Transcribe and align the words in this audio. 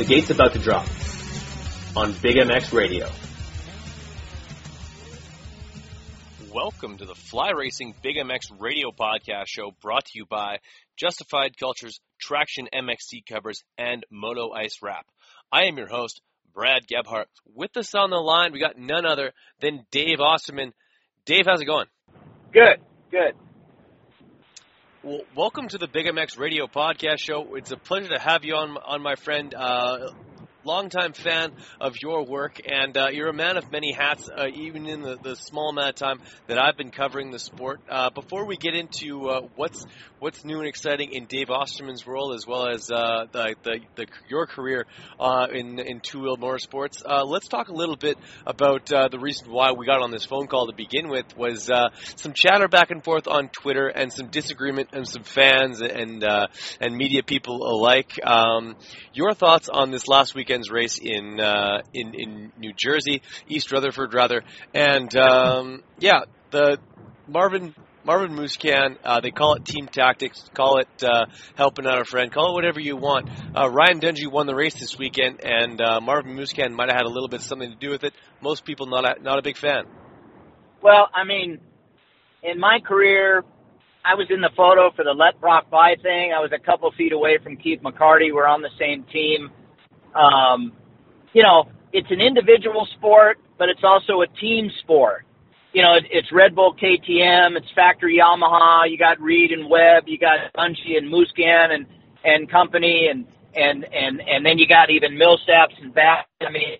The 0.00 0.06
gate's 0.06 0.30
about 0.30 0.54
to 0.54 0.58
drop 0.58 0.86
on 1.94 2.14
Big 2.22 2.36
MX 2.36 2.72
Radio. 2.72 3.06
Welcome 6.50 6.96
to 6.96 7.04
the 7.04 7.14
Fly 7.14 7.50
Racing 7.50 7.94
Big 8.00 8.16
MX 8.16 8.58
radio 8.58 8.92
podcast 8.92 9.48
show 9.48 9.72
brought 9.82 10.06
to 10.06 10.12
you 10.14 10.24
by 10.24 10.60
Justified 10.96 11.58
Cultures, 11.58 12.00
Traction 12.18 12.66
MXC 12.74 13.26
covers, 13.28 13.62
and 13.76 14.06
Moto 14.10 14.52
Ice 14.52 14.78
Wrap. 14.80 15.04
I 15.52 15.64
am 15.64 15.76
your 15.76 15.88
host, 15.88 16.22
Brad 16.54 16.86
Gebhart. 16.86 17.26
With 17.54 17.76
us 17.76 17.94
on 17.94 18.08
the 18.08 18.16
line, 18.16 18.54
we 18.54 18.58
got 18.58 18.78
none 18.78 19.04
other 19.04 19.32
than 19.60 19.84
Dave 19.90 20.20
Osterman. 20.22 20.72
Dave, 21.26 21.44
how's 21.44 21.60
it 21.60 21.66
going? 21.66 21.88
Good, 22.54 22.80
good. 23.10 23.34
Well, 25.02 25.20
welcome 25.34 25.66
to 25.68 25.78
the 25.78 25.88
Big 25.88 26.04
MX 26.04 26.38
radio 26.38 26.66
podcast 26.66 27.20
show. 27.20 27.54
It's 27.54 27.72
a 27.72 27.78
pleasure 27.78 28.10
to 28.10 28.18
have 28.18 28.44
you 28.44 28.54
on, 28.54 28.76
on 28.76 29.02
my 29.02 29.14
friend. 29.14 29.54
Uh, 29.54 30.10
longtime 30.64 31.12
fan 31.12 31.52
of 31.80 31.94
your 32.02 32.24
work, 32.24 32.60
and 32.66 32.96
uh, 32.96 33.08
you're 33.10 33.28
a 33.28 33.34
man 33.34 33.56
of 33.56 33.70
many 33.72 33.92
hats, 33.92 34.28
uh, 34.28 34.46
even 34.54 34.86
in 34.86 35.02
the, 35.02 35.16
the 35.22 35.36
small 35.36 35.70
amount 35.70 35.88
of 35.88 35.94
time 35.94 36.20
that 36.46 36.58
I've 36.58 36.76
been 36.76 36.90
covering 36.90 37.30
the 37.30 37.38
sport. 37.38 37.80
Uh, 37.88 38.10
before 38.10 38.44
we 38.44 38.56
get 38.56 38.74
into 38.74 39.28
uh, 39.28 39.40
what's 39.56 39.86
what's 40.18 40.44
new 40.44 40.58
and 40.58 40.68
exciting 40.68 41.12
in 41.12 41.24
Dave 41.24 41.48
Osterman's 41.48 42.06
role, 42.06 42.34
as 42.34 42.46
well 42.46 42.68
as 42.68 42.90
uh, 42.90 43.24
the, 43.32 43.54
the, 43.62 43.78
the, 43.96 44.06
your 44.28 44.46
career 44.46 44.86
uh, 45.18 45.46
in 45.52 45.78
in 45.78 46.00
two 46.00 46.20
wheel 46.20 46.36
motorsports, 46.36 47.02
let's 47.26 47.48
talk 47.48 47.68
a 47.68 47.74
little 47.74 47.96
bit 47.96 48.18
about 48.46 48.86
the 48.86 49.18
reason 49.18 49.50
why 49.50 49.72
we 49.72 49.86
got 49.86 50.02
on 50.02 50.10
this 50.10 50.24
phone 50.24 50.46
call 50.46 50.66
to 50.66 50.74
begin 50.74 51.08
with 51.08 51.36
was 51.36 51.70
some 52.16 52.32
chatter 52.34 52.68
back 52.68 52.90
and 52.90 53.02
forth 53.02 53.26
on 53.26 53.48
Twitter 53.48 53.88
and 53.88 54.12
some 54.12 54.28
disagreement 54.28 54.90
and 54.92 55.08
some 55.08 55.24
fans 55.24 55.80
and 55.80 56.22
and 56.80 56.96
media 56.96 57.22
people 57.22 57.66
alike. 57.66 58.18
Um, 58.24 58.76
your 59.12 59.32
thoughts 59.32 59.68
on 59.68 59.90
this 59.90 60.06
last 60.06 60.34
week? 60.34 60.49
Weekend's 60.50 60.70
race 60.70 60.98
in 61.00 61.40
uh, 61.40 61.82
in 61.94 62.14
in 62.14 62.52
New 62.58 62.72
Jersey, 62.76 63.22
East 63.48 63.72
Rutherford 63.72 64.14
rather, 64.14 64.42
and 64.74 65.14
um, 65.16 65.82
yeah, 65.98 66.20
the 66.50 66.78
Marvin 67.28 67.74
Marvin 68.04 68.32
Musquin. 68.32 68.96
Uh, 69.04 69.20
they 69.20 69.30
call 69.30 69.54
it 69.54 69.64
team 69.64 69.86
tactics, 69.86 70.48
call 70.54 70.78
it 70.78 70.88
uh, 71.04 71.26
helping 71.54 71.86
out 71.86 72.00
a 72.00 72.04
friend, 72.04 72.32
call 72.32 72.50
it 72.50 72.54
whatever 72.54 72.80
you 72.80 72.96
want. 72.96 73.28
Uh, 73.56 73.70
Ryan 73.70 74.00
Dungey 74.00 74.30
won 74.30 74.46
the 74.46 74.54
race 74.54 74.74
this 74.74 74.98
weekend, 74.98 75.40
and 75.44 75.80
uh, 75.80 76.00
Marvin 76.00 76.36
Musquin 76.36 76.72
might 76.72 76.88
have 76.88 76.96
had 76.96 77.06
a 77.06 77.10
little 77.10 77.28
bit 77.28 77.42
something 77.42 77.70
to 77.70 77.76
do 77.76 77.90
with 77.90 78.04
it. 78.04 78.14
Most 78.40 78.64
people 78.64 78.86
not 78.86 79.04
a, 79.04 79.22
not 79.22 79.38
a 79.38 79.42
big 79.42 79.56
fan. 79.56 79.84
Well, 80.82 81.08
I 81.14 81.24
mean, 81.24 81.58
in 82.42 82.58
my 82.58 82.78
career, 82.84 83.44
I 84.04 84.14
was 84.14 84.28
in 84.30 84.40
the 84.40 84.50
photo 84.56 84.90
for 84.96 85.04
the 85.04 85.12
Let 85.12 85.40
Brock 85.40 85.70
By 85.70 85.94
thing. 86.02 86.32
I 86.34 86.40
was 86.40 86.50
a 86.54 86.58
couple 86.58 86.90
feet 86.96 87.12
away 87.12 87.38
from 87.42 87.56
Keith 87.56 87.80
McCarty. 87.82 88.32
We're 88.32 88.46
on 88.46 88.62
the 88.62 88.70
same 88.78 89.04
team. 89.12 89.50
Um, 90.14 90.72
you 91.32 91.42
know, 91.42 91.68
it's 91.92 92.10
an 92.10 92.20
individual 92.20 92.86
sport, 92.96 93.38
but 93.58 93.68
it's 93.68 93.84
also 93.84 94.22
a 94.22 94.26
team 94.26 94.70
sport. 94.80 95.24
You 95.72 95.82
know, 95.82 95.94
it, 95.94 96.04
it's 96.10 96.32
Red 96.32 96.54
Bull 96.54 96.74
KTM, 96.74 97.56
it's 97.56 97.70
Factory 97.74 98.18
Yamaha, 98.18 98.90
you 98.90 98.98
got 98.98 99.20
Reed 99.20 99.52
and 99.52 99.70
Webb, 99.70 100.04
you 100.06 100.18
got 100.18 100.52
Dungey 100.56 100.96
and 100.96 101.12
Musquin 101.12 101.72
and, 101.72 101.86
and 102.24 102.50
company 102.50 103.08
and, 103.08 103.26
and, 103.54 103.84
and, 103.84 104.20
and 104.20 104.44
then 104.44 104.58
you 104.58 104.66
got 104.66 104.90
even 104.90 105.12
Millsaps 105.12 105.80
and 105.80 105.94
back, 105.94 106.26
I 106.40 106.50
mean, 106.50 106.78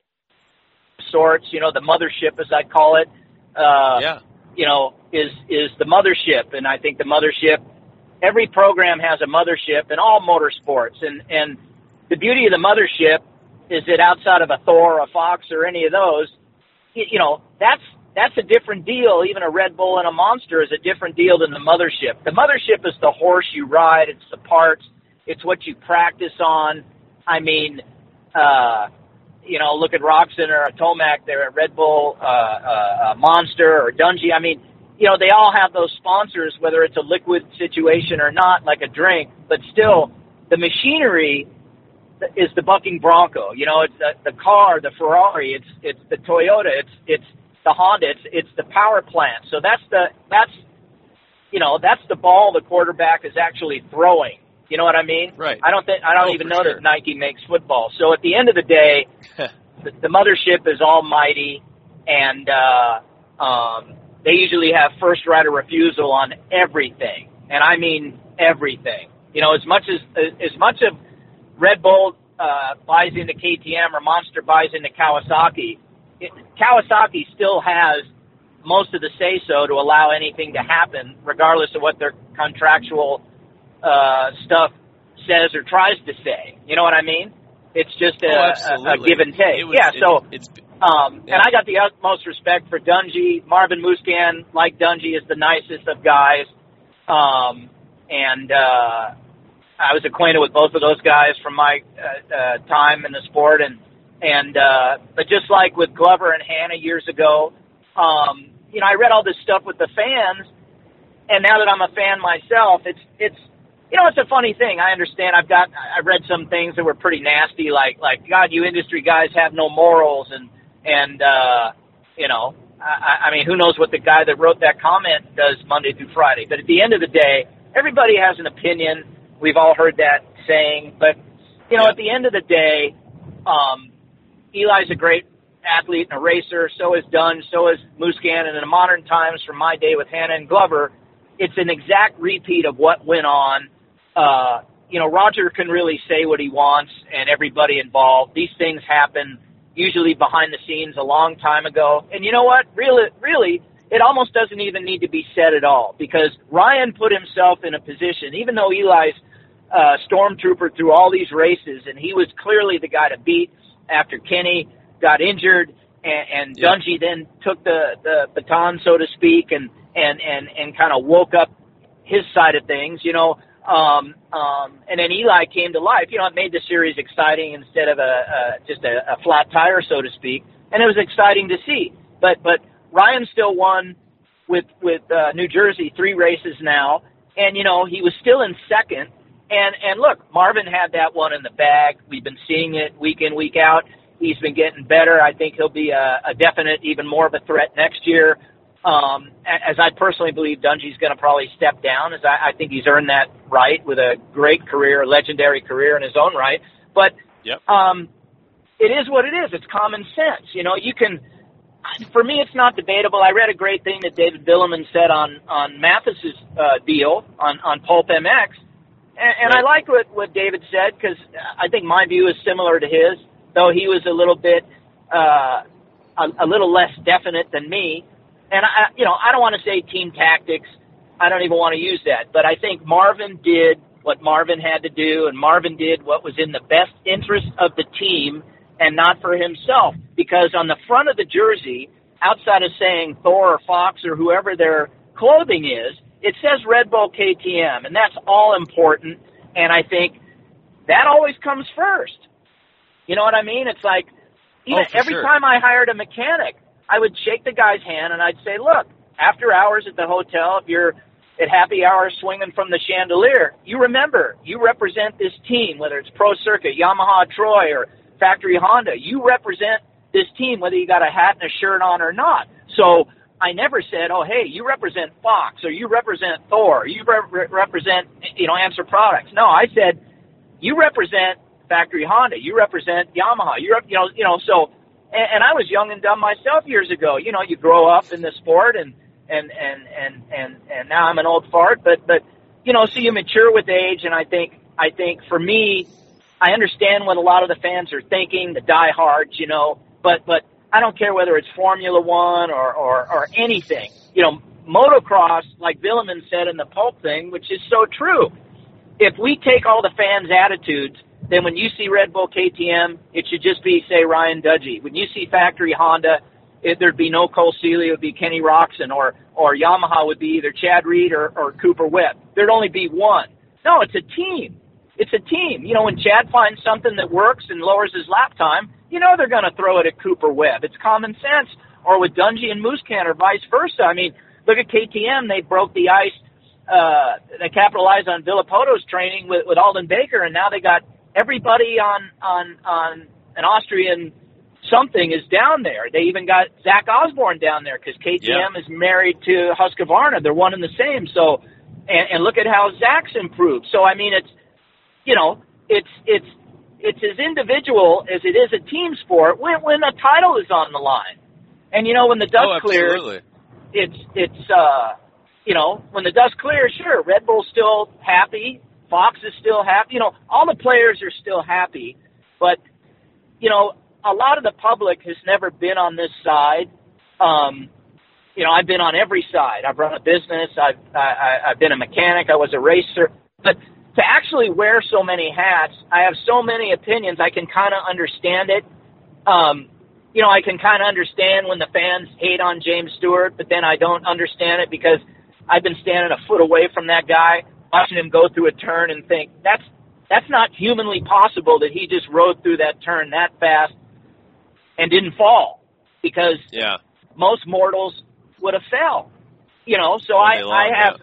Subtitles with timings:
[1.10, 3.08] sorts, you know, the mothership as I call it,
[3.56, 4.18] uh, yeah.
[4.56, 6.56] you know, is, is the mothership.
[6.56, 7.58] And I think the mothership,
[8.22, 11.58] every program has a mothership in all motorsports and, and,
[12.10, 13.20] the beauty of the mothership
[13.70, 16.28] is that outside of a Thor, or a Fox, or any of those,
[16.94, 17.82] you know, that's
[18.14, 19.22] that's a different deal.
[19.28, 22.22] Even a Red Bull and a Monster is a different deal than the mothership.
[22.24, 24.08] The mothership is the horse you ride.
[24.08, 24.84] It's the parts.
[25.26, 26.82] It's what you practice on.
[27.26, 27.80] I mean,
[28.34, 28.88] uh,
[29.46, 31.24] you know, look at Roczen or a Tomac.
[31.26, 34.34] They're at Red Bull, uh, uh, Monster or Dungey.
[34.34, 34.60] I mean,
[34.98, 38.82] you know, they all have those sponsors, whether it's a liquid situation or not, like
[38.82, 39.30] a drink.
[39.48, 40.10] But still,
[40.50, 41.46] the machinery
[42.37, 43.52] is the bucking Bronco.
[43.52, 47.25] You know, it's the, the car, the Ferrari, it's it's the Toyota, it's it's
[47.64, 49.44] the Honda, it's it's the power plant.
[49.50, 50.52] So that's the that's
[51.50, 54.38] you know that's the ball the quarterback is actually throwing.
[54.69, 55.32] You know what I mean?
[55.37, 55.58] Right.
[55.62, 56.75] I don't think I don't oh, even know sure.
[56.75, 57.90] that Nike makes football.
[57.99, 59.06] So at the end of the day,
[59.82, 61.62] the, the mothership is almighty,
[62.06, 63.94] and uh, um,
[64.25, 69.11] they usually have first right of refusal on everything, and I mean everything.
[69.34, 70.96] You know, as much as as much of
[71.60, 75.78] Red Bull uh, buys into KTM or Monster buys into Kawasaki,
[76.20, 78.04] it, Kawasaki still has
[78.64, 83.22] most of the say so to allow anything to happen, regardless of what their contractual
[83.82, 84.72] uh, stuff
[85.28, 86.58] says or tries to say.
[86.66, 87.32] You know what I mean?
[87.74, 89.64] It's just a, oh, a, a give and take.
[89.64, 89.90] Was, yeah.
[89.94, 90.48] It, so, it's,
[90.82, 91.34] um, yeah.
[91.34, 93.46] and I got the utmost respect for Dungey.
[93.46, 96.46] Marvin Musquin, like Dungey, is the nicest of guys.
[97.06, 97.70] Um,
[98.08, 99.14] and uh,
[99.80, 103.22] I was acquainted with both of those guys from my uh, uh, time in the
[103.24, 103.80] sport, and
[104.20, 107.54] and uh, but just like with Glover and Hannah years ago,
[107.96, 110.46] um, you know, I read all this stuff with the fans,
[111.30, 113.40] and now that I'm a fan myself, it's it's
[113.90, 114.78] you know, it's a funny thing.
[114.80, 115.34] I understand.
[115.34, 119.00] I've got I've read some things that were pretty nasty, like like God, you industry
[119.00, 120.50] guys have no morals, and
[120.84, 121.72] and uh,
[122.18, 125.56] you know, I, I mean, who knows what the guy that wrote that comment does
[125.66, 126.44] Monday through Friday?
[126.46, 129.04] But at the end of the day, everybody has an opinion
[129.40, 131.16] We've all heard that saying, but
[131.70, 132.94] you know, at the end of the day,
[133.47, 133.92] um,
[134.54, 135.26] Eli's a great
[135.64, 136.70] athlete and a racer.
[136.78, 137.42] So is Dunn.
[137.52, 138.47] So is Musquin.
[138.47, 140.92] And in modern times, from my day with Hannah and Glover,
[141.38, 143.68] it's an exact repeat of what went on.
[144.16, 148.35] Uh, you know, Roger can really say what he wants, and everybody involved.
[148.35, 149.38] These things happen
[149.75, 152.04] usually behind the scenes a long time ago.
[152.12, 152.66] And you know what?
[152.75, 157.12] Really, really, it almost doesn't even need to be said at all because Ryan put
[157.12, 159.14] himself in a position, even though Eli's
[159.72, 163.50] uh, stormtrooper through all these races, and he was clearly the guy to beat
[163.88, 164.68] after Kenny
[165.00, 165.72] got injured,
[166.04, 166.74] and, and Yeah.
[166.74, 171.04] Dungey then took the the baton, so to speak, and and and and kind of
[171.04, 171.50] woke up
[172.04, 173.38] his side of things, you know.
[173.66, 176.06] Um, um, and then Eli came to life.
[176.10, 179.50] You know, it made the series exciting instead of a, a just a, a flat
[179.52, 180.44] tire, so to speak.
[180.72, 181.92] And it was exciting to see.
[182.20, 182.60] But but
[182.90, 183.94] Ryan still won
[184.48, 187.02] with with uh, New Jersey three races now,
[187.36, 189.10] and you know he was still in second.
[189.50, 191.97] And and look, Marvin had that one in the bag.
[192.09, 193.85] We've been seeing it week in week out.
[194.21, 195.21] He's been getting better.
[195.21, 198.38] I think he'll be a, a definite, even more of a threat next year.
[198.85, 202.71] Um, as I personally believe Dungey's going to probably step down, as I, I think
[202.71, 206.61] he's earned that right with a great career, a legendary career in his own right.
[206.95, 207.12] But
[207.45, 207.69] Yep.
[207.69, 208.09] um,
[208.78, 209.50] it is what it is.
[209.52, 210.47] It's common sense.
[210.52, 211.21] You know, you can.
[212.12, 213.21] For me, it's not debatable.
[213.23, 217.59] I read a great thing that David Vuillemin said on on Matthes's uh, deal on
[217.61, 218.49] on Pulp MX,
[219.20, 221.18] and, and I like what what David said because
[221.58, 223.18] I think my view is similar to his.
[223.54, 224.64] though he was a little bit
[225.14, 225.62] uh,
[226.18, 228.04] a, a little less definite than me.
[228.50, 230.68] And I, you know, I don't want to say team tactics.
[231.20, 232.32] I don't even want to use that.
[232.32, 236.34] But I think Marvin did what Marvin had to do, and Marvin did what was
[236.38, 238.42] in the best interest of the team
[238.80, 239.94] and not for himself.
[240.16, 241.90] Because on the front of the jersey,
[242.22, 247.10] outside of saying Thor or Fox or whoever their clothing is, it says Red Bull
[247.10, 249.18] KTM, and that's all important.
[249.56, 250.20] And I think
[250.86, 252.18] that always comes first.
[253.06, 253.66] You know what I mean?
[253.66, 254.06] It's like
[254.66, 255.22] even oh, every sure.
[255.22, 256.56] time I hired a mechanic,
[256.88, 258.86] I would shake the guy's hand and I'd say, "Look,
[259.18, 260.94] after hours at the hotel, if you're
[261.40, 266.10] at happy hour swinging from the chandelier, you remember you represent this team, whether it's
[266.14, 268.92] Pro Circuit, Yamaha, Troy, or Factory Honda.
[268.98, 272.48] You represent this team, whether you got a hat and a shirt on or not.
[272.76, 273.08] So
[273.40, 277.47] I never said, "Oh, hey, you represent Fox or you represent Thor, or you re-
[277.49, 280.00] represent you know Answer Products." No, I said,
[280.61, 284.70] "You represent Factory Honda, you represent Yamaha, you rep- you know you know." So,
[285.12, 287.16] and, and I was young and dumb myself years ago.
[287.16, 288.94] You know, you grow up in the sport, and
[289.28, 292.23] and and and and and now I'm an old fart, but but
[292.64, 295.87] you know, so you mature with age, and I think I think for me,
[296.40, 300.26] I understand what a lot of the fans are thinking, the diehards, you know, but
[300.26, 303.90] but I don't care whether it's Formula One or, or, or anything.
[304.14, 308.30] You know, motocross, like Vuillemin said in the Pulp thing, which is so true.
[308.98, 310.96] If we take all the fans' attitudes,
[311.28, 314.82] then when you see Red Bull KTM, it should just be, say, Ryan Dungey.
[314.82, 316.18] When you see Factory Honda,
[316.62, 320.18] it, there'd be no Cole Seely, it would be Kenny Roczen, or, or Yamaha would
[320.18, 322.16] be either Chad Reed or, or Cooper Webb.
[322.34, 323.28] There'd only be one.
[323.64, 324.60] No, it's a team.
[325.00, 325.64] It's a team.
[325.64, 329.14] You know, when Chad finds something that works and lowers his lap time, you know
[329.16, 330.62] they're going to throw it at Cooper Webb.
[330.62, 331.49] It's common sense.
[331.87, 333.83] Or with Dungey and Musquin, or vice versa.
[333.83, 334.12] I mean,
[334.47, 335.28] look at KTM.
[335.28, 336.12] They broke the ice.
[336.71, 340.83] Uh, they capitalized on Villopoto's training with, with Aldon Baker, and now they got
[341.16, 344.12] everybody on on on an Austrian
[344.69, 345.88] something is down there.
[345.90, 348.21] They even got Zach Osborne down there because KTM
[348.54, 348.61] Yeah.
[348.61, 350.23] is married to Husqvarna.
[350.23, 351.07] They're one and the same.
[351.14, 351.42] So,
[351.88, 353.66] and, and look at how Zach's improved.
[353.73, 354.28] So I mean, it's
[355.11, 356.31] you know, it's it's
[356.79, 360.71] it's as individual as it is a team sport when when a title is on
[360.73, 361.19] the line.
[361.73, 363.00] And you know, when the dust oh, clears,
[363.73, 364.95] it's it's uh
[365.45, 369.95] you know when the dust clears sure red bull's still happy fox is still happy
[369.95, 371.97] you know all the players are still happy.
[372.38, 372.59] But
[373.40, 373.73] you know
[374.05, 376.71] a lot of the public has never been on this side.
[377.19, 377.69] Um
[378.37, 379.64] you know i've been on every side.
[379.67, 380.50] I've run a business.
[380.57, 382.31] I've I, I- i've been a mechanic.
[382.31, 383.11] I was a racer.
[383.43, 383.57] But
[384.00, 387.80] to actually wear so many hats i have so many opinions i can kind of
[387.88, 388.64] understand it
[389.26, 389.69] um
[390.12, 393.49] you know, I can kind of understand when the fans hate on James Stewart, but
[393.49, 394.99] then I don't understand it because
[395.49, 398.90] I've been standing a foot away from that guy, watching him go through a turn
[398.90, 399.62] and think that's
[400.09, 403.75] that's not humanly possible that he just rode through that turn that fast
[404.76, 405.62] and didn't fall
[406.02, 406.78] because Yeah.
[407.14, 408.02] most mortals
[408.40, 409.12] would have fell.
[409.64, 411.00] You know, so All I I have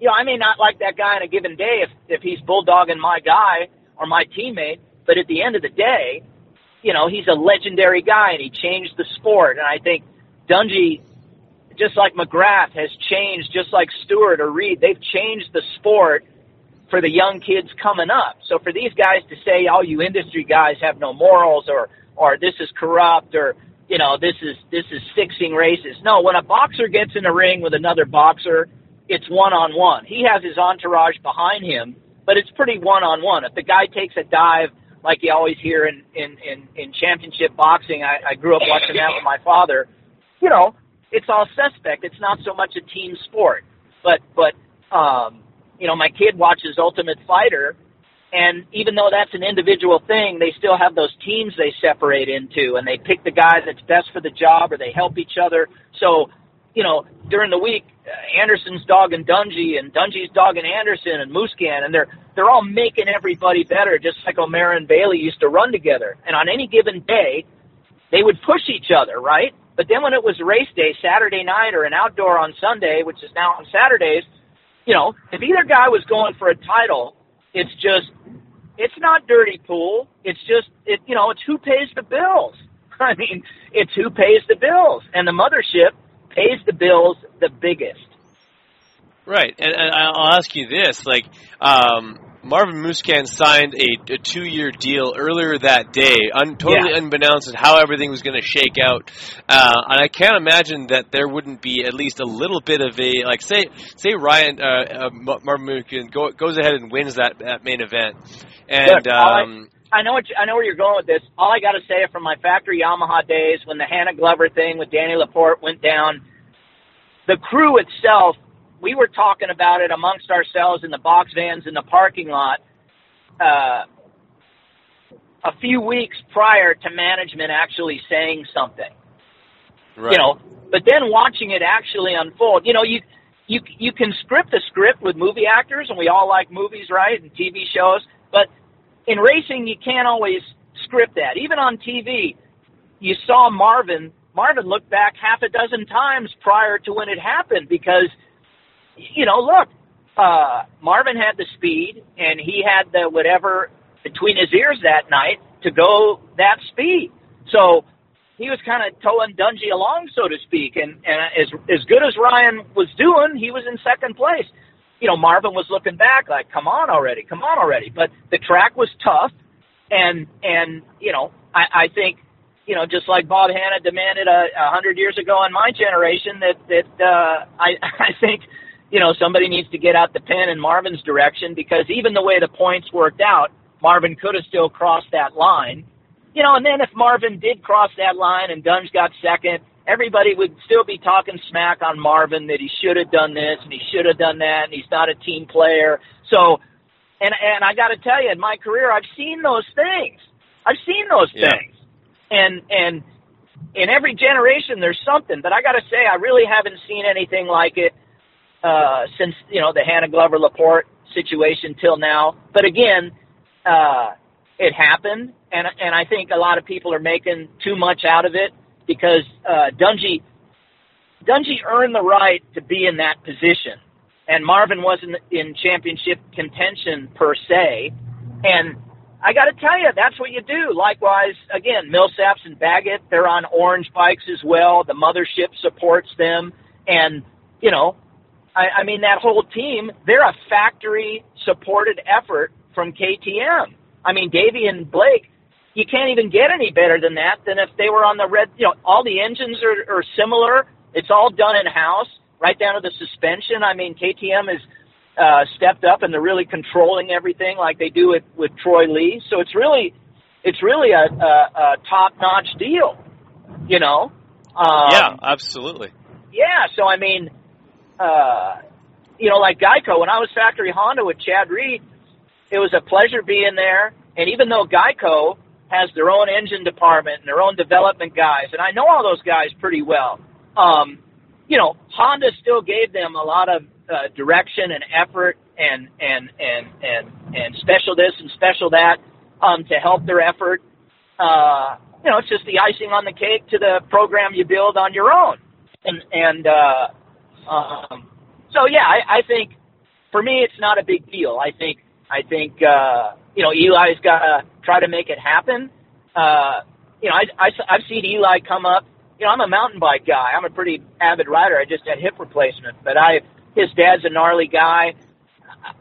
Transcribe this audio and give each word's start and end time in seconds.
you 0.00 0.08
know, 0.08 0.14
I 0.14 0.24
may 0.24 0.36
not 0.36 0.58
like 0.58 0.80
that 0.80 0.96
guy 0.96 1.16
on 1.16 1.22
a 1.22 1.28
given 1.28 1.56
day 1.56 1.84
if 1.84 1.90
if 2.08 2.22
he's 2.22 2.40
bulldogging 2.40 2.98
my 2.98 3.20
guy 3.20 3.68
or 3.96 4.06
my 4.06 4.24
teammate, 4.36 4.80
but 5.06 5.18
at 5.18 5.26
the 5.26 5.42
end 5.42 5.56
of 5.56 5.62
the 5.62 5.68
day, 5.68 6.22
you 6.82 6.92
know, 6.92 7.08
he's 7.08 7.26
a 7.28 7.34
legendary 7.34 8.02
guy 8.02 8.32
and 8.32 8.40
he 8.40 8.50
changed 8.50 8.92
the 8.96 9.04
sport. 9.16 9.58
And 9.58 9.66
I 9.66 9.78
think 9.82 10.04
Dungey, 10.48 11.00
just 11.78 11.96
like 11.96 12.14
McGrath, 12.14 12.72
has 12.72 12.90
changed, 13.08 13.50
just 13.52 13.72
like 13.72 13.88
Stewart 14.04 14.40
or 14.40 14.50
Reed, 14.50 14.80
they've 14.80 15.00
changed 15.00 15.50
the 15.52 15.62
sport 15.76 16.24
for 16.90 17.00
the 17.00 17.10
young 17.10 17.40
kids 17.40 17.68
coming 17.82 18.10
up. 18.10 18.38
So 18.48 18.58
for 18.58 18.72
these 18.72 18.92
guys 18.92 19.22
to 19.30 19.36
say, 19.44 19.66
"Oh, 19.70 19.82
you 19.82 20.02
industry 20.02 20.44
guys 20.44 20.76
have 20.80 20.98
no 20.98 21.12
morals," 21.12 21.68
or 21.68 21.88
or 22.14 22.38
this 22.38 22.54
is 22.60 22.70
corrupt, 22.78 23.34
or 23.34 23.56
you 23.88 23.98
know, 23.98 24.16
this 24.20 24.36
is 24.42 24.56
this 24.70 24.84
is 24.92 25.02
fixing 25.14 25.54
races. 25.54 25.96
No, 26.02 26.22
when 26.22 26.36
a 26.36 26.42
boxer 26.42 26.88
gets 26.88 27.16
in 27.16 27.24
a 27.26 27.32
ring 27.32 27.60
with 27.60 27.74
another 27.74 28.04
boxer, 28.04 28.68
it's 29.08 29.28
one 29.28 29.52
on 29.52 29.76
one. 29.76 30.04
He 30.04 30.26
has 30.30 30.42
his 30.42 30.58
entourage 30.58 31.16
behind 31.22 31.64
him, 31.64 31.96
but 32.24 32.36
it's 32.36 32.50
pretty 32.50 32.78
one 32.78 33.02
on 33.02 33.22
one. 33.22 33.44
If 33.44 33.54
the 33.54 33.62
guy 33.62 33.86
takes 33.86 34.16
a 34.16 34.24
dive 34.24 34.70
like 35.04 35.18
you 35.22 35.32
always 35.32 35.56
hear 35.62 35.86
in 35.86 36.02
in 36.14 36.36
in, 36.38 36.68
in 36.74 36.92
championship 36.92 37.56
boxing, 37.56 38.02
I, 38.02 38.30
I 38.30 38.34
grew 38.34 38.56
up 38.56 38.62
watching 38.66 38.96
that 38.96 39.10
with 39.14 39.24
my 39.24 39.38
father. 39.44 39.88
You 40.40 40.50
know, 40.50 40.74
it's 41.12 41.26
all 41.28 41.46
suspect. 41.54 42.04
It's 42.04 42.20
not 42.20 42.38
so 42.44 42.54
much 42.54 42.74
a 42.76 42.80
team 42.80 43.16
sport, 43.24 43.64
but 44.02 44.20
but 44.34 44.54
um, 44.94 45.42
you 45.78 45.86
know, 45.86 45.96
my 45.96 46.08
kid 46.08 46.36
watches 46.36 46.76
Ultimate 46.78 47.18
Fighter, 47.26 47.76
and 48.32 48.64
even 48.72 48.94
though 48.94 49.08
that's 49.10 49.32
an 49.34 49.42
individual 49.42 50.02
thing, 50.06 50.38
they 50.38 50.52
still 50.58 50.76
have 50.76 50.94
those 50.94 51.14
teams 51.24 51.54
they 51.56 51.72
separate 51.80 52.28
into, 52.28 52.76
and 52.76 52.86
they 52.86 52.98
pick 52.98 53.22
the 53.24 53.30
guy 53.30 53.60
that's 53.64 53.80
best 53.82 54.10
for 54.12 54.20
the 54.20 54.30
job, 54.30 54.72
or 54.72 54.78
they 54.78 54.92
help 54.92 55.18
each 55.18 55.38
other. 55.40 55.68
So, 56.00 56.30
you 56.74 56.82
know, 56.82 57.06
during 57.30 57.50
the 57.50 57.58
week, 57.58 57.84
Uh, 58.06 58.40
Anderson's 58.40 58.84
dog 58.84 59.12
and 59.12 59.26
Dungey, 59.26 59.78
and 59.78 59.92
Dungey's 59.92 60.30
dog 60.32 60.56
and 60.56 60.66
Anderson 60.66 61.20
and 61.20 61.32
Musquin, 61.32 61.84
and 61.84 61.92
they're 61.92 62.08
they're 62.36 62.48
all 62.48 62.62
making 62.62 63.08
everybody 63.08 63.64
better, 63.64 63.98
just 63.98 64.18
like 64.26 64.38
O'Mara 64.38 64.76
and 64.76 64.86
Bailey 64.86 65.18
used 65.18 65.40
to 65.40 65.48
run 65.48 65.72
together. 65.72 66.16
And 66.26 66.36
on 66.36 66.48
any 66.48 66.66
given 66.66 67.00
day, 67.00 67.44
they 68.12 68.22
would 68.22 68.40
push 68.42 68.68
each 68.68 68.90
other, 68.94 69.20
right? 69.20 69.54
But 69.76 69.88
then 69.88 70.02
when 70.02 70.14
it 70.14 70.22
was 70.22 70.38
race 70.40 70.68
day, 70.76 70.94
Saturday 71.02 71.44
night, 71.44 71.74
or 71.74 71.84
an 71.84 71.92
outdoor 71.92 72.38
on 72.38 72.54
Sunday, 72.60 73.02
which 73.04 73.22
is 73.22 73.30
now 73.34 73.52
on 73.52 73.66
Saturdays, 73.72 74.24
you 74.86 74.94
know, 74.94 75.14
if 75.32 75.42
either 75.42 75.64
guy 75.64 75.88
was 75.88 76.04
going 76.04 76.34
for 76.34 76.48
a 76.48 76.56
title, 76.56 77.16
it's 77.52 77.72
just, 77.74 78.10
it's 78.78 78.94
not 78.98 79.26
dirty 79.26 79.60
pool. 79.66 80.08
It's 80.24 80.38
just, 80.46 80.68
it, 80.86 81.00
you 81.06 81.14
know, 81.14 81.30
it's 81.30 81.40
who 81.46 81.58
pays 81.58 81.88
the 81.94 82.02
bills. 82.02 82.54
I 83.00 83.14
mean, 83.14 83.42
it's 83.72 83.92
who 83.94 84.10
pays 84.10 84.42
the 84.48 84.56
bills, 84.56 85.02
and 85.12 85.26
the 85.26 85.32
mothership 85.32 85.90
pays 86.36 86.60
the 86.66 86.72
bills 86.72 87.16
the 87.40 87.48
biggest. 87.48 88.06
Right, 89.26 89.54
and, 89.58 89.72
and 89.72 89.90
I'll 89.92 90.34
ask 90.38 90.54
you 90.54 90.68
this: 90.68 91.04
like, 91.04 91.24
um, 91.60 92.18
Marvin 92.44 92.76
Musquin 92.76 93.26
signed 93.26 93.74
a, 93.74 94.12
a 94.14 94.18
two-year 94.18 94.70
deal 94.70 95.14
earlier 95.18 95.58
that 95.58 95.92
day, 95.92 96.30
un, 96.32 96.56
totally 96.56 96.90
Yeah. 96.92 96.98
unbeknownst 97.02 97.50
to 97.50 97.56
how 97.56 97.78
everything 97.80 98.08
was 98.10 98.22
going 98.22 98.40
to 98.40 98.46
shake 98.46 98.76
out. 98.80 99.10
Uh, 99.48 99.74
and 99.88 100.00
I 100.00 100.06
can't 100.06 100.36
imagine 100.36 100.86
that 100.88 101.10
there 101.10 101.26
wouldn't 101.26 101.60
be 101.60 101.84
at 101.84 101.92
least 101.92 102.20
a 102.20 102.24
little 102.24 102.60
bit 102.60 102.80
of 102.80 103.00
a 103.00 103.24
like, 103.24 103.42
say, 103.42 103.64
say 103.96 104.14
Ryan 104.16 104.60
uh, 104.60 105.06
uh, 105.06 105.10
Marvin 105.10 105.66
Musquin 105.66 106.12
go, 106.12 106.30
goes 106.30 106.56
ahead 106.56 106.74
and 106.74 106.92
wins 106.92 107.16
that, 107.16 107.40
that 107.40 107.64
main 107.64 107.80
event, 107.80 108.14
and 108.68 108.86
Look, 108.92 109.08
um, 109.08 109.68
I 109.92 110.02
know 110.02 110.12
what 110.12 110.28
you, 110.28 110.34
I 110.38 110.44
know 110.44 110.54
where 110.54 110.64
you're 110.64 110.74
going 110.74 110.96
with 110.96 111.06
this. 111.06 111.22
All 111.38 111.52
I 111.52 111.60
got 111.60 111.72
to 111.72 111.80
say 111.88 112.06
from 112.10 112.22
my 112.22 112.36
factory 112.36 112.82
Yamaha 112.82 113.26
days 113.26 113.60
when 113.64 113.78
the 113.78 113.84
Hannah 113.84 114.14
Glover 114.14 114.48
thing 114.48 114.78
with 114.78 114.90
Danny 114.90 115.14
Laporte 115.14 115.62
went 115.62 115.80
down, 115.82 116.22
the 117.26 117.36
crew 117.36 117.78
itself, 117.78 118.36
we 118.80 118.94
were 118.94 119.08
talking 119.08 119.48
about 119.50 119.80
it 119.80 119.90
amongst 119.90 120.30
ourselves 120.30 120.84
in 120.84 120.90
the 120.90 120.98
box 120.98 121.32
vans 121.34 121.64
in 121.66 121.74
the 121.74 121.82
parking 121.82 122.28
lot. 122.28 122.60
Uh, 123.40 123.84
a 125.44 125.56
few 125.60 125.80
weeks 125.80 126.16
prior 126.32 126.74
to 126.74 126.90
management 126.90 127.50
actually 127.50 128.00
saying 128.10 128.44
something. 128.52 128.90
Right. 129.96 130.12
You 130.12 130.18
know, 130.18 130.40
but 130.70 130.82
then 130.84 131.10
watching 131.10 131.52
it 131.52 131.62
actually 131.62 132.14
unfold, 132.14 132.66
you 132.66 132.72
know, 132.72 132.82
you 132.82 133.00
you 133.46 133.60
you 133.78 133.92
can 133.92 134.12
script 134.24 134.52
a 134.52 134.60
script 134.68 135.02
with 135.02 135.16
movie 135.16 135.46
actors, 135.46 135.86
and 135.88 135.96
we 135.96 136.08
all 136.08 136.28
like 136.28 136.50
movies, 136.50 136.88
right, 136.90 137.22
and 137.22 137.32
TV 137.34 137.62
shows. 137.72 138.00
But 138.32 138.48
in 139.06 139.18
racing, 139.18 139.66
you 139.66 139.76
can't 139.82 140.06
always 140.06 140.40
script 140.84 141.14
that. 141.14 141.36
Even 141.36 141.58
on 141.58 141.78
TV, 141.78 142.36
you 143.00 143.14
saw 143.26 143.50
Marvin. 143.50 144.12
Marvin 144.34 144.66
looked 144.66 144.90
back 144.90 145.14
half 145.20 145.42
a 145.42 145.48
dozen 145.48 145.86
times 145.86 146.30
prior 146.40 146.78
to 146.78 146.92
when 146.92 147.08
it 147.08 147.18
happened 147.18 147.68
because, 147.68 148.08
you 148.96 149.24
know, 149.24 149.40
look, 149.40 149.68
uh, 150.16 150.64
Marvin 150.82 151.16
had 151.16 151.36
the 151.36 151.46
speed 151.56 152.02
and 152.18 152.40
he 152.40 152.64
had 152.64 152.90
the 152.92 153.08
whatever 153.08 153.70
between 154.02 154.36
his 154.36 154.52
ears 154.52 154.78
that 154.82 155.10
night 155.10 155.38
to 155.62 155.70
go 155.70 156.20
that 156.36 156.58
speed. 156.70 157.12
So 157.50 157.84
he 158.38 158.50
was 158.50 158.58
kind 158.64 158.82
of 158.86 159.00
towing 159.00 159.34
Dungey 159.34 159.72
along, 159.72 160.10
so 160.14 160.28
to 160.28 160.36
speak. 160.44 160.76
And, 160.76 160.92
and 161.04 161.18
as, 161.40 161.48
as 161.68 161.84
good 161.84 162.02
as 162.06 162.16
Ryan 162.20 162.64
was 162.74 162.88
doing, 162.98 163.36
he 163.36 163.50
was 163.50 163.64
in 163.68 163.78
second 163.82 164.16
place. 164.16 164.46
You 165.00 165.08
know, 165.08 165.16
Marvin 165.16 165.52
was 165.52 165.66
looking 165.70 165.96
back 165.96 166.28
like, 166.28 166.50
come 166.50 166.66
on 166.66 166.90
already, 166.90 167.22
come 167.22 167.42
on 167.42 167.58
already. 167.58 167.90
But 167.90 168.10
the 168.30 168.38
track 168.38 168.76
was 168.76 168.88
tough. 169.02 169.32
And, 169.90 170.26
and, 170.42 170.82
you 171.00 171.12
know, 171.12 171.32
I, 171.54 171.84
I 171.84 171.88
think, 171.94 172.18
you 172.66 172.74
know, 172.74 172.86
just 172.86 173.08
like 173.08 173.28
Bob 173.28 173.50
Hannah 173.50 173.80
demanded 173.82 174.26
a, 174.26 174.46
a 174.56 174.70
hundred 174.70 174.98
years 174.98 175.16
ago 175.18 175.44
in 175.44 175.52
my 175.52 175.70
generation 175.70 176.40
that, 176.40 176.56
that, 176.68 177.04
uh, 177.04 177.46
I, 177.58 177.76
I 177.82 178.10
think, 178.20 178.42
you 178.90 179.00
know, 179.00 179.14
somebody 179.18 179.48
needs 179.48 179.68
to 179.70 179.78
get 179.78 179.94
out 179.94 180.12
the 180.12 180.20
pen 180.20 180.48
in 180.48 180.58
Marvin's 180.58 181.02
direction 181.02 181.54
because 181.54 181.84
even 181.88 182.14
the 182.14 182.22
way 182.22 182.40
the 182.40 182.48
points 182.48 182.92
worked 182.92 183.20
out, 183.20 183.52
Marvin 183.82 184.16
could 184.16 184.34
have 184.34 184.44
still 184.48 184.68
crossed 184.68 185.10
that 185.12 185.36
line. 185.36 185.84
You 186.34 186.42
know, 186.42 186.54
and 186.54 186.66
then 186.66 186.80
if 186.80 186.90
Marvin 186.94 187.38
did 187.38 187.62
cross 187.62 187.90
that 187.96 188.16
line 188.16 188.50
and 188.50 188.62
Dunge 188.62 188.92
got 188.92 189.10
second, 189.22 189.60
everybody 189.86 190.34
would 190.34 190.54
still 190.64 190.84
be 190.84 190.98
talking 190.98 191.38
smack 191.48 191.82
on 191.82 191.98
Marvin 191.98 192.46
that 192.48 192.58
he 192.60 192.68
should 192.82 192.96
have 192.96 193.10
done 193.10 193.34
this 193.34 193.58
and 193.62 193.72
he 193.72 193.80
should 193.92 194.06
have 194.06 194.18
done 194.18 194.38
that 194.38 194.64
and 194.64 194.72
he's 194.72 194.90
not 194.90 195.08
a 195.08 195.14
team 195.14 195.46
player. 195.46 196.00
So, 196.30 196.58
and 197.20 197.34
and 197.40 197.64
I 197.64 197.74
got 197.74 197.88
to 197.88 197.96
tell 197.96 198.22
you, 198.22 198.30
in 198.30 198.38
my 198.38 198.56
career, 198.62 198.90
I've 198.92 199.08
seen 199.16 199.42
those 199.42 199.64
things. 199.74 200.20
I've 200.66 200.76
seen 200.84 201.08
those 201.08 201.30
Yeah. 201.34 201.50
things, 201.50 201.76
and 202.30 202.62
and 202.70 203.02
in 203.74 203.88
every 203.88 204.14
generation 204.14 204.80
there's 204.80 205.00
something. 205.04 205.40
But 205.40 205.52
I 205.52 205.62
got 205.62 205.72
to 205.72 205.82
say, 205.90 206.06
I 206.10 206.16
really 206.16 206.44
haven't 206.44 206.78
seen 206.88 207.04
anything 207.06 207.46
like 207.46 207.78
it 207.78 207.94
uh, 208.62 209.06
since 209.18 209.34
you 209.50 209.60
know 209.60 209.72
the 209.72 209.82
Hannah 209.84 210.08
Glover 210.08 210.38
Laporte 210.38 210.86
situation 211.14 211.74
till 211.80 211.96
now. 211.96 212.36
But 212.52 212.64
again, 212.64 213.12
uh, 213.64 214.10
it 214.58 214.74
happened, 214.74 215.32
and 215.52 215.66
and 215.80 215.94
I 215.94 216.04
think 216.04 216.30
a 216.30 216.38
lot 216.38 216.58
of 216.58 216.64
people 216.64 216.92
are 216.92 217.00
making 217.00 217.48
too 217.64 217.76
much 217.76 218.04
out 218.04 218.26
of 218.26 218.34
it 218.34 218.52
because 218.86 219.22
uh, 219.48 219.70
Dungey 219.78 220.22
Dungey 221.24 221.64
earned 221.66 221.94
the 221.94 222.02
right 222.02 222.42
to 222.54 222.62
be 222.62 222.86
in 222.86 222.98
that 222.98 223.22
position, 223.24 223.80
and 224.28 224.44
Marvin 224.44 224.82
wasn't 224.82 225.16
in 225.30 225.54
championship 225.62 226.18
contention 226.34 227.08
per 227.14 227.34
se, 227.34 227.92
and. 228.44 228.76
I 229.18 229.32
got 229.32 229.46
to 229.46 229.58
tell 229.58 229.76
you, 229.78 229.88
that's 229.96 230.20
what 230.20 230.30
you 230.30 230.42
do. 230.42 230.76
Likewise, 230.76 231.34
again, 231.52 231.90
Millsaps 231.90 232.44
and 232.44 232.56
Baggett, 232.58 233.00
they're 233.10 233.26
on 233.26 233.44
orange 233.46 233.90
bikes 233.92 234.22
as 234.30 234.44
well. 234.44 234.84
The 234.84 234.92
mothership 234.92 235.48
supports 235.62 236.08
them. 236.18 236.52
And, 236.86 237.22
you 237.60 237.70
know, 237.70 237.96
I, 238.54 238.80
I 238.80 238.84
mean, 238.84 239.02
that 239.02 239.18
whole 239.18 239.42
team, 239.42 239.90
they're 240.06 240.26
a 240.26 240.34
factory 240.48 241.24
supported 241.44 242.00
effort 242.06 242.52
from 242.74 242.92
KTM. 242.92 243.74
I 244.04 244.12
mean, 244.12 244.30
Davey 244.30 244.66
and 244.66 244.90
Blake, 244.90 245.30
you 245.76 245.84
can't 245.84 246.08
even 246.08 246.30
get 246.30 246.50
any 246.50 246.70
better 246.70 246.98
than 246.98 247.16
that 247.16 247.44
than 247.44 247.58
if 247.58 247.68
they 247.76 247.90
were 247.90 248.02
on 248.02 248.16
the 248.16 248.26
red, 248.26 248.48
you 248.56 248.64
know, 248.64 248.74
all 248.82 249.04
the 249.04 249.20
engines 249.20 249.58
are, 249.62 249.98
are 249.98 250.02
similar. 250.16 250.66
It's 250.94 251.10
all 251.10 251.28
done 251.28 251.54
in 251.54 251.66
house, 251.66 252.08
right 252.40 252.58
down 252.58 252.74
to 252.74 252.80
the 252.80 252.90
suspension. 252.98 253.62
I 253.62 253.74
mean, 253.74 253.94
KTM 253.94 254.48
is 254.54 254.62
uh, 255.18 255.44
stepped 255.54 255.84
up 255.84 256.02
and 256.02 256.14
they're 256.14 256.20
really 256.20 256.46
controlling 256.46 257.10
everything 257.10 257.58
like 257.58 257.78
they 257.78 257.90
do 257.90 258.14
it 258.14 258.24
with 258.34 258.52
Troy 258.56 258.86
Lee. 258.88 259.20
So 259.28 259.40
it's 259.40 259.54
really, 259.54 259.92
it's 260.42 260.62
really 260.62 260.92
a, 260.92 261.12
a, 261.12 261.34
a 261.54 261.76
top 261.86 262.14
notch 262.18 262.48
deal, 262.58 262.96
you 263.68 263.78
know? 263.78 264.10
Um, 264.56 264.88
yeah, 264.92 265.14
absolutely. 265.22 265.92
yeah, 266.32 266.72
so 266.74 266.84
I 266.84 266.96
mean, 266.96 267.28
uh, 268.00 268.62
you 269.18 269.28
know, 269.28 269.36
like 269.36 269.58
Geico, 269.58 270.00
when 270.00 270.08
I 270.08 270.20
was 270.20 270.30
factory 270.34 270.72
Honda 270.74 271.04
with 271.04 271.18
Chad 271.18 271.50
Reed, 271.50 271.82
it 272.50 272.58
was 272.58 272.72
a 272.72 272.80
pleasure 272.80 273.20
being 273.20 273.56
there. 273.56 273.92
And 274.16 274.30
even 274.30 274.48
though 274.48 274.64
Geico 274.64 275.36
has 275.68 275.90
their 275.94 276.10
own 276.10 276.28
engine 276.28 276.64
department 276.64 277.20
and 277.20 277.28
their 277.28 277.40
own 277.40 277.56
development 277.56 278.14
guys, 278.14 278.46
and 278.52 278.60
I 278.60 278.70
know 278.70 278.86
all 278.86 279.02
those 279.02 279.22
guys 279.22 279.48
pretty 279.60 279.82
well, 279.82 280.20
um, 280.56 280.98
you 281.48 281.58
know, 281.58 281.76
Honda 281.90 282.30
still 282.40 282.62
gave 282.62 282.92
them 282.92 283.14
a 283.14 283.22
lot 283.22 283.48
of 283.48 283.62
uh, 283.88 284.08
direction 284.16 284.72
and 284.72 284.84
effort 284.92 285.36
and 285.58 285.88
and 286.00 286.30
and 286.40 286.66
and 286.82 287.34
and 287.34 287.56
special 287.56 287.94
this 287.94 288.12
and 288.18 288.30
special 288.34 288.70
that 288.70 288.96
um, 289.42 289.64
to 289.64 289.74
help 289.74 290.04
their 290.06 290.20
effort. 290.20 290.62
Uh, 291.18 291.76
you 292.04 292.10
know, 292.10 292.18
it's 292.18 292.28
just 292.28 292.44
the 292.46 292.58
icing 292.58 292.90
on 292.90 293.04
the 293.04 293.12
cake 293.12 293.46
to 293.50 293.58
the 293.58 293.80
program 293.88 294.34
you 294.34 294.44
build 294.44 294.76
on 294.76 294.92
your 294.92 295.12
own. 295.12 295.38
And 295.84 296.02
and 296.12 296.46
uh, 296.46 297.50
um, 297.50 298.08
so 298.52 298.66
yeah, 298.66 298.84
I, 298.84 299.18
I 299.18 299.22
think 299.26 299.52
for 300.10 300.22
me 300.22 300.42
it's 300.42 300.58
not 300.60 300.78
a 300.78 300.84
big 300.84 301.10
deal. 301.10 301.38
I 301.40 301.56
think 301.56 301.78
I 302.10 302.22
think 302.28 302.60
uh, 302.62 303.12
you 303.34 303.42
know 303.42 303.50
Eli's 303.50 304.00
got 304.02 304.18
to 304.18 304.44
try 304.66 304.80
to 304.80 304.88
make 304.88 305.08
it 305.08 305.18
happen. 305.18 305.70
Uh, 306.14 306.60
you 307.02 307.08
know, 307.08 307.14
I, 307.16 307.24
I 307.38 307.48
I've 307.70 307.84
seen 307.88 308.04
Eli 308.04 308.40
come 308.40 308.66
up. 308.66 308.84
You 309.18 309.24
know, 309.24 309.32
I'm 309.32 309.40
a 309.40 309.48
mountain 309.48 309.80
bike 309.80 310.04
guy. 310.06 310.28
I'm 310.36 310.44
a 310.44 310.50
pretty 310.50 310.82
avid 311.00 311.28
rider. 311.28 311.56
I 311.56 311.64
just 311.64 311.86
had 311.88 311.98
hip 311.98 312.18
replacement, 312.18 312.76
but 312.84 312.96
I 312.98 313.20
his 313.54 313.70
dad's 313.76 314.04
a 314.04 314.10
gnarly 314.10 314.48
guy. 314.48 314.94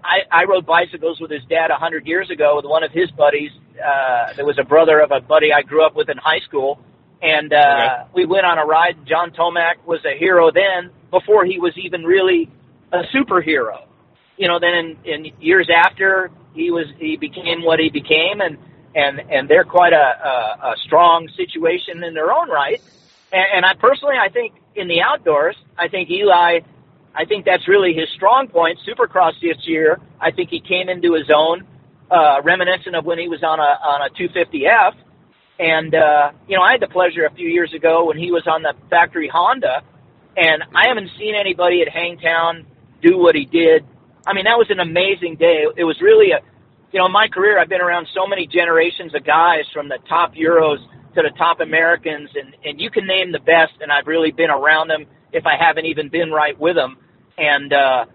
I, 0.03 0.17
I 0.31 0.45
rode 0.45 0.65
bicycles 0.65 1.19
with 1.19 1.31
his 1.31 1.43
dad 1.49 1.69
a 1.69 1.75
hundred 1.75 2.07
years 2.07 2.29
ago 2.31 2.55
with 2.55 2.65
one 2.65 2.83
of 2.83 2.91
his 2.91 3.11
buddies. 3.11 3.51
Uh, 3.75 4.33
that 4.37 4.45
was 4.45 4.57
a 4.57 4.63
brother 4.63 4.99
of 5.01 5.11
a 5.11 5.19
buddy 5.19 5.51
I 5.51 5.61
grew 5.61 5.85
up 5.85 5.95
with 5.95 6.09
in 6.09 6.17
high 6.17 6.39
school, 6.47 6.79
and 7.21 7.51
uh, 7.53 7.57
Okay. 7.57 8.11
we 8.15 8.25
went 8.25 8.45
on 8.45 8.57
a 8.57 8.65
ride. 8.65 8.95
John 9.05 9.31
Tomac 9.31 9.75
was 9.85 9.99
a 10.05 10.17
hero 10.17 10.49
then, 10.51 10.91
before 11.11 11.43
he 11.45 11.59
was 11.59 11.73
even 11.77 12.03
really 12.03 12.49
a 12.93 13.01
superhero. 13.13 13.83
You 14.37 14.47
know, 14.47 14.59
then 14.59 14.73
in, 15.03 15.25
in 15.25 15.31
years 15.41 15.69
after 15.69 16.31
he 16.53 16.71
was, 16.71 16.85
he 16.97 17.17
became 17.17 17.63
what 17.63 17.79
he 17.79 17.89
became, 17.89 18.39
and 18.39 18.57
and 18.95 19.19
and 19.29 19.49
they're 19.49 19.65
quite 19.65 19.93
a, 19.93 19.97
a, 19.97 20.69
a 20.71 20.75
strong 20.85 21.27
situation 21.35 22.03
in 22.03 22.13
their 22.13 22.31
own 22.31 22.49
right. 22.49 22.81
And, 23.31 23.45
and 23.57 23.65
I 23.65 23.73
personally, 23.75 24.15
I 24.19 24.29
think 24.29 24.55
in 24.75 24.87
the 24.87 25.01
outdoors, 25.01 25.55
I 25.77 25.87
think 25.89 26.09
Eli 26.09 26.61
I 27.15 27.25
think 27.25 27.45
that's 27.45 27.67
really 27.67 27.93
his 27.93 28.09
strong 28.13 28.47
point. 28.47 28.77
Supercross 28.85 29.33
this 29.41 29.57
year, 29.65 29.99
I 30.19 30.31
think 30.31 30.49
he 30.49 30.59
came 30.59 30.89
into 30.89 31.13
his 31.13 31.31
own, 31.33 31.65
uh, 32.11 32.41
reminiscent 32.43 32.93
of 32.95 33.05
when 33.05 33.17
he 33.17 33.29
was 33.29 33.41
on 33.41 33.59
a 33.59 33.63
on 33.63 34.01
a 34.01 34.09
250F. 34.13 34.95
And 35.57 35.95
uh, 35.95 36.31
you 36.47 36.57
know, 36.57 36.63
I 36.63 36.73
had 36.73 36.81
the 36.81 36.87
pleasure 36.87 37.25
a 37.25 37.33
few 37.33 37.47
years 37.47 37.73
ago 37.73 38.05
when 38.05 38.17
he 38.17 38.31
was 38.31 38.45
on 38.47 38.63
the 38.63 38.73
factory 38.89 39.29
Honda, 39.29 39.81
and 40.35 40.63
I 40.75 40.89
haven't 40.89 41.09
seen 41.17 41.35
anybody 41.35 41.81
at 41.81 41.87
Hangtown 41.87 42.65
do 43.01 43.17
what 43.17 43.35
he 43.35 43.45
did. 43.45 43.85
I 44.27 44.33
mean, 44.33 44.43
that 44.43 44.57
was 44.57 44.67
an 44.69 44.81
amazing 44.81 45.37
day. 45.37 45.65
It 45.77 45.85
was 45.85 46.01
really 46.01 46.31
a, 46.31 46.39
you 46.95 47.01
know, 47.01 47.07
in 47.07 47.11
my 47.11 47.27
career, 47.27 47.59
I've 47.59 47.67
been 47.67 47.81
around 47.81 48.07
so 48.15 48.25
many 48.25 48.47
generations 48.47 49.13
of 49.13 49.25
guys 49.25 49.65
from 49.73 49.89
the 49.89 49.97
top 50.07 50.33
Euros 50.33 50.77
to 51.15 51.21
the 51.21 51.31
top 51.37 51.59
Americans, 51.59 52.29
and 52.33 52.55
and 52.63 52.79
you 52.79 52.89
can 52.89 53.05
name 53.05 53.33
the 53.33 53.39
best, 53.39 53.73
and 53.81 53.91
I've 53.91 54.07
really 54.07 54.31
been 54.31 54.49
around 54.49 54.87
them 54.87 55.05
if 55.33 55.45
I 55.45 55.57
haven't 55.59 55.87
even 55.87 56.07
been 56.07 56.31
right 56.31 56.57
with 56.57 56.77
them. 56.77 56.95
And 57.37 57.73
uh, 57.73 58.05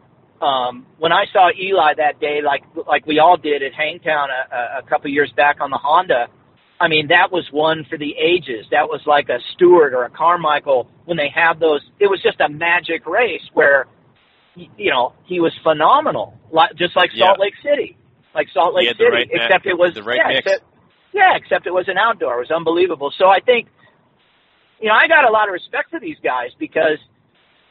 um, 0.43 0.87
when 0.97 1.13
I 1.13 1.27
saw 1.31 1.51
Eli 1.53 1.93
that 1.99 2.21
day, 2.21 2.41
like 2.43 2.63
like 2.87 3.05
we 3.05 3.19
all 3.19 3.37
did 3.37 3.63
at 3.63 3.75
Hangtown 3.75 4.29
a, 4.31 4.79
a, 4.79 4.83
couple 4.89 5.11
years 5.11 5.31
back 5.37 5.59
on 5.61 5.69
the 5.69 5.77
Honda, 5.77 6.29
I 6.81 6.89
mean 6.89 7.09
that 7.09 7.31
was 7.31 7.47
one 7.53 7.85
for 7.91 7.99
the 7.99 8.15
ages. 8.17 8.65
That 8.71 8.89
was 8.89 9.03
like 9.05 9.29
a 9.29 9.41
Stewart 9.53 9.93
or 9.93 10.05
a 10.05 10.11
Carmichael 10.11 10.89
when 11.05 11.19
they 11.19 11.29
have 11.35 11.61
those. 11.61 11.83
It 11.99 12.07
was 12.07 12.23
just 12.23 12.41
a 12.41 12.49
magic 12.49 13.07
race 13.07 13.45
where, 13.53 13.89
you 14.57 14.91
know, 14.91 15.13
he 15.27 15.39
was 15.39 15.53
phenomenal, 15.63 16.39
like, 16.51 16.75
just 16.77 16.97
like 16.97 17.11
Yeah. 17.13 17.27
Salt 17.27 17.41
Lake 17.41 17.55
City, 17.63 17.99
like 18.35 18.49
Salt 18.53 18.75
Lake 18.75 18.89
City, 18.89 19.05
right 19.05 19.29
except 19.31 19.67
it 19.67 19.77
was 19.77 19.99
right 20.05 20.17
yeah, 20.17 20.39
except, 20.39 20.65
yeah, 21.13 21.37
except 21.37 21.67
it 21.67 21.75
was 21.75 21.89
an 21.89 21.99
outdoor. 21.99 22.37
It 22.37 22.49
was 22.49 22.51
unbelievable. 22.51 23.13
So 23.19 23.27
I 23.27 23.41
think, 23.41 23.69
you 24.81 24.89
know, 24.89 24.95
I 24.95 25.09
got 25.09 25.29
a 25.29 25.33
lot 25.33 25.49
of 25.49 25.53
respect 25.53 25.91
for 25.91 26.01
these 26.01 26.17
guys 26.23 26.51
because 26.59 26.99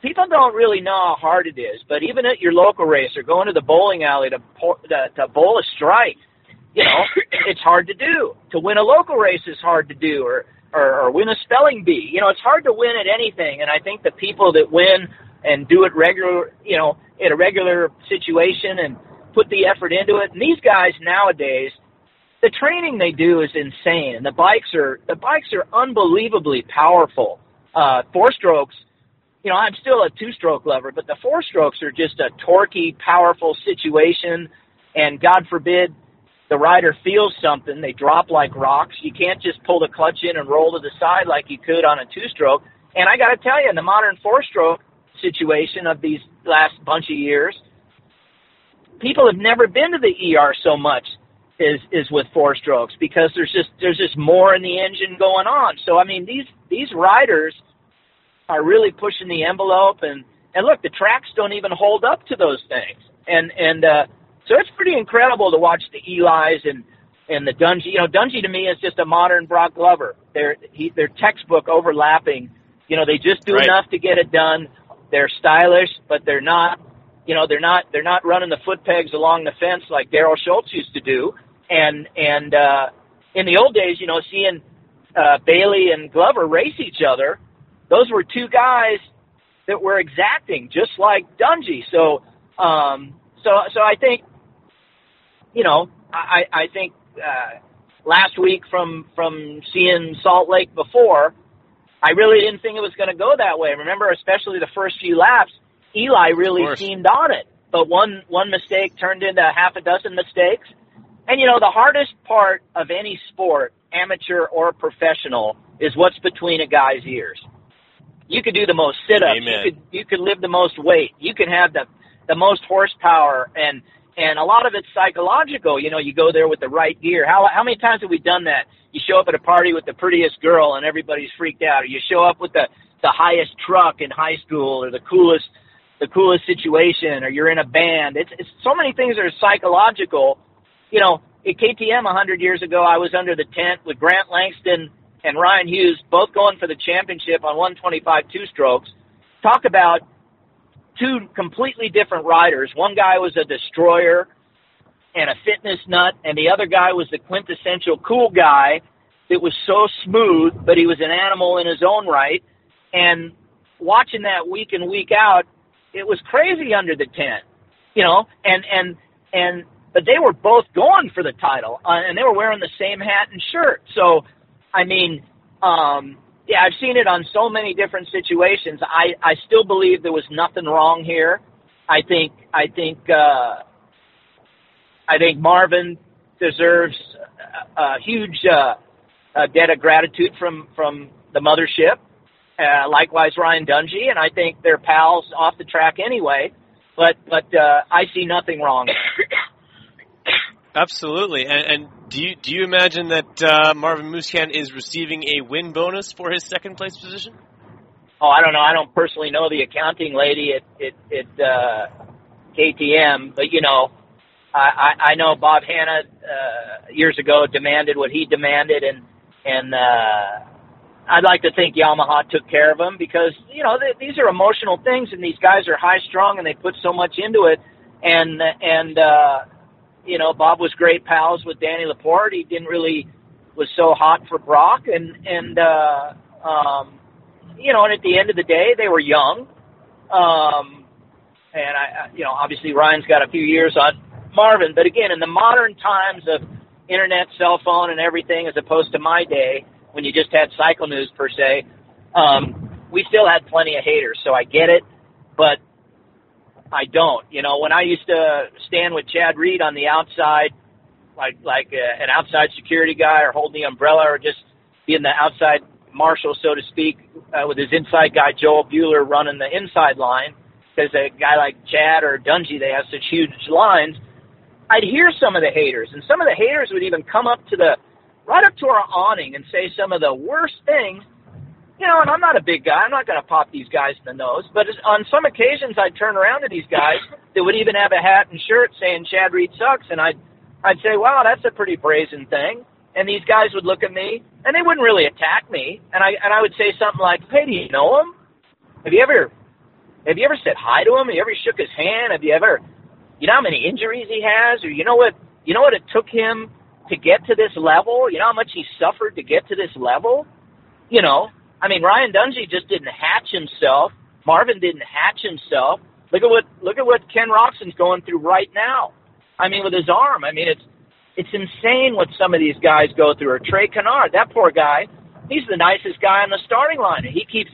people 0.01 0.25
don't 0.29 0.53
really 0.53 0.81
know 0.81 0.91
how 0.91 1.15
hard 1.19 1.47
it 1.47 1.59
is. 1.59 1.81
But 1.87 2.03
even 2.03 2.25
at 2.25 2.39
your 2.39 2.53
local 2.53 2.85
race 2.85 3.11
or 3.15 3.23
going 3.23 3.47
to 3.47 3.53
the 3.53 3.61
bowling 3.61 4.03
alley 4.03 4.29
to 4.29 4.39
to, 4.39 5.09
to 5.15 5.27
bowl 5.27 5.59
a 5.59 5.63
strike, 5.75 6.17
you 6.75 6.83
know, 6.83 7.03
it's 7.47 7.61
hard 7.61 7.87
to 7.87 7.93
do. 7.93 8.35
To 8.51 8.59
win 8.59 8.77
a 8.77 8.83
local 8.83 9.15
race 9.15 9.41
is 9.47 9.57
hard 9.61 9.89
to 9.89 9.95
do, 9.95 10.23
or, 10.23 10.45
or 10.73 11.01
or 11.01 11.11
win 11.11 11.29
a 11.29 11.35
spelling 11.43 11.83
bee. 11.83 12.09
You 12.11 12.21
know, 12.21 12.29
it's 12.29 12.41
hard 12.41 12.65
to 12.65 12.73
win 12.73 12.91
at 12.99 13.07
anything. 13.07 13.61
And 13.61 13.69
I 13.69 13.79
think 13.79 14.03
the 14.03 14.11
people 14.11 14.53
that 14.53 14.71
win 14.71 15.07
and 15.43 15.67
do 15.67 15.85
it 15.85 15.95
regular, 15.95 16.51
you 16.65 16.77
know, 16.77 16.97
in 17.17 17.31
a 17.31 17.35
regular 17.35 17.91
situation 18.09 18.79
and 18.79 18.97
put 19.33 19.49
the 19.49 19.65
effort 19.65 19.93
into 19.93 20.17
it. 20.17 20.31
And 20.31 20.41
these 20.41 20.59
guys 20.61 20.93
nowadays, 21.01 21.71
the 22.41 22.49
training 22.49 22.97
they 22.97 23.11
do 23.11 23.41
is 23.41 23.49
insane, 23.53 24.15
and 24.15 24.25
the 24.25 24.31
bikes 24.31 24.73
are 24.73 24.99
the 25.07 25.15
bikes 25.15 25.49
are 25.53 25.67
unbelievably 25.73 26.65
powerful. 26.73 27.39
Uh, 27.75 28.03
four 28.13 28.31
strokes, 28.31 28.75
you 29.43 29.51
know, 29.51 29.57
I'm 29.57 29.73
still 29.81 30.03
a 30.03 30.09
two 30.09 30.31
stroke 30.31 30.65
lover, 30.65 30.91
but 30.91 31.05
the 31.07 31.17
four 31.21 31.41
strokes 31.41 31.81
are 31.81 31.91
just 31.91 32.19
a 32.19 32.29
torquey, 32.45 32.97
powerful 32.97 33.55
situation. 33.65 34.49
And 34.95 35.19
God 35.19 35.45
forbid 35.49 35.93
the 36.49 36.57
rider 36.57 36.95
feels 37.03 37.33
something, 37.41 37.79
they 37.79 37.91
drop 37.91 38.31
like 38.31 38.55
rocks. 38.55 38.95
You 39.01 39.13
can't 39.13 39.41
just 39.41 39.63
pull 39.63 39.79
the 39.79 39.87
clutch 39.87 40.19
in 40.23 40.35
and 40.35 40.49
roll 40.49 40.73
to 40.73 40.79
the 40.79 40.91
side 40.99 41.27
like 41.27 41.45
you 41.47 41.59
could 41.59 41.85
on 41.85 41.99
a 41.99 42.05
two 42.05 42.27
stroke. 42.29 42.63
And 42.95 43.07
I 43.07 43.17
got 43.17 43.29
to 43.29 43.37
tell 43.37 43.61
you, 43.61 43.69
in 43.69 43.75
the 43.75 43.83
modern 43.83 44.17
four 44.23 44.41
stroke 44.43 44.81
situation 45.21 45.85
of 45.85 46.01
these 46.01 46.19
last 46.45 46.73
bunch 46.83 47.05
of 47.05 47.17
years, 47.17 47.55
people 48.99 49.25
have 49.27 49.39
never 49.39 49.67
been 49.67 49.91
to 49.91 49.97
the 49.99 50.37
ER 50.37 50.53
so 50.63 50.77
much 50.77 51.05
is 51.59 51.79
is 51.91 52.09
with 52.11 52.27
four 52.33 52.55
strokes 52.55 52.93
because 52.99 53.31
there's 53.35 53.51
just 53.51 53.69
there's 53.81 53.97
just 53.97 54.17
more 54.17 54.55
in 54.55 54.61
the 54.61 54.79
engine 54.79 55.17
going 55.19 55.47
on. 55.47 55.75
So 55.85 55.97
I 55.99 56.03
mean 56.05 56.25
these 56.25 56.45
these 56.69 56.91
riders 56.93 57.55
are 58.47 58.63
really 58.63 58.91
pushing 58.91 59.27
the 59.27 59.43
envelope 59.43 59.99
and 60.01 60.23
and 60.55 60.65
look 60.65 60.81
the 60.81 60.89
tracks 60.89 61.27
don't 61.35 61.53
even 61.53 61.71
hold 61.71 62.03
up 62.03 62.25
to 62.27 62.35
those 62.35 62.63
things. 62.69 62.99
And 63.27 63.51
and 63.57 63.85
uh 63.85 64.05
so 64.47 64.55
it's 64.57 64.69
pretty 64.75 64.97
incredible 64.97 65.51
to 65.51 65.57
watch 65.57 65.83
the 65.91 65.99
Eli's 66.07 66.61
and 66.65 66.83
and 67.29 67.45
the 67.47 67.53
Dungey. 67.53 67.93
You 67.93 67.99
know, 67.99 68.07
Dungey 68.07 68.41
to 68.41 68.47
me 68.49 68.67
is 68.67 68.79
just 68.79 68.97
a 68.99 69.05
modern 69.05 69.45
Brock 69.45 69.75
Glover. 69.75 70.15
They're 70.33 70.55
he, 70.71 70.91
they're 70.95 71.09
textbook 71.09 71.67
overlapping. 71.69 72.49
You 72.87 72.97
know, 72.97 73.05
they 73.05 73.17
just 73.17 73.45
do 73.45 73.55
Right. 73.55 73.65
enough 73.65 73.89
to 73.91 73.99
get 73.99 74.17
it 74.17 74.31
done. 74.31 74.67
They're 75.11 75.29
stylish, 75.29 75.89
but 76.07 76.25
they're 76.25 76.41
not. 76.41 76.79
You 77.29 77.35
know, 77.35 77.45
they're 77.47 77.59
not 77.71 77.85
they're 77.91 78.09
not 78.13 78.25
running 78.25 78.49
the 78.49 78.61
foot 78.65 78.83
pegs 78.83 79.13
along 79.13 79.43
the 79.43 79.51
fence 79.59 79.83
like 79.91 80.09
Daryl 80.09 80.35
Schultz 80.35 80.73
used 80.73 80.93
to 80.95 80.99
do. 80.99 81.35
And 81.69 82.09
and 82.17 82.51
uh, 82.55 82.85
in 83.35 83.45
the 83.45 83.57
old 83.57 83.75
days, 83.75 83.97
you 84.01 84.07
know, 84.07 84.19
seeing 84.31 84.63
uh, 85.15 85.37
Bailey 85.45 85.91
and 85.93 86.11
Glover 86.11 86.47
race 86.47 86.73
each 86.79 87.01
other, 87.07 87.39
those 87.87 88.09
were 88.11 88.23
two 88.23 88.47
guys 88.47 88.97
that 89.67 89.79
were 89.79 89.99
exacting, 89.99 90.69
just 90.73 90.93
like 90.97 91.25
Dungey. 91.37 91.83
So, 91.91 92.23
um, 92.57 93.13
so, 93.43 93.51
so 93.75 93.79
I 93.81 93.93
think, 93.99 94.23
you 95.53 95.63
know, 95.63 95.87
I, 96.11 96.45
I 96.51 96.67
think 96.73 96.93
uh, 97.17 97.59
last 98.05 98.39
week 98.39 98.63
from 98.71 99.05
from 99.15 99.61
seeing 99.71 100.15
Salt 100.23 100.49
Lake 100.49 100.73
before, 100.73 101.35
I 102.01 102.09
really 102.11 102.41
didn't 102.41 102.63
think 102.63 102.75
it 102.75 102.81
was 102.81 102.95
going 102.97 103.09
to 103.09 103.15
go 103.15 103.35
that 103.37 103.59
way. 103.59 103.75
Remember, 103.77 104.09
especially 104.09 104.57
the 104.57 104.73
first 104.73 104.95
few 104.99 105.15
laps, 105.15 105.51
Eli 105.95 106.29
really 106.29 106.75
seemed 106.75 107.05
on 107.05 107.31
it, 107.31 107.47
but 107.71 107.87
one 107.87 108.23
one 108.27 108.49
mistake 108.49 108.93
turned 108.99 109.23
into 109.23 109.41
half 109.41 109.75
a 109.75 109.81
dozen 109.81 110.15
mistakes. 110.15 110.67
And 111.27 111.39
you 111.39 111.47
know, 111.47 111.59
the 111.59 111.71
hardest 111.71 112.13
part 112.23 112.63
of 112.75 112.89
any 112.91 113.19
sport, 113.29 113.73
amateur 113.93 114.45
or 114.45 114.73
professional, 114.73 115.57
is 115.79 115.95
what's 115.95 116.17
between 116.19 116.61
a 116.61 116.67
guy's 116.67 117.05
ears. 117.05 117.39
You 118.27 118.43
could 118.43 118.53
do 118.53 118.65
the 118.65 118.75
most 118.75 118.99
sit-ups. 119.07 119.37
Amen. 119.37 119.47
You 119.47 119.71
could 119.71 119.81
you 119.91 120.05
could 120.05 120.19
lift 120.19 120.41
the 120.41 120.47
most 120.47 120.77
weight. 120.77 121.11
You 121.19 121.33
can 121.33 121.49
have 121.49 121.73
the 121.73 121.85
the 122.27 122.35
most 122.35 122.63
horsepower, 122.67 123.49
and 123.55 123.81
and 124.15 124.37
a 124.37 124.43
lot 124.43 124.65
of 124.65 124.73
it's 124.75 124.87
psychological. 124.93 125.79
You 125.79 125.89
know, 125.89 125.97
you 125.97 126.13
go 126.13 126.31
there 126.31 126.47
with 126.47 126.59
the 126.59 126.69
right 126.69 126.99
gear. 127.01 127.25
How 127.25 127.47
how 127.51 127.63
many 127.63 127.77
times 127.77 128.01
have 128.01 128.09
we 128.09 128.19
done 128.19 128.43
that? 128.45 128.65
You 128.91 129.01
show 129.05 129.19
up 129.19 129.27
at 129.27 129.35
a 129.35 129.39
party 129.39 129.73
with 129.73 129.85
the 129.85 129.93
prettiest 129.93 130.41
girl, 130.41 130.75
and 130.75 130.85
everybody's 130.85 131.29
freaked 131.37 131.63
out. 131.63 131.83
Or 131.83 131.85
you 131.85 131.99
show 132.09 132.23
up 132.23 132.39
with 132.39 132.53
the 132.53 132.67
the 133.01 133.13
highest 133.15 133.51
truck 133.65 134.01
in 134.01 134.11
high 134.11 134.37
school, 134.45 134.83
or 134.83 134.91
the 134.91 134.99
coolest 134.99 135.49
the 135.99 136.07
coolest 136.07 136.45
situation, 136.45 137.23
or 137.23 137.29
you're 137.29 137.49
in 137.49 137.57
a 137.57 137.65
band. 137.65 138.15
It's, 138.17 138.31
it's 138.37 138.49
so 138.63 138.73
many 138.73 138.93
things 138.93 139.15
that 139.15 139.25
are 139.25 139.31
psychological. 139.39 140.37
You 140.91 140.99
know, 140.99 141.21
at 141.45 141.57
KTM 141.57 142.09
a 142.09 142.13
hundred 142.13 142.41
years 142.41 142.61
ago, 142.61 142.83
I 142.83 142.97
was 142.97 143.13
under 143.17 143.35
the 143.35 143.45
tent 143.45 143.81
with 143.85 143.99
Grant 143.99 144.31
Langston 144.31 144.89
and 145.23 145.37
Ryan 145.37 145.67
Hughes, 145.67 146.01
both 146.09 146.33
going 146.33 146.57
for 146.57 146.67
the 146.67 146.75
championship 146.75 147.43
on 147.43 147.57
125 147.57 148.23
two 148.31 148.45
strokes. 148.45 148.89
Talk 149.43 149.65
about 149.65 150.01
two 150.97 151.27
completely 151.35 151.89
different 151.89 152.25
riders. 152.25 152.71
One 152.75 152.95
guy 152.95 153.17
was 153.19 153.35
a 153.37 153.43
destroyer 153.43 154.27
and 155.15 155.29
a 155.29 155.35
fitness 155.43 155.79
nut, 155.87 156.13
and 156.23 156.37
the 156.37 156.49
other 156.49 156.65
guy 156.65 156.93
was 156.93 157.07
the 157.11 157.17
quintessential 157.17 157.97
cool 157.97 158.29
guy 158.29 158.81
that 159.29 159.41
was 159.41 159.53
so 159.65 159.87
smooth, 160.05 160.53
but 160.65 160.77
he 160.77 160.85
was 160.85 160.97
an 160.99 161.11
animal 161.11 161.57
in 161.57 161.67
his 161.67 161.83
own 161.85 162.07
right. 162.07 162.43
And 162.93 163.33
watching 163.79 164.23
that 164.23 164.47
week 164.47 164.69
in 164.71 164.89
week 164.89 165.09
out, 165.11 165.45
it 165.93 166.07
was 166.07 166.19
crazy 166.29 166.73
under 166.73 166.95
the 166.95 167.05
tent, 167.05 167.43
you 167.95 168.03
know. 168.03 168.25
And 168.43 168.63
and 168.71 168.97
and 169.33 169.63
but 169.93 170.03
they 170.05 170.19
were 170.19 170.33
both 170.33 170.65
going 170.75 171.09
for 171.13 171.23
the 171.23 171.33
title, 171.33 171.79
uh, 171.83 172.01
and 172.07 172.17
they 172.17 172.23
were 172.23 172.33
wearing 172.33 172.59
the 172.59 172.69
same 172.79 172.99
hat 172.99 173.29
and 173.31 173.41
shirt. 173.51 173.81
So, 173.95 174.21
I 174.73 174.83
mean, 174.83 175.23
um, 175.63 176.17
yeah, 176.47 176.61
I've 176.63 176.73
seen 176.79 176.97
it 176.97 177.07
on 177.07 177.25
so 177.33 177.49
many 177.49 177.73
different 177.73 178.07
situations. 178.11 178.79
I 178.81 179.15
I 179.21 179.35
still 179.45 179.63
believe 179.63 180.03
there 180.03 180.11
was 180.11 180.27
nothing 180.31 180.65
wrong 180.65 181.03
here. 181.03 181.41
I 181.87 182.01
think 182.07 182.33
I 182.53 182.67
think 182.67 182.97
uh, 183.09 183.63
I 185.07 185.17
think 185.17 185.39
Marvin 185.39 185.97
deserves 186.39 186.95
a, 187.77 187.81
a 187.81 187.97
huge 188.05 188.45
uh, 188.51 188.75
a 189.35 189.47
debt 189.47 189.69
of 189.69 189.79
gratitude 189.79 190.31
from 190.37 190.67
from 190.75 191.09
the 191.33 191.39
mothership. 191.39 191.97
Uh, 192.59 192.89
likewise, 192.89 193.31
Ryan 193.37 193.65
Dungey, 193.65 194.09
and 194.09 194.19
I 194.19 194.29
think 194.33 194.61
they're 194.61 194.77
pals 194.77 195.25
off 195.37 195.57
the 195.57 195.63
track 195.63 195.95
anyway. 196.03 196.51
But 196.97 197.15
but 197.29 197.55
uh, 197.55 197.83
I 197.89 198.03
see 198.13 198.25
nothing 198.25 198.59
wrong. 198.59 198.89
Absolutely. 200.75 201.45
And, 201.45 201.65
and 201.65 201.87
do 202.09 202.21
you 202.21 202.35
do 202.35 202.53
you 202.53 202.63
imagine 202.65 203.09
that 203.09 203.41
uh, 203.41 203.73
Marvin 203.73 204.11
Musquin 204.11 204.51
is 204.51 204.73
receiving 204.73 205.23
a 205.23 205.41
win 205.41 205.71
bonus 205.71 206.11
for 206.11 206.31
his 206.31 206.43
second 206.43 206.75
place 206.75 206.97
position? 206.97 207.33
oh, 208.21 208.27
I 208.27 208.41
don't 208.41 208.53
know. 208.53 208.59
I 208.59 208.73
don't 208.73 208.93
personally 208.93 209.31
know 209.31 209.49
the 209.49 209.61
accounting 209.61 210.13
lady 210.13 210.53
at 210.53 210.63
at, 210.81 211.17
at 211.17 211.39
uh, 211.39 211.87
KTM, 212.57 213.35
but 213.35 213.51
you 213.51 213.61
know, 213.61 213.91
I, 214.53 214.59
I, 214.59 215.11
I 215.11 215.15
know 215.15 215.35
Bob 215.35 215.63
Hannah 215.63 216.01
uh, 216.03 216.91
years 216.91 217.17
ago 217.17 217.45
demanded 217.51 217.97
what 217.97 218.11
he 218.11 218.25
demanded, 218.25 218.83
and 218.83 219.05
and 219.45 219.73
uh, 219.73 220.45
I'd 221.09 221.23
like 221.23 221.41
to 221.41 221.51
think 221.51 221.75
Yamaha 221.75 222.29
took 222.29 222.47
care 222.47 222.71
of 222.71 222.79
him 222.79 222.95
because 222.97 223.33
you 223.51 223.63
know 223.63 223.77
th- 223.79 223.97
these 223.99 224.19
are 224.19 224.29
emotional 224.29 224.77
things, 224.77 225.09
and 225.11 225.23
these 225.23 225.37
guys 225.41 225.67
are 225.67 225.75
high 225.75 225.99
strung 226.07 226.37
and 226.37 226.45
they 226.45 226.53
put 226.53 226.75
so 226.83 226.93
much 226.93 227.15
into 227.17 227.45
it, 227.45 227.59
and 228.03 228.39
and 228.61 228.97
uh, 228.99 229.39
you 230.05 230.19
know 230.19 230.33
Bob 230.33 230.59
was 230.59 230.71
great 230.73 231.03
pals 231.03 231.43
with 231.45 231.59
Danny 231.59 231.85
Laporte. 231.85 232.33
He 232.33 232.43
didn't 232.43 232.67
really 232.67 233.07
was 233.55 233.67
so 233.75 233.95
hot 233.95 234.21
for 234.29 234.37
Brock, 234.37 234.83
and 234.85 235.25
and 235.25 235.57
uh, 235.57 236.13
um, 236.47 236.99
you 237.57 237.73
know, 237.73 237.85
and 237.85 237.93
at 237.93 238.01
the 238.01 238.19
end 238.19 238.29
of 238.29 238.35
the 238.35 238.43
day, 238.43 238.75
they 238.77 238.87
were 238.87 239.01
young. 239.01 239.47
Um, 240.11 240.85
and 241.53 241.75
I, 241.75 242.15
you 242.15 242.23
know, 242.23 242.31
obviously 242.31 242.73
Ryan's 242.73 243.05
got 243.05 243.27
a 243.27 243.31
few 243.31 243.41
years 243.41 243.75
on 243.75 243.99
Marvin, 244.35 244.73
but 244.75 244.85
again, 244.85 245.11
in 245.11 245.19
the 245.19 245.27
modern 245.27 245.75
times 245.75 246.23
of 246.27 246.47
internet, 246.87 247.27
cell 247.37 247.59
phone, 247.65 247.89
and 247.89 247.99
everything, 247.99 248.47
as 248.47 248.53
opposed 248.57 248.91
to 248.91 248.99
my 248.99 249.25
day 249.25 249.65
when 249.91 250.03
you 250.05 250.11
just 250.13 250.31
had 250.31 250.49
cycle 250.57 250.87
news 250.87 251.11
per 251.17 251.29
se, 251.29 251.65
um, 252.15 252.69
we 252.91 253.05
still 253.07 253.27
had 253.27 253.45
plenty 253.47 253.75
of 253.75 253.83
haters. 253.83 254.19
So 254.23 254.33
I 254.33 254.43
get 254.43 254.69
it, 254.69 254.83
but 255.37 255.57
I 256.71 256.85
don't. 256.85 257.25
You 257.31 257.41
know, 257.41 257.59
when 257.59 257.71
I 257.71 257.81
used 257.81 258.05
to 258.07 258.47
stand 258.67 258.93
with 258.93 259.07
Chad 259.07 259.37
Reed 259.37 259.61
on 259.61 259.73
the 259.75 259.87
outside, 259.87 260.51
like 261.17 261.37
like 261.43 261.67
uh, 261.73 262.03
an 262.03 262.09
outside 262.09 262.49
security 262.55 262.95
guy, 262.95 263.23
or 263.23 263.31
holding 263.31 263.61
the 263.61 263.67
umbrella, 263.67 264.03
or 264.07 264.17
just 264.17 264.39
being 264.85 265.01
the 265.01 265.09
outside 265.09 265.61
marshal, 265.93 266.35
so 266.41 266.55
to 266.55 266.61
speak, 266.69 266.97
uh, 267.33 267.47
with 267.47 267.57
his 267.57 267.69
inside 267.71 268.13
guy 268.13 268.31
Joel 268.39 268.65
Bueller 268.65 269.07
running 269.07 269.37
the 269.37 269.49
inside 269.49 269.97
line, 269.97 270.33
because 270.75 270.93
a 270.93 271.09
guy 271.09 271.35
like 271.35 271.55
Chad 271.65 272.03
or 272.03 272.17
Dungey, 272.17 272.59
they 272.59 272.71
have 272.71 272.85
such 272.91 273.03
huge 273.09 273.29
lines. 273.49 273.95
I'd 274.69 274.83
hear 274.83 275.11
some 275.19 275.35
of 275.35 275.41
the 275.41 275.49
haters, 275.49 275.89
and 275.93 276.03
some 276.07 276.21
of 276.21 276.27
the 276.27 276.35
haters 276.35 276.69
would 276.71 276.83
even 276.83 277.01
come 277.03 277.25
up 277.25 277.45
to 277.47 277.57
the 277.57 277.77
right 278.29 278.45
up 278.45 278.55
to 278.57 278.67
our 278.67 278.85
awning 278.93 279.33
and 279.33 279.43
say 279.51 279.73
some 279.75 279.91
of 279.91 280.01
the 280.01 280.13
worst 280.13 280.61
things. 280.63 281.01
You 281.81 281.87
know, 281.87 282.01
and 282.01 282.09
I'm 282.11 282.19
not 282.19 282.37
a 282.37 282.43
big 282.43 282.63
guy. 282.63 282.85
I'm 282.85 282.91
not 282.91 283.07
going 283.07 283.17
to 283.17 283.25
pop 283.25 283.51
these 283.51 283.67
guys 283.69 283.95
in 283.97 284.05
the 284.05 284.13
nose. 284.13 284.43
But 284.53 284.67
on 284.85 285.05
some 285.09 285.25
occasions, 285.25 285.79
I'd 285.79 285.95
turn 285.95 286.15
around 286.15 286.41
to 286.41 286.49
these 286.51 286.67
guys 286.69 286.99
that 287.33 287.41
would 287.41 287.55
even 287.55 287.73
have 287.73 287.91
a 287.91 288.03
hat 288.03 288.27
and 288.29 288.39
shirt 288.47 288.71
saying 288.79 289.07
Chad 289.09 289.33
Reed 289.33 289.49
sucks, 289.57 289.87
and 289.89 289.99
I'd 289.99 290.19
I'd 290.61 290.77
say, 290.83 290.99
wow, 290.99 291.23
that's 291.23 291.43
a 291.47 291.55
pretty 291.55 291.77
brazen 291.77 292.27
thing. 292.27 292.67
And 292.95 293.07
these 293.07 293.23
guys 293.23 293.55
would 293.55 293.63
look 293.63 293.81
at 293.81 293.93
me, 293.93 294.21
and 294.43 294.51
they 294.53 294.61
wouldn't 294.61 294.83
really 294.83 295.05
attack 295.05 295.49
me. 295.49 295.79
And 295.93 296.03
I 296.03 296.19
and 296.21 296.35
I 296.35 296.41
would 296.41 296.53
say 296.59 296.75
something 296.77 297.01
like, 297.01 297.21
Hey, 297.31 297.45
do 297.47 297.51
you 297.51 297.69
know 297.69 298.01
him? 298.01 298.13
Have 298.83 298.91
you 298.91 299.01
ever 299.01 299.31
have 300.05 300.17
you 300.19 300.25
ever 300.25 300.37
said 300.43 300.59
hi 300.59 300.83
to 300.83 300.99
him? 300.99 301.07
Have 301.07 301.15
you 301.15 301.21
ever 301.23 301.33
shook 301.47 301.57
his 301.57 301.71
hand? 301.75 302.11
Have 302.11 302.23
you 302.23 302.35
ever 302.35 302.59
you 303.23 303.27
know 303.27 303.39
how 303.39 303.41
many 303.41 303.63
injuries 303.65 304.07
he 304.11 304.21
has, 304.21 304.63
or 304.63 304.69
you 304.69 304.83
know 304.83 304.99
what 304.99 305.15
you 305.47 305.53
know 305.55 305.61
what 305.63 305.73
it 305.73 305.83
took 305.95 306.09
him 306.11 306.51
to 306.89 306.97
get 306.97 307.25
to 307.27 307.35
this 307.35 307.51
level. 307.55 308.11
You 308.11 308.19
know 308.19 308.25
how 308.25 308.33
much 308.33 308.51
he 308.53 308.63
suffered 308.79 309.15
to 309.15 309.23
get 309.23 309.47
to 309.47 309.55
this 309.55 309.71
level. 309.75 310.25
You 310.89 311.01
know, 311.01 311.29
I 311.61 311.67
mean, 311.67 311.83
Ryan 311.83 312.11
Dungey 312.11 312.49
just 312.49 312.67
didn't 312.67 312.87
hatch 312.87 313.29
himself. 313.31 313.91
Marvin 314.25 314.59
didn't 314.59 314.83
hatch 314.83 315.21
himself. 315.21 315.79
Look 316.11 316.23
at 316.23 316.29
what 316.29 316.45
look 316.61 316.77
at 316.77 316.85
what 316.85 317.01
Ken 317.11 317.29
Roczen's 317.29 317.75
going 317.75 318.01
through 318.01 318.19
right 318.19 318.49
now. 318.53 318.93
I 319.37 319.47
mean, 319.49 319.63
with 319.63 319.73
his 319.73 319.89
arm. 319.89 320.23
I 320.23 320.31
mean, 320.31 320.47
it's 320.47 320.61
it's 321.15 321.29
insane 321.33 321.95
what 321.95 322.07
some 322.17 322.33
of 322.33 322.39
these 322.39 322.55
guys 322.61 322.89
go 322.97 323.13
through. 323.13 323.29
Or 323.29 323.39
Trey 323.39 323.67
Canard, 323.67 324.13
that 324.13 324.31
poor 324.31 324.51
guy. 324.51 324.87
He's 325.29 325.43
the 325.49 325.57
nicest 325.57 326.01
guy 326.01 326.23
on 326.23 326.29
the 326.31 326.39
starting 326.45 326.79
line, 326.79 327.05
and 327.05 327.13
he 327.13 327.23
keeps 327.25 327.51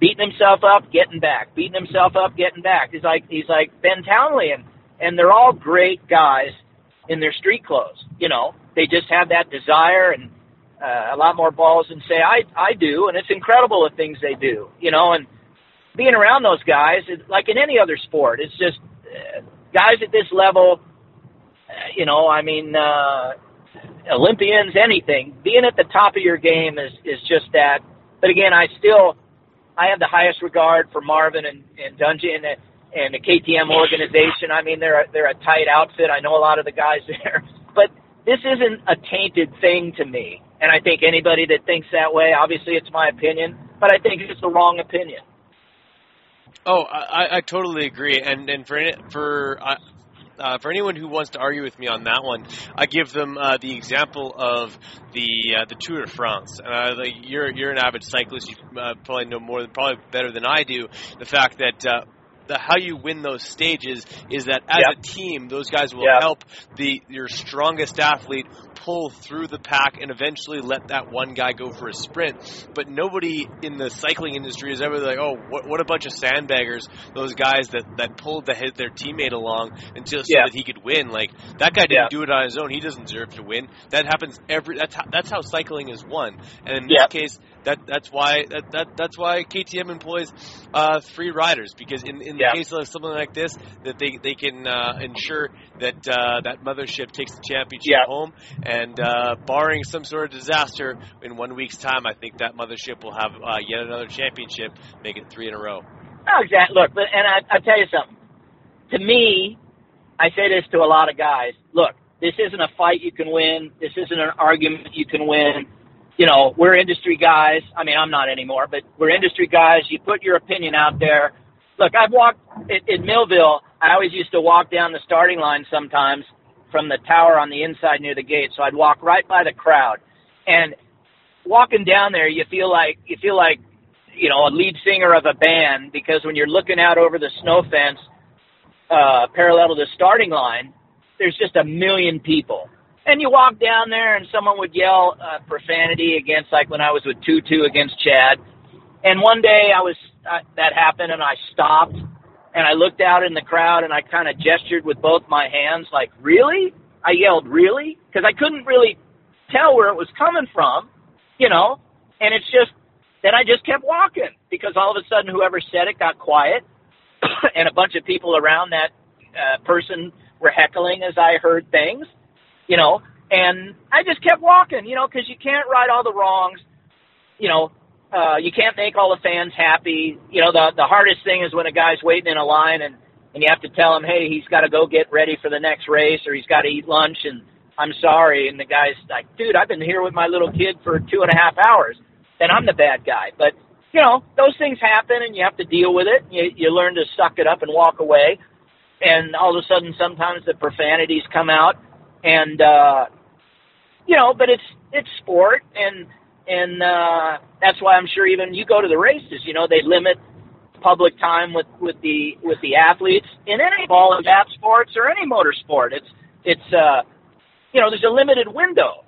beating 0.00 0.30
himself 0.30 0.60
up, 0.64 0.90
getting 0.90 1.20
back, 1.20 1.54
beating 1.54 1.74
himself 1.74 2.16
up, 2.16 2.36
getting 2.36 2.62
back. 2.62 2.92
He's 2.92 3.02
like 3.02 3.24
he's 3.28 3.48
like 3.48 3.70
Ben 3.82 4.02
Townley, 4.02 4.52
and 4.52 4.64
and 5.00 5.18
they're 5.18 5.32
all 5.32 5.52
great 5.52 6.06
guys 6.08 6.52
in 7.08 7.20
their 7.20 7.32
street 7.32 7.64
clothes. 7.64 8.02
You 8.18 8.28
know, 8.28 8.54
they 8.74 8.86
just 8.86 9.08
have 9.10 9.28
that 9.30 9.50
desire 9.50 10.12
and 10.12 10.30
uh, 10.82 11.10
a 11.12 11.16
lot 11.16 11.36
more 11.36 11.50
balls 11.50 11.86
than 11.88 12.00
say 12.08 12.16
I 12.16 12.42
I 12.56 12.72
do, 12.72 13.08
and 13.08 13.16
it's 13.16 13.28
incredible 13.30 13.88
the 13.88 13.94
things 13.96 14.18
they 14.22 14.34
do. 14.34 14.68
You 14.80 14.90
know, 14.90 15.12
and 15.12 15.26
being 15.96 16.14
around 16.14 16.42
those 16.42 16.62
guys, 16.64 17.02
like 17.28 17.48
in 17.48 17.58
any 17.58 17.78
other 17.78 17.96
sport, 17.96 18.40
it's 18.40 18.56
just 18.56 18.78
uh, 19.04 19.42
guys 19.74 20.02
at 20.02 20.12
this 20.12 20.26
level. 20.32 20.80
Uh, 21.68 21.72
you 21.96 22.06
know, 22.06 22.28
I 22.28 22.42
mean, 22.42 22.74
uh, 22.74 23.32
Olympians, 24.10 24.74
anything. 24.76 25.36
Being 25.44 25.64
at 25.64 25.76
the 25.76 25.84
top 25.84 26.16
of 26.16 26.22
your 26.22 26.38
game 26.38 26.78
is 26.78 26.92
is 27.04 27.20
just 27.28 27.52
that. 27.52 27.80
But 28.20 28.30
again, 28.30 28.52
I 28.52 28.66
still 28.78 29.16
I 29.76 29.88
have 29.88 29.98
the 29.98 30.08
highest 30.08 30.42
regard 30.42 30.88
for 30.92 31.00
Marvin 31.00 31.44
and, 31.44 31.64
and 31.78 31.98
Dungey 31.98 32.34
and 32.34 32.44
and 32.92 33.14
the 33.14 33.20
KTM 33.20 33.70
organization. 33.70 34.50
I 34.52 34.62
mean, 34.62 34.80
they're 34.80 35.02
a, 35.02 35.12
they're 35.12 35.30
a 35.30 35.34
tight 35.34 35.68
outfit. 35.70 36.10
I 36.10 36.20
know 36.20 36.36
a 36.36 36.42
lot 36.42 36.58
of 36.58 36.64
the 36.64 36.72
guys 36.72 37.00
there, 37.06 37.44
but 37.74 37.90
this 38.30 38.38
isn't 38.44 38.82
a 38.86 38.94
tainted 39.10 39.50
thing 39.60 39.92
to 39.96 40.04
me. 40.04 40.40
And 40.60 40.70
I 40.70 40.78
think 40.78 41.02
anybody 41.02 41.46
that 41.46 41.66
thinks 41.66 41.88
that 41.90 42.14
way, 42.14 42.32
obviously 42.32 42.74
it's 42.74 42.90
my 42.92 43.08
opinion, 43.08 43.58
but 43.80 43.92
I 43.92 43.98
think 43.98 44.22
it's 44.22 44.40
the 44.40 44.48
wrong 44.48 44.78
opinion. 44.78 45.22
Oh, 46.64 46.82
I, 46.82 47.38
I 47.38 47.40
totally 47.40 47.86
agree. 47.86 48.20
And 48.20 48.48
and 48.48 48.66
for 48.66 48.78
for 49.10 49.58
uh, 49.60 49.76
uh, 50.38 50.58
for 50.58 50.70
anyone 50.70 50.94
who 50.94 51.08
wants 51.08 51.30
to 51.30 51.38
argue 51.40 51.62
with 51.62 51.76
me 51.78 51.88
on 51.88 52.04
that 52.04 52.22
one, 52.22 52.46
I 52.76 52.86
give 52.86 53.12
them 53.12 53.36
uh, 53.36 53.56
the 53.56 53.74
example 53.74 54.32
of 54.36 54.78
the 55.12 55.56
uh, 55.56 55.64
the 55.64 55.74
Tour 55.74 56.02
de 56.02 56.10
France. 56.10 56.60
Uh, 56.60 56.94
like 56.96 57.14
you're 57.22 57.50
you're 57.50 57.70
an 57.70 57.78
avid 57.78 58.04
cyclist. 58.04 58.48
You 58.50 58.56
uh, 58.78 58.94
probably 59.04 59.24
know 59.24 59.40
more, 59.40 59.66
probably 59.66 60.04
better 60.12 60.30
than 60.30 60.44
I 60.44 60.62
do. 60.62 60.88
The 61.18 61.24
fact 61.24 61.58
that 61.58 61.84
uh, 61.86 62.04
the 62.50 62.58
how 62.58 62.76
you 62.76 62.96
win 62.96 63.22
those 63.22 63.42
stages 63.44 64.04
is 64.28 64.46
that 64.46 64.62
as 64.68 64.82
Yep. 64.86 64.98
a 64.98 65.00
team, 65.02 65.48
those 65.48 65.70
guys 65.70 65.94
will 65.94 66.04
Yep. 66.04 66.20
help 66.20 66.44
the 66.76 67.00
your 67.08 67.28
strongest 67.28 68.00
athlete 68.00 68.46
pull 68.84 69.10
through 69.10 69.46
the 69.46 69.58
pack 69.58 69.98
and 70.00 70.10
eventually 70.10 70.60
let 70.60 70.86
that 70.88 71.10
one 71.10 71.34
guy 71.34 71.52
go 71.52 71.70
for 71.78 71.88
a 71.88 71.94
sprint. 71.94 72.36
But 72.74 72.88
nobody 72.88 73.46
in 73.62 73.76
the 73.76 73.90
cycling 73.90 74.34
industry 74.36 74.72
is 74.72 74.80
ever 74.80 74.98
like, 74.98 75.18
oh, 75.18 75.36
what, 75.48 75.66
what 75.68 75.80
a 75.80 75.84
bunch 75.84 76.06
of 76.06 76.12
sandbaggers! 76.12 76.80
Those 77.14 77.34
guys 77.34 77.68
that 77.72 77.84
that 77.96 78.16
pulled 78.16 78.46
the, 78.46 78.54
their 78.76 78.90
teammate 78.90 79.32
along 79.32 79.70
until 79.94 80.20
so 80.20 80.24
Yeah. 80.28 80.44
that 80.46 80.54
he 80.54 80.62
could 80.64 80.82
win. 80.84 81.08
Like 81.08 81.30
that 81.58 81.72
guy 81.74 81.82
didn't 81.82 81.92
Yeah. 82.04 82.08
do 82.10 82.22
it 82.22 82.30
on 82.30 82.44
his 82.44 82.56
own. 82.56 82.70
He 82.70 82.80
doesn't 82.80 83.06
deserve 83.06 83.30
to 83.36 83.42
win. 83.42 83.68
That 83.90 84.06
happens 84.06 84.38
every. 84.48 84.76
That's 84.78 84.94
how, 84.94 85.04
that's 85.12 85.30
how 85.30 85.40
cycling 85.42 85.88
is 85.90 86.04
won. 86.04 86.36
And 86.66 86.84
in 86.84 86.88
Yeah. 86.88 87.06
this 87.10 87.20
case, 87.22 87.38
that 87.64 87.78
that's 87.86 88.08
why 88.10 88.44
that, 88.50 88.64
that 88.72 88.86
that's 88.96 89.18
why 89.18 89.44
KTM 89.44 89.90
employs 89.90 90.28
uh, 90.72 91.00
free 91.14 91.30
riders 91.30 91.74
because 91.76 92.02
in, 92.04 92.22
in 92.22 92.38
Yeah. 92.38 92.50
the 92.52 92.58
case 92.58 92.72
of 92.72 92.86
something 92.88 93.10
like 93.10 93.32
this, 93.34 93.52
that 93.84 93.98
they 93.98 94.18
they 94.22 94.34
can 94.34 94.66
uh, 94.66 94.94
ensure 95.00 95.50
that 95.80 95.96
uh, 96.08 96.40
that 96.44 96.60
mothership 96.64 97.10
takes 97.12 97.32
the 97.32 97.42
championship 97.44 97.90
Yeah. 97.90 98.04
home, 98.06 98.32
and 98.70 99.00
uh, 99.00 99.34
barring 99.46 99.82
some 99.82 100.04
sort 100.04 100.32
of 100.32 100.38
disaster, 100.38 100.96
in 101.22 101.36
one 101.36 101.56
week's 101.56 101.76
time, 101.76 102.06
I 102.06 102.14
think 102.14 102.38
that 102.38 102.54
mothership 102.54 103.02
will 103.02 103.12
have 103.12 103.32
uh, 103.34 103.58
yet 103.66 103.80
another 103.80 104.06
championship, 104.06 104.72
make 105.02 105.16
it 105.16 105.28
three 105.28 105.48
in 105.48 105.54
a 105.54 105.58
row. 105.58 105.82
Oh, 105.82 106.42
exactly. 106.42 106.76
Look, 106.80 106.92
and 106.96 107.26
I, 107.26 107.56
I 107.56 107.58
tell 107.58 107.78
you 107.78 107.86
something. 107.90 108.16
To 108.92 108.98
me, 108.98 109.58
I 110.20 110.28
say 110.30 110.48
this 110.48 110.64
to 110.70 110.78
a 110.78 110.86
lot 110.86 111.10
of 111.10 111.18
guys. 111.18 111.52
Look, 111.72 111.96
this 112.20 112.34
isn't 112.38 112.60
a 112.60 112.68
fight 112.78 113.00
you 113.00 113.10
can 113.10 113.30
win. 113.30 113.72
This 113.80 113.92
isn't 113.96 114.20
an 114.20 114.30
argument 114.38 114.88
you 114.94 115.06
can 115.06 115.26
win. 115.26 115.66
You 116.16 116.26
know, 116.26 116.54
we're 116.56 116.76
industry 116.76 117.16
guys. 117.16 117.62
I 117.76 117.82
mean, 117.82 117.96
I'm 117.96 118.10
not 118.10 118.28
anymore, 118.28 118.66
but 118.70 118.82
we're 118.98 119.10
industry 119.10 119.48
guys. 119.48 119.82
You 119.88 119.98
put 119.98 120.22
your 120.22 120.36
opinion 120.36 120.74
out 120.74 121.00
there. 121.00 121.32
Look, 121.78 121.94
I've 121.96 122.12
walked 122.12 122.40
in, 122.68 122.80
in 122.86 123.06
Millville. 123.06 123.62
I 123.80 123.94
always 123.94 124.12
used 124.12 124.30
to 124.32 124.40
walk 124.40 124.70
down 124.70 124.92
the 124.92 125.00
starting 125.04 125.40
line 125.40 125.64
sometimes 125.70 126.24
from 126.70 126.88
the 126.88 126.98
tower 127.06 127.38
on 127.38 127.50
the 127.50 127.62
inside 127.62 128.00
near 128.00 128.14
the 128.14 128.22
gate. 128.22 128.50
So 128.56 128.62
I'd 128.62 128.74
walk 128.74 129.02
right 129.02 129.26
by 129.26 129.44
the 129.44 129.52
crowd, 129.52 129.98
and 130.46 130.74
walking 131.44 131.84
down 131.84 132.12
there, 132.12 132.28
you 132.28 132.44
feel 132.50 132.70
like 132.70 132.98
you 133.06 133.16
feel 133.20 133.36
like 133.36 133.60
you 134.14 134.28
know, 134.28 134.46
a 134.46 134.50
lead 134.50 134.76
singer 134.84 135.14
of 135.14 135.24
a 135.26 135.34
band 135.34 135.92
because 135.92 136.20
when 136.24 136.36
you're 136.36 136.48
looking 136.48 136.78
out 136.78 136.98
over 136.98 137.18
the 137.18 137.30
snow 137.42 137.62
fence, 137.62 137.98
uh, 138.90 139.26
parallel 139.34 139.68
to 139.68 139.74
the 139.74 139.86
starting 139.94 140.30
line, 140.30 140.72
there's 141.18 141.36
just 141.38 141.56
a 141.56 141.64
million 141.64 142.20
people. 142.20 142.68
And 143.06 143.20
you 143.20 143.30
walk 143.30 143.58
down 143.58 143.88
there 143.88 144.16
and 144.16 144.26
someone 144.32 144.58
would 144.58 144.74
yell 144.74 145.16
uh, 145.20 145.38
profanity 145.48 146.16
against, 146.16 146.52
like 146.52 146.68
when 146.70 146.80
I 146.80 146.90
was 146.90 147.02
with 147.06 147.16
TwoTwo 147.18 147.66
against 147.66 147.98
Chad. 148.00 148.38
And 149.02 149.20
one 149.20 149.40
day 149.40 149.72
I 149.74 149.80
was, 149.80 149.96
uh, 150.30 150.40
that 150.56 150.74
happened 150.74 151.12
and 151.12 151.22
I 151.22 151.34
stopped 151.52 151.96
and 152.54 152.66
I 152.66 152.72
looked 152.72 153.00
out 153.00 153.22
in 153.22 153.34
the 153.34 153.42
crowd 153.42 153.84
and 153.84 153.92
I 153.92 154.00
kind 154.02 154.28
of 154.28 154.36
gestured 154.38 154.84
with 154.84 155.00
both 155.00 155.22
my 155.28 155.48
hands 155.48 155.86
like, 155.92 156.10
really? 156.20 156.74
I 157.04 157.12
yelled, 157.12 157.46
really? 157.46 157.98
Because 158.06 158.26
I 158.26 158.36
couldn't 158.36 158.66
really 158.66 158.98
tell 159.50 159.76
where 159.76 159.88
it 159.88 159.96
was 159.96 160.08
coming 160.18 160.46
from, 160.52 160.88
you 161.38 161.48
know? 161.48 161.80
And 162.20 162.34
it's 162.34 162.46
just, 162.46 162.72
then 163.22 163.34
I 163.34 163.44
just 163.44 163.64
kept 163.64 163.84
walking 163.84 164.30
because 164.50 164.72
all 164.76 164.96
of 164.96 165.02
a 165.02 165.06
sudden 165.08 165.32
whoever 165.32 165.60
said 165.60 165.88
it 165.88 165.98
got 165.98 166.18
quiet 166.18 166.64
and 167.54 167.68
a 167.68 167.72
bunch 167.72 167.94
of 167.94 168.04
people 168.04 168.36
around 168.36 168.70
that 168.70 168.90
uh, 169.34 169.62
person 169.64 170.12
were 170.40 170.50
heckling 170.50 171.02
as 171.02 171.14
I 171.16 171.38
heard 171.40 171.70
things, 171.70 172.06
you 172.66 172.76
know, 172.76 173.02
and 173.30 173.74
I 173.92 174.02
just 174.02 174.22
kept 174.22 174.42
walking, 174.42 174.86
you 174.86 174.96
know, 174.96 175.06
because 175.06 175.28
you 175.28 175.36
can't 175.36 175.66
right 175.70 175.88
all 175.88 176.02
the 176.02 176.12
wrongs, 176.12 176.60
you 177.38 177.48
know, 177.48 177.70
uh, 178.12 178.36
you 178.36 178.50
can't 178.50 178.76
make 178.76 178.96
all 178.96 179.14
the 179.14 179.22
fans 179.22 179.52
happy. 179.56 180.18
You 180.30 180.40
know, 180.40 180.52
the 180.52 180.72
the 180.76 180.84
hardest 180.84 181.22
thing 181.24 181.44
is 181.44 181.54
when 181.54 181.66
a 181.66 181.72
guy's 181.72 182.02
waiting 182.02 182.32
in 182.32 182.38
a 182.38 182.44
line 182.44 182.82
and 182.82 182.96
and 183.34 183.42
you 183.42 183.48
have 183.48 183.60
to 183.62 183.68
tell 183.68 183.96
him, 183.96 184.02
hey, 184.02 184.28
he's 184.28 184.44
got 184.50 184.62
to 184.62 184.68
go 184.68 184.86
get 184.86 185.12
ready 185.12 185.38
for 185.40 185.50
the 185.50 185.60
next 185.60 185.88
race 185.88 186.20
or 186.26 186.34
he's 186.34 186.46
got 186.46 186.62
to 186.62 186.68
eat 186.68 186.88
lunch 186.88 187.18
and 187.24 187.42
I'm 187.78 187.92
sorry. 188.00 188.48
And 188.48 188.58
the 188.58 188.64
guy's 188.64 188.98
like, 189.08 189.26
dude, 189.36 189.54
I've 189.54 189.68
been 189.68 189.80
here 189.80 190.02
with 190.02 190.12
my 190.12 190.26
little 190.26 190.50
kid 190.50 190.76
for 190.82 190.98
two 190.98 191.22
and 191.22 191.30
a 191.30 191.36
half 191.36 191.54
hours. 191.56 191.96
Then 192.40 192.50
I'm 192.50 192.66
the 192.66 192.72
bad 192.72 193.04
guy. 193.04 193.30
But 193.38 193.54
you 193.92 194.00
know, 194.00 194.24
those 194.36 194.56
things 194.58 194.78
happen 194.80 195.18
and 195.22 195.36
you 195.36 195.44
have 195.44 195.56
to 195.58 195.64
deal 195.64 195.94
with 195.94 196.06
it. 196.06 196.24
You 196.30 196.50
you 196.56 196.70
learn 196.74 196.94
to 196.96 197.04
suck 197.16 197.38
it 197.38 197.46
up 197.46 197.62
and 197.62 197.72
walk 197.72 198.00
away. 198.00 198.38
And 199.00 199.34
all 199.34 199.56
of 199.56 199.64
a 199.64 199.66
sudden, 199.66 199.94
sometimes 199.98 200.44
the 200.44 200.52
profanities 200.54 201.22
come 201.32 201.48
out, 201.48 201.76
and 202.22 202.60
uh, 202.60 203.06
you 204.06 204.14
know, 204.14 204.34
but 204.34 204.50
it's 204.50 204.62
it's 204.92 205.08
sport, 205.18 205.62
and 205.74 206.06
and 206.50 206.82
uh, 206.82 207.38
that's 207.62 207.80
why 207.80 207.94
I'm 207.94 208.08
sure 208.12 208.26
even 208.26 208.52
you 208.54 208.64
go 208.66 208.80
to 208.80 208.88
the 208.88 208.98
races. 208.98 209.40
You 209.44 209.54
know, 209.54 209.68
they 209.68 209.82
limit 209.82 210.18
public 210.82 211.18
time 211.18 211.54
with 211.54 211.66
with 211.80 212.00
the 212.02 212.36
with 212.42 212.58
the 212.60 212.74
athletes 212.74 213.28
in 213.46 213.60
any 213.60 213.86
ball 213.86 214.14
and 214.16 214.24
bat 214.24 214.46
sports 214.54 214.92
or 214.96 215.08
any 215.08 215.26
motorsport. 215.26 215.92
It's 215.92 216.08
it's 216.44 216.74
uh, 216.74 217.02
you 217.72 217.80
know, 217.80 217.90
there's 217.90 218.04
a 218.04 218.12
limited 218.12 218.48
window. 218.48 219.04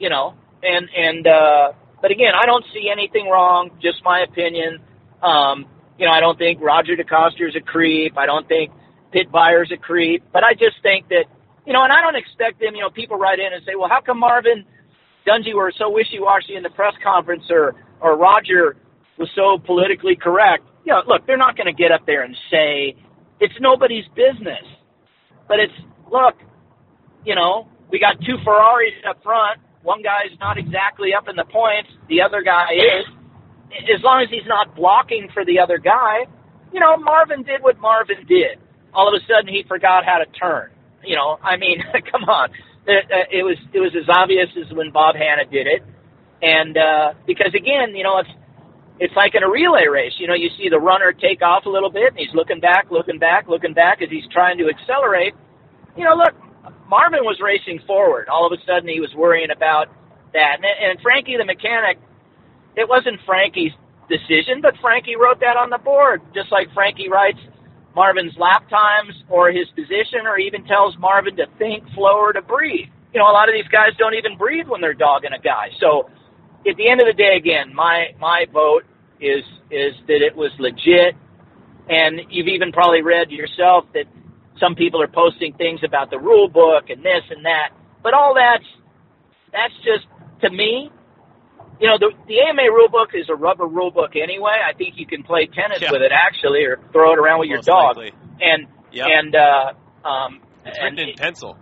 You 0.00 0.10
know, 0.10 0.34
and 0.62 0.88
and 0.96 1.26
uh, 1.26 1.72
but 2.02 2.10
again, 2.10 2.32
I 2.34 2.46
don't 2.46 2.64
see 2.74 2.90
anything 2.90 3.28
wrong. 3.28 3.70
Just 3.80 4.02
my 4.04 4.20
opinion. 4.20 4.80
Um, 5.22 5.66
you 5.98 6.06
know, 6.06 6.12
I 6.12 6.20
don't 6.20 6.36
think 6.36 6.60
Roger 6.60 6.96
DeCoster 6.96 7.48
is 7.48 7.54
a 7.56 7.60
creep. 7.60 8.18
I 8.18 8.26
don't 8.26 8.48
think 8.48 8.72
Pit 9.12 9.30
Beirer's 9.30 9.70
a 9.72 9.76
creep. 9.76 10.24
But 10.32 10.42
I 10.42 10.54
just 10.54 10.82
think 10.82 11.08
that, 11.08 11.26
you 11.64 11.72
know, 11.72 11.84
and 11.84 11.92
I 11.92 12.00
don't 12.00 12.16
expect 12.16 12.60
them, 12.60 12.74
you 12.74 12.82
know, 12.82 12.90
people 12.90 13.16
write 13.16 13.38
in 13.38 13.52
and 13.52 13.62
say, 13.64 13.76
well, 13.76 13.88
how 13.88 14.00
come 14.00 14.18
Marvin 14.18 14.64
Dungey 15.26 15.54
were 15.54 15.72
so 15.76 15.90
wishy-washy 15.90 16.54
in 16.56 16.62
the 16.62 16.70
press 16.70 16.94
conference 17.02 17.44
or, 17.50 17.74
or 18.00 18.16
Roger 18.16 18.76
was 19.18 19.28
so 19.34 19.58
politically 19.64 20.16
correct? 20.16 20.64
You 20.84 20.92
know, 20.92 21.02
look, 21.06 21.26
they're 21.26 21.38
not 21.38 21.56
going 21.56 21.66
to 21.66 21.72
get 21.72 21.92
up 21.92 22.04
there 22.06 22.22
and 22.22 22.36
say 22.50 22.94
it's 23.40 23.54
nobody's 23.60 24.04
business. 24.14 24.64
But 25.48 25.60
it's, 25.60 25.72
look, 26.10 26.34
you 27.24 27.34
know, 27.34 27.68
we 27.90 27.98
got 27.98 28.16
two 28.20 28.36
Ferraris 28.44 28.94
up 29.08 29.22
front. 29.22 29.60
One 29.82 30.02
guy's 30.02 30.36
not 30.40 30.58
exactly 30.58 31.10
up 31.16 31.28
in 31.28 31.36
the 31.36 31.44
points. 31.44 31.90
The 32.08 32.22
other 32.22 32.42
guy 32.42 32.72
is. 32.72 33.06
As 33.74 34.02
long 34.04 34.22
as 34.22 34.30
he's 34.30 34.46
not 34.46 34.76
blocking 34.76 35.28
for 35.34 35.44
the 35.44 35.58
other 35.58 35.78
guy, 35.78 36.26
you 36.72 36.80
know, 36.80 36.96
Marvin 36.96 37.42
did 37.42 37.62
what 37.62 37.78
Marvin 37.80 38.24
did. 38.28 38.58
All 38.92 39.08
of 39.08 39.14
a 39.14 39.22
sudden, 39.26 39.52
he 39.52 39.64
forgot 39.66 40.04
how 40.04 40.18
to 40.18 40.26
turn. 40.38 40.70
You 41.04 41.16
know, 41.16 41.38
I 41.42 41.56
mean, 41.56 41.82
come 42.12 42.24
on. 42.24 42.50
It, 42.86 43.04
uh, 43.10 43.28
it 43.32 43.42
was 43.42 43.56
it 43.72 43.80
was 43.80 43.92
as 43.96 44.08
obvious 44.08 44.48
as 44.60 44.70
when 44.74 44.92
Bob 44.92 45.16
Hannah 45.16 45.48
did 45.48 45.66
it, 45.66 45.82
and 46.42 46.76
uh, 46.76 47.14
because 47.26 47.54
again, 47.54 47.96
you 47.96 48.04
know, 48.04 48.18
it's 48.18 48.30
it's 49.00 49.16
like 49.16 49.34
in 49.34 49.42
a 49.42 49.50
relay 49.50 49.86
race. 49.88 50.12
You 50.18 50.28
know, 50.28 50.34
you 50.34 50.50
see 50.56 50.68
the 50.68 50.78
runner 50.78 51.12
take 51.12 51.40
off 51.42 51.64
a 51.66 51.70
little 51.70 51.90
bit, 51.90 52.12
and 52.12 52.18
he's 52.18 52.34
looking 52.34 52.60
back, 52.60 52.90
looking 52.90 53.18
back, 53.18 53.48
looking 53.48 53.72
back 53.72 54.02
as 54.02 54.10
he's 54.10 54.28
trying 54.30 54.58
to 54.58 54.68
accelerate. 54.68 55.34
You 55.96 56.04
know, 56.04 56.14
look, 56.14 56.34
Marvin 56.88 57.24
was 57.24 57.40
racing 57.40 57.80
forward. 57.86 58.28
All 58.28 58.46
of 58.46 58.52
a 58.52 58.60
sudden, 58.66 58.88
he 58.88 59.00
was 59.00 59.10
worrying 59.16 59.50
about 59.50 59.88
that. 60.32 60.56
And, 60.56 60.64
and 60.64 61.00
Frankie, 61.00 61.36
the 61.36 61.44
mechanic, 61.44 61.98
it 62.76 62.88
wasn't 62.88 63.18
Frankie's 63.24 63.72
decision, 64.08 64.60
but 64.60 64.74
Frankie 64.80 65.16
wrote 65.16 65.40
that 65.40 65.56
on 65.56 65.70
the 65.70 65.78
board, 65.78 66.20
just 66.34 66.52
like 66.52 66.72
Frankie 66.74 67.08
writes 67.08 67.40
Marvin's 67.94 68.36
lap 68.38 68.68
times 68.68 69.14
or 69.28 69.50
his 69.50 69.68
position, 69.74 70.26
or 70.26 70.38
even 70.38 70.64
tells 70.64 70.96
Marvin 70.98 71.36
to 71.36 71.46
think, 71.58 71.84
flow, 71.94 72.16
or 72.16 72.32
to 72.32 72.42
breathe. 72.42 72.88
You 73.12 73.20
know, 73.20 73.26
a 73.26 73.32
lot 73.32 73.48
of 73.48 73.54
these 73.54 73.68
guys 73.70 73.90
don't 73.98 74.14
even 74.14 74.36
breathe 74.36 74.66
when 74.66 74.80
they're 74.80 74.94
dogging 74.94 75.32
a 75.32 75.38
guy. 75.38 75.70
So, 75.80 76.10
at 76.68 76.76
the 76.76 76.88
end 76.88 77.00
of 77.00 77.06
the 77.06 77.12
day, 77.12 77.36
again, 77.36 77.74
my 77.74 78.14
my 78.18 78.46
vote 78.52 78.84
is 79.20 79.44
is 79.70 79.94
that 80.08 80.22
it 80.22 80.34
was 80.34 80.50
legit, 80.58 81.14
and 81.88 82.20
you've 82.30 82.48
even 82.48 82.72
probably 82.72 83.02
read 83.02 83.30
yourself 83.30 83.84
that 83.94 84.06
some 84.58 84.74
people 84.74 85.00
are 85.02 85.08
posting 85.08 85.52
things 85.54 85.80
about 85.84 86.10
the 86.10 86.18
rule 86.18 86.48
book 86.48 86.90
and 86.90 87.04
this 87.04 87.22
and 87.30 87.44
that, 87.44 87.70
but 88.02 88.14
all 88.14 88.34
that's 88.34 88.64
that's 89.52 89.74
just 89.84 90.06
to 90.42 90.50
me. 90.50 90.90
You 91.80 91.88
know, 91.88 91.98
the 91.98 92.12
the 92.28 92.40
AMA 92.40 92.62
rule 92.70 92.88
book 92.88 93.10
is 93.14 93.28
a 93.28 93.34
rubber 93.34 93.66
rule 93.66 93.90
book 93.90 94.12
anyway. 94.14 94.54
I 94.64 94.72
think 94.76 94.94
you 94.96 95.06
can 95.06 95.22
play 95.22 95.46
tennis 95.46 95.80
Yeah. 95.82 95.90
with 95.92 96.02
it 96.02 96.12
actually, 96.12 96.64
or 96.64 96.78
throw 96.92 97.12
it 97.12 97.18
around 97.18 97.40
with 97.40 97.48
your 97.48 97.60
dog, 97.62 97.96
likely. 97.96 98.12
and 98.40 98.66
Yep. 98.92 99.06
and 99.10 99.34
uh, 99.34 99.72
um, 100.08 100.40
It's 100.64 100.78
and 100.78 100.96
written 100.96 101.08
in 101.10 101.14
pencil. 101.16 101.58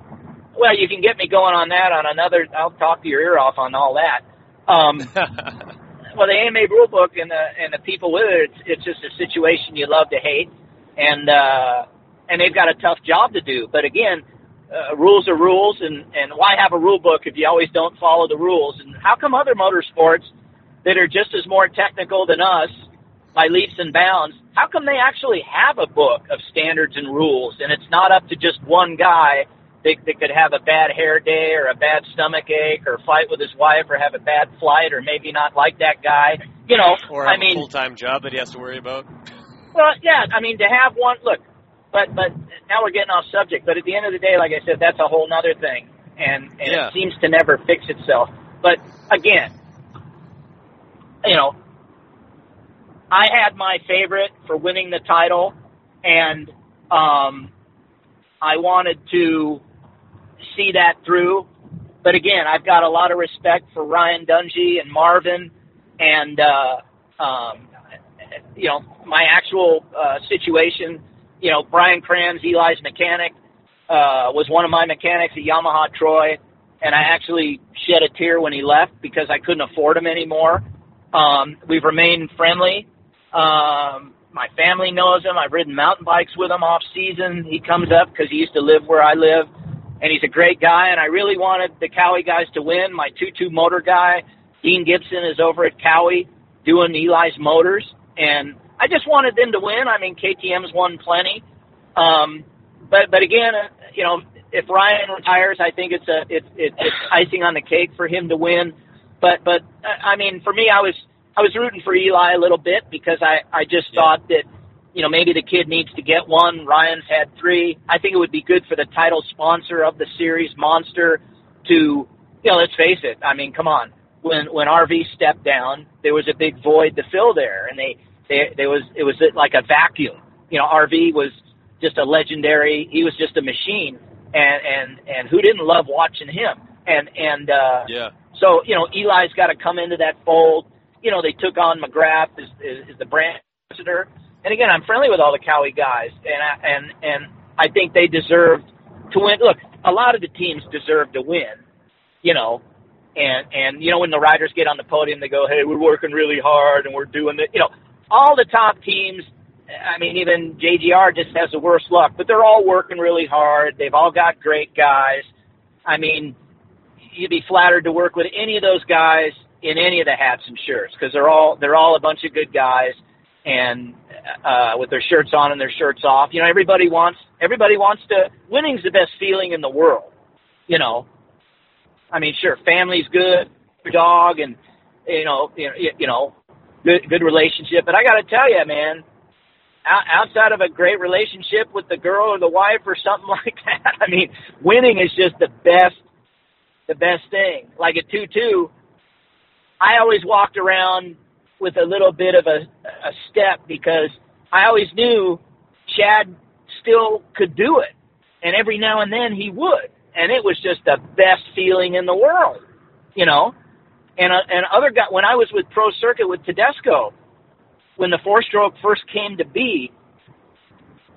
well, 0.59 0.77
you 0.79 0.87
can 0.87 1.01
get 1.01 1.17
me 1.17 1.27
going 1.29 1.55
on 1.55 1.71
that 1.71 1.93
on 1.93 2.05
another. 2.07 2.47
I'll 2.57 2.73
talk 2.77 3.01
your 3.05 3.21
ear 3.23 3.39
off 3.39 3.57
on 3.57 3.75
all 3.75 3.95
that. 3.95 4.21
Um, 4.71 4.99
well, 6.17 6.27
the 6.29 6.37
AMA 6.37 6.61
rule 6.69 6.89
book 6.89 7.13
and 7.17 7.31
the 7.31 7.43
and 7.59 7.73
the 7.73 7.79
people 7.79 8.13
with 8.13 8.25
it, 8.29 8.51
it's, 8.51 8.61
it's 8.67 8.85
just 8.85 9.01
a 9.03 9.11
situation 9.17 9.77
you 9.77 9.87
love 9.89 10.11
to 10.11 10.19
hate, 10.19 10.51
and 10.99 11.29
uh, 11.31 11.87
and 12.29 12.41
they've 12.41 12.55
got 12.55 12.69
a 12.69 12.75
tough 12.75 12.99
job 13.03 13.33
to 13.33 13.41
do. 13.41 13.67
But 13.73 13.85
again, 13.87 14.23
uh, 14.73 14.97
rules 14.97 15.29
are 15.29 15.37
rules, 15.37 15.79
and 15.81 16.05
and 16.15 16.33
why 16.35 16.57
have 16.59 16.73
a 16.73 16.79
rule 16.79 16.99
book 16.99 17.23
if 17.27 17.37
you 17.37 17.47
always 17.47 17.71
don't 17.71 17.99
follow 17.99 18.27
the 18.27 18.37
rules? 18.37 18.81
And 18.81 18.95
how 18.97 19.17
come 19.17 19.35
other 19.35 19.55
motorsports 19.55 20.25
that 20.85 20.97
are 20.97 21.07
just 21.07 21.35
as 21.35 21.47
more 21.47 21.69
technical 21.69 22.27
than 22.27 22.41
us 22.41 22.71
by 23.35 23.47
leaps 23.47 23.75
and 23.79 23.93
bounds, 23.93 24.37
how 24.55 24.69
come 24.69 24.85
they 24.85 24.99
actually 25.01 25.43
have 25.49 25.79
a 25.79 25.87
book 25.87 26.23
of 26.31 26.41
standards 26.51 26.97
and 26.97 27.07
rules, 27.09 27.55
and 27.61 27.73
it's 27.73 27.89
not 27.91 28.13
up 28.13 28.29
to 28.29 28.37
just 28.37 28.63
one 28.65 28.97
guy 28.97 29.47
that, 29.85 29.97
that 30.07 30.21
could 30.21 30.31
have 30.31 30.53
a 30.53 30.63
bad 30.63 30.91
hair 30.91 31.19
day 31.19 31.55
or 31.55 31.67
a 31.67 31.75
bad 31.75 32.05
stomach 32.13 32.49
ache 32.51 32.87
or 32.87 32.99
fight 33.05 33.31
with 33.31 33.41
his 33.41 33.55
wife 33.57 33.87
or 33.89 33.99
have 33.99 34.15
a 34.15 34.19
bad 34.19 34.49
flight 34.61 34.93
or 34.93 35.03
maybe 35.03 35.33
not 35.33 35.57
like 35.57 35.79
that 35.79 36.03
guy. 36.03 36.39
You 36.69 36.77
know, 36.77 36.97
or 37.11 37.27
I 37.27 37.37
mean, 37.39 37.57
a 37.57 37.61
full 37.61 37.69
time 37.69 37.97
job 37.97 38.23
that 38.23 38.33
he 38.33 38.39
has 38.39 38.51
to 38.51 38.59
worry 38.59 38.79
about. 38.79 39.07
well, 39.75 39.93
yeah, 40.03 40.27
I 40.33 40.41
mean 40.41 40.59
to 40.59 40.65
have 40.65 40.95
one 40.95 41.17
look, 41.25 41.41
but 41.93 42.15
but 42.15 42.33
now 42.69 42.83
we're 42.83 42.91
getting 42.91 43.11
off 43.11 43.25
subject. 43.31 43.67
But 43.67 43.77
at 43.79 43.85
the 43.85 43.95
end 43.95 44.07
of 44.07 44.13
the 44.13 44.19
day, 44.19 44.37
like 44.39 44.53
I 44.53 44.65
said, 44.65 44.81
that's 44.81 44.99
a 44.99 45.07
whole 45.09 45.29
nother 45.29 45.55
thing, 45.55 45.89
and 46.17 46.45
and 46.45 46.61
Yeah. 46.61 46.89
it 46.89 46.93
seems 46.95 47.15
to 47.21 47.29
never 47.29 47.59
fix 47.67 47.85
itself. 47.89 48.31
But 48.63 48.79
again, 49.11 49.53
you 51.25 51.37
know, 51.37 51.55
I 53.11 53.29
had 53.31 53.57
my 53.57 53.79
favorite 53.87 54.31
for 54.47 54.57
winning 54.57 54.91
the 54.91 55.01
title, 55.01 55.55
and 56.03 56.51
um, 56.91 57.53
I 58.41 58.57
wanted 58.57 58.99
to 59.11 59.61
see 60.57 60.73
that 60.73 60.95
through. 61.05 61.47
But 62.03 62.15
again, 62.15 62.47
I've 62.49 62.65
got 62.65 62.83
a 62.83 62.89
lot 62.89 63.13
of 63.13 63.19
respect 63.19 63.67
for 63.73 63.85
Ryan 63.85 64.27
Dungey 64.27 64.81
and 64.81 64.91
Marvin, 64.91 65.51
and 66.01 66.41
uh, 66.41 66.81
um, 67.23 67.69
you 68.57 68.69
know 68.69 68.81
my 69.07 69.25
actual 69.31 69.85
uh, 69.97 70.19
situation. 70.29 71.03
You 71.43 71.51
know, 71.51 71.65
Brian 71.65 72.01
Kranz, 72.01 72.41
Eli's 72.45 72.81
mechanic, 72.83 73.33
uh, 73.91 74.31
was 74.33 74.47
one 74.49 74.65
of 74.65 74.71
my 74.71 74.87
mechanics 74.87 75.35
at 75.37 75.43
Yamaha 75.43 75.93
Troy, 75.93 76.39
and 76.81 76.95
I 76.95 77.03
actually 77.03 77.61
shed 77.85 78.03
a 78.03 78.09
tear 78.17 78.41
when 78.41 78.53
he 78.53 78.63
left 78.63 78.93
because 79.03 79.27
I 79.29 79.39
couldn't 79.39 79.61
afford 79.61 79.97
him 79.97 80.07
anymore. 80.07 80.63
Um, 81.13 81.57
we've 81.69 81.83
remained 81.83 82.31
friendly. 82.37 82.87
Um, 83.33 84.15
my 84.33 84.47
family 84.57 84.93
knows 84.93 85.25
him. 85.25 85.37
I've 85.37 85.53
ridden 85.53 85.75
mountain 85.75 86.05
bikes 86.05 86.31
with 86.37 86.51
him 86.53 86.63
off 86.63 86.81
season. 86.95 87.45
He 87.45 87.59
comes 87.61 87.89
up 87.91 88.11
because 88.11 88.31
he 88.31 88.37
used 88.37 88.55
to 88.55 88.61
live 88.61 88.87
where 88.87 89.03
I 89.03 89.15
live, 89.15 89.47
and 90.01 90.13
he's 90.13 90.23
a 90.23 90.33
great 90.33 90.61
guy. 90.61 90.91
And 90.91 91.01
I 91.01 91.07
really 91.07 91.37
wanted 91.37 91.73
the 91.81 91.89
Kawi 91.89 92.25
guys 92.25 92.47
to 92.55 92.63
win. 92.63 92.95
My 92.95 93.09
TwoTwo 93.21 93.51
motor 93.51 93.81
guy, 93.81 94.23
Dean 94.63 94.85
Gibson, 94.85 95.25
is 95.27 95.41
over 95.41 95.67
at 95.67 95.79
Kawi 95.81 96.29
doing 96.65 96.95
Eli's 96.95 97.37
motors, 97.39 97.85
and 98.17 98.55
I 98.83 98.89
just 98.89 99.07
wanted 99.07 99.37
them 99.37 99.53
to 99.53 99.61
win. 99.61 99.87
I 99.87 99.99
mean, 99.99 100.17
KTM's 100.17 100.75
won 100.75 100.99
plenty, 100.99 101.45
um, 101.95 102.43
but 102.91 103.13
but 103.13 103.23
again, 103.23 103.55
uh, 103.55 103.69
you 103.95 104.03
know, 104.03 104.23
if 104.51 104.69
Ryan 104.69 105.09
retires, 105.17 105.59
I 105.61 105.71
think 105.71 105.93
it's 105.93 106.09
a 106.09 106.23
it, 106.29 106.45
it, 106.57 106.75
it's 106.77 106.97
icing 107.13 107.45
on 107.45 107.55
the 107.55 107.63
cake 107.63 107.91
for 107.97 108.09
him 108.09 108.29
to 108.31 108.37
win. 108.37 108.73
But 109.21 109.45
but 109.45 109.63
uh, 109.85 110.05
I 110.05 110.17
mean, 110.17 110.41
for 110.43 110.53
me, 110.53 110.69
I 110.69 110.81
was 110.81 110.95
I 111.37 111.43
was 111.43 111.55
rooting 111.55 111.81
for 111.85 111.95
Eli 111.95 112.33
a 112.35 112.39
little 112.39 112.59
bit 112.59 112.91
because 112.91 113.19
I 113.23 113.43
I 113.57 113.63
just 113.65 113.87
Yeah. 113.93 114.01
thought 114.01 114.29
that 114.31 114.43
you 114.95 115.03
know 115.03 115.09
maybe 115.09 115.33
the 115.33 115.43
kid 115.43 115.69
needs 115.69 115.93
to 115.95 116.03
get 116.03 116.27
one. 116.27 116.67
Ryan's 116.67 117.05
had 117.09 117.31
three. 117.39 117.79
I 117.89 117.99
think 117.99 118.15
it 118.15 118.19
would 118.19 118.33
be 118.33 118.43
good 118.43 118.67
for 118.69 118.75
the 118.75 118.87
title 118.87 119.23
sponsor 119.31 119.85
of 119.85 119.97
the 119.97 120.07
series, 120.19 120.51
Monster, 120.57 121.21
to 121.69 121.75
you 121.75 122.51
know 122.51 122.57
let's 122.57 122.75
face 122.75 122.99
it. 123.05 123.19
I 123.23 123.35
mean, 123.35 123.53
come 123.53 123.69
on. 123.69 123.93
When 124.23 124.47
when 124.53 124.67
RV 124.67 125.15
stepped 125.15 125.45
down, 125.45 125.87
there 126.03 126.15
was 126.15 126.27
a 126.27 126.37
big 126.37 126.61
void 126.65 126.97
to 126.97 127.05
fill 127.13 127.33
there, 127.33 127.69
and 127.69 127.79
they 127.79 127.97
they 128.29 128.53
there 128.57 128.71
was 128.71 128.83
it 128.95 129.05
was 129.05 129.15
like 129.35 129.55
a 129.55 129.63
vacuum. 129.67 130.17
You 130.51 130.59
know, 130.59 130.67
RV 130.67 131.15
was 131.15 131.31
just 131.81 131.99
a 131.99 132.05
legendary. 132.05 132.89
He 132.91 133.05
was 133.05 133.15
just 133.17 133.37
a 133.37 133.43
machine, 133.43 133.99
and 134.35 134.61
and 134.65 135.01
and 135.09 135.29
who 135.29 135.41
didn't 135.41 135.65
love 135.67 135.87
watching 135.89 136.29
him? 136.29 136.59
And 136.87 137.11
and 137.17 137.51
uh, 137.51 137.85
Yeah. 137.89 138.11
so, 138.41 138.63
you 138.65 138.75
know, 138.75 138.87
Eli's 138.93 139.33
got 139.35 139.49
to 139.49 139.57
come 139.57 139.79
into 139.79 139.97
that 139.99 140.15
fold. 140.25 140.67
You 141.03 141.11
know, 141.11 141.23
they 141.23 141.33
took 141.33 141.57
on 141.59 141.81
McGrath 141.81 142.31
as, 142.39 142.49
as, 142.61 142.91
as 142.93 142.99
the 142.99 143.05
brand 143.07 143.39
ambassador. 143.71 144.09
And 144.45 144.53
again, 144.53 144.69
I'm 144.71 144.83
friendly 144.85 145.09
with 145.11 145.21
all 145.21 145.33
the 145.33 145.39
Kawi 145.39 145.75
guys, 145.77 146.11
and 146.25 146.41
I, 146.43 146.67
and 146.67 146.85
and 147.03 147.33
I 147.59 147.69
think 147.69 147.93
they 147.95 148.07
deserved 148.09 148.65
to 149.13 149.19
win. 149.21 149.39
Look, 149.41 149.59
a 149.85 149.93
lot 149.93 150.15
of 150.15 150.21
the 150.21 150.29
teams 150.29 150.63
deserve 150.73 151.13
to 151.13 151.23
win. 151.23 151.55
You 152.23 152.35
know, 152.35 152.63
and 153.17 153.47
and 153.53 153.83
you 153.83 153.91
know 153.91 153.99
when 153.99 154.11
the 154.11 154.19
riders 154.19 154.53
get 154.55 154.67
on 154.67 154.77
the 154.77 154.85
podium, 154.85 155.21
they 155.21 155.29
go, 155.29 155.47
"Hey, 155.49 155.63
we're 155.65 155.79
working 155.79 156.11
really 156.13 156.41
hard, 156.43 156.87
and 156.87 156.95
we're 156.95 157.05
doing 157.05 157.39
it." 157.39 157.51
You 157.53 157.61
know, 157.61 157.69
all 158.13 158.37
the 158.37 158.45
top 158.45 158.81
teams. 158.83 159.25
I 159.69 159.99
mean, 159.99 160.19
even 160.19 160.59
JGR 160.61 161.17
just 161.17 161.35
has 161.35 161.51
the 161.51 161.59
worst 161.59 161.87
luck, 161.91 162.13
but 162.17 162.27
they're 162.27 162.45
all 162.45 162.65
working 162.65 162.99
really 162.99 163.27
hard. 163.27 163.77
They've 163.79 163.95
all 163.95 164.13
got 164.13 164.39
great 164.39 164.77
guys. 164.77 165.23
I 165.87 165.97
mean, 165.97 166.37
you'd 167.15 167.31
be 167.31 167.43
flattered 167.49 167.85
to 167.85 167.93
work 167.93 168.15
with 168.15 168.27
any 168.37 168.57
of 168.57 168.63
those 168.63 168.85
guys 168.85 169.33
in 169.63 169.79
any 169.79 170.01
of 170.01 170.07
the 170.07 170.15
hats 170.15 170.43
and 170.47 170.59
shirts 170.67 170.93
because 170.95 171.13
they're 171.13 171.29
all 171.29 171.57
they're 171.57 171.77
all 171.77 171.97
a 171.97 172.01
bunch 172.01 172.21
of 172.25 172.35
good 172.35 172.53
guys 172.53 172.93
and 173.47 173.95
uh 174.45 174.73
with 174.77 174.91
their 174.91 175.03
shirts 175.09 175.31
on 175.33 175.53
and 175.53 175.61
their 175.61 175.71
shirts 175.79 176.03
off 176.05 176.31
you 176.33 176.43
know 176.43 176.49
everybody 176.49 176.89
wants 176.89 177.19
everybody 177.41 177.77
wants 177.77 178.03
to 178.09 178.29
winning's 178.51 178.83
the 178.83 178.91
best 178.91 179.11
feeling 179.21 179.53
in 179.53 179.61
the 179.61 179.69
world 179.69 180.13
you 180.67 180.79
know 180.79 181.07
i 182.11 182.19
mean 182.19 182.35
sure 182.41 182.59
family's 182.65 183.07
good 183.13 183.49
your 183.85 183.93
dog 183.93 184.41
and 184.41 184.57
you 185.07 185.25
know 185.25 185.51
you 185.57 185.69
know, 185.69 185.75
you 185.99 186.07
know 186.09 186.35
good 186.85 187.09
good 187.09 187.23
relationship 187.23 187.85
but 187.85 187.95
i 187.95 188.03
got 188.03 188.21
to 188.21 188.25
tell 188.29 188.51
you 188.51 188.63
man 188.67 189.03
outside 189.85 190.53
of 190.53 190.61
a 190.61 190.69
great 190.69 191.01
relationship 191.01 191.73
with 191.75 191.89
the 191.89 191.97
girl 191.97 192.29
or 192.29 192.39
the 192.39 192.49
wife 192.49 192.81
or 192.87 192.97
something 192.97 193.29
like 193.45 193.57
that 193.67 193.95
i 194.01 194.11
mean 194.11 194.29
winning 194.63 194.99
is 194.99 195.11
just 195.17 195.39
the 195.39 195.49
best 195.65 195.97
the 196.89 196.95
best 196.95 197.23
thing. 197.31 197.69
Like 197.79 197.97
at 197.97 198.09
TwoTwo, 198.09 198.71
I 199.81 199.99
always 200.01 200.21
walked 200.25 200.57
around 200.57 201.17
with 201.61 201.77
a 201.77 201.85
little 201.85 202.13
bit 202.13 202.35
of 202.35 202.47
a, 202.47 202.67
a 202.87 203.13
step 203.31 203.67
because 203.67 204.11
I 204.53 204.67
always 204.67 204.89
knew 204.95 205.39
Chad 205.97 206.35
still 206.81 207.23
could 207.35 207.57
do 207.57 207.81
it, 207.81 207.95
and 208.43 208.55
every 208.55 208.79
now 208.79 209.01
and 209.01 209.13
then 209.13 209.33
he 209.33 209.51
would, 209.51 209.89
and 210.15 210.33
it 210.33 210.45
was 210.45 210.59
just 210.63 210.85
the 210.85 210.99
best 211.17 211.43
feeling 211.55 211.95
in 211.95 212.07
the 212.07 212.15
world, 212.15 212.63
you 213.15 213.27
know. 213.27 213.55
And 214.19 214.33
uh, 214.33 214.45
and 214.51 214.67
other 214.75 214.91
guy 214.91 215.09
when 215.11 215.25
I 215.25 215.35
was 215.35 215.49
with 215.53 215.67
Pro 215.71 215.91
Circuit 216.01 216.29
with 216.29 216.45
Tedesco, 216.45 217.13
when 217.97 218.11
the 218.11 218.19
four 218.23 218.43
stroke 218.43 218.75
first 218.83 219.03
came 219.13 219.39
to 219.39 219.45
be, 219.45 219.91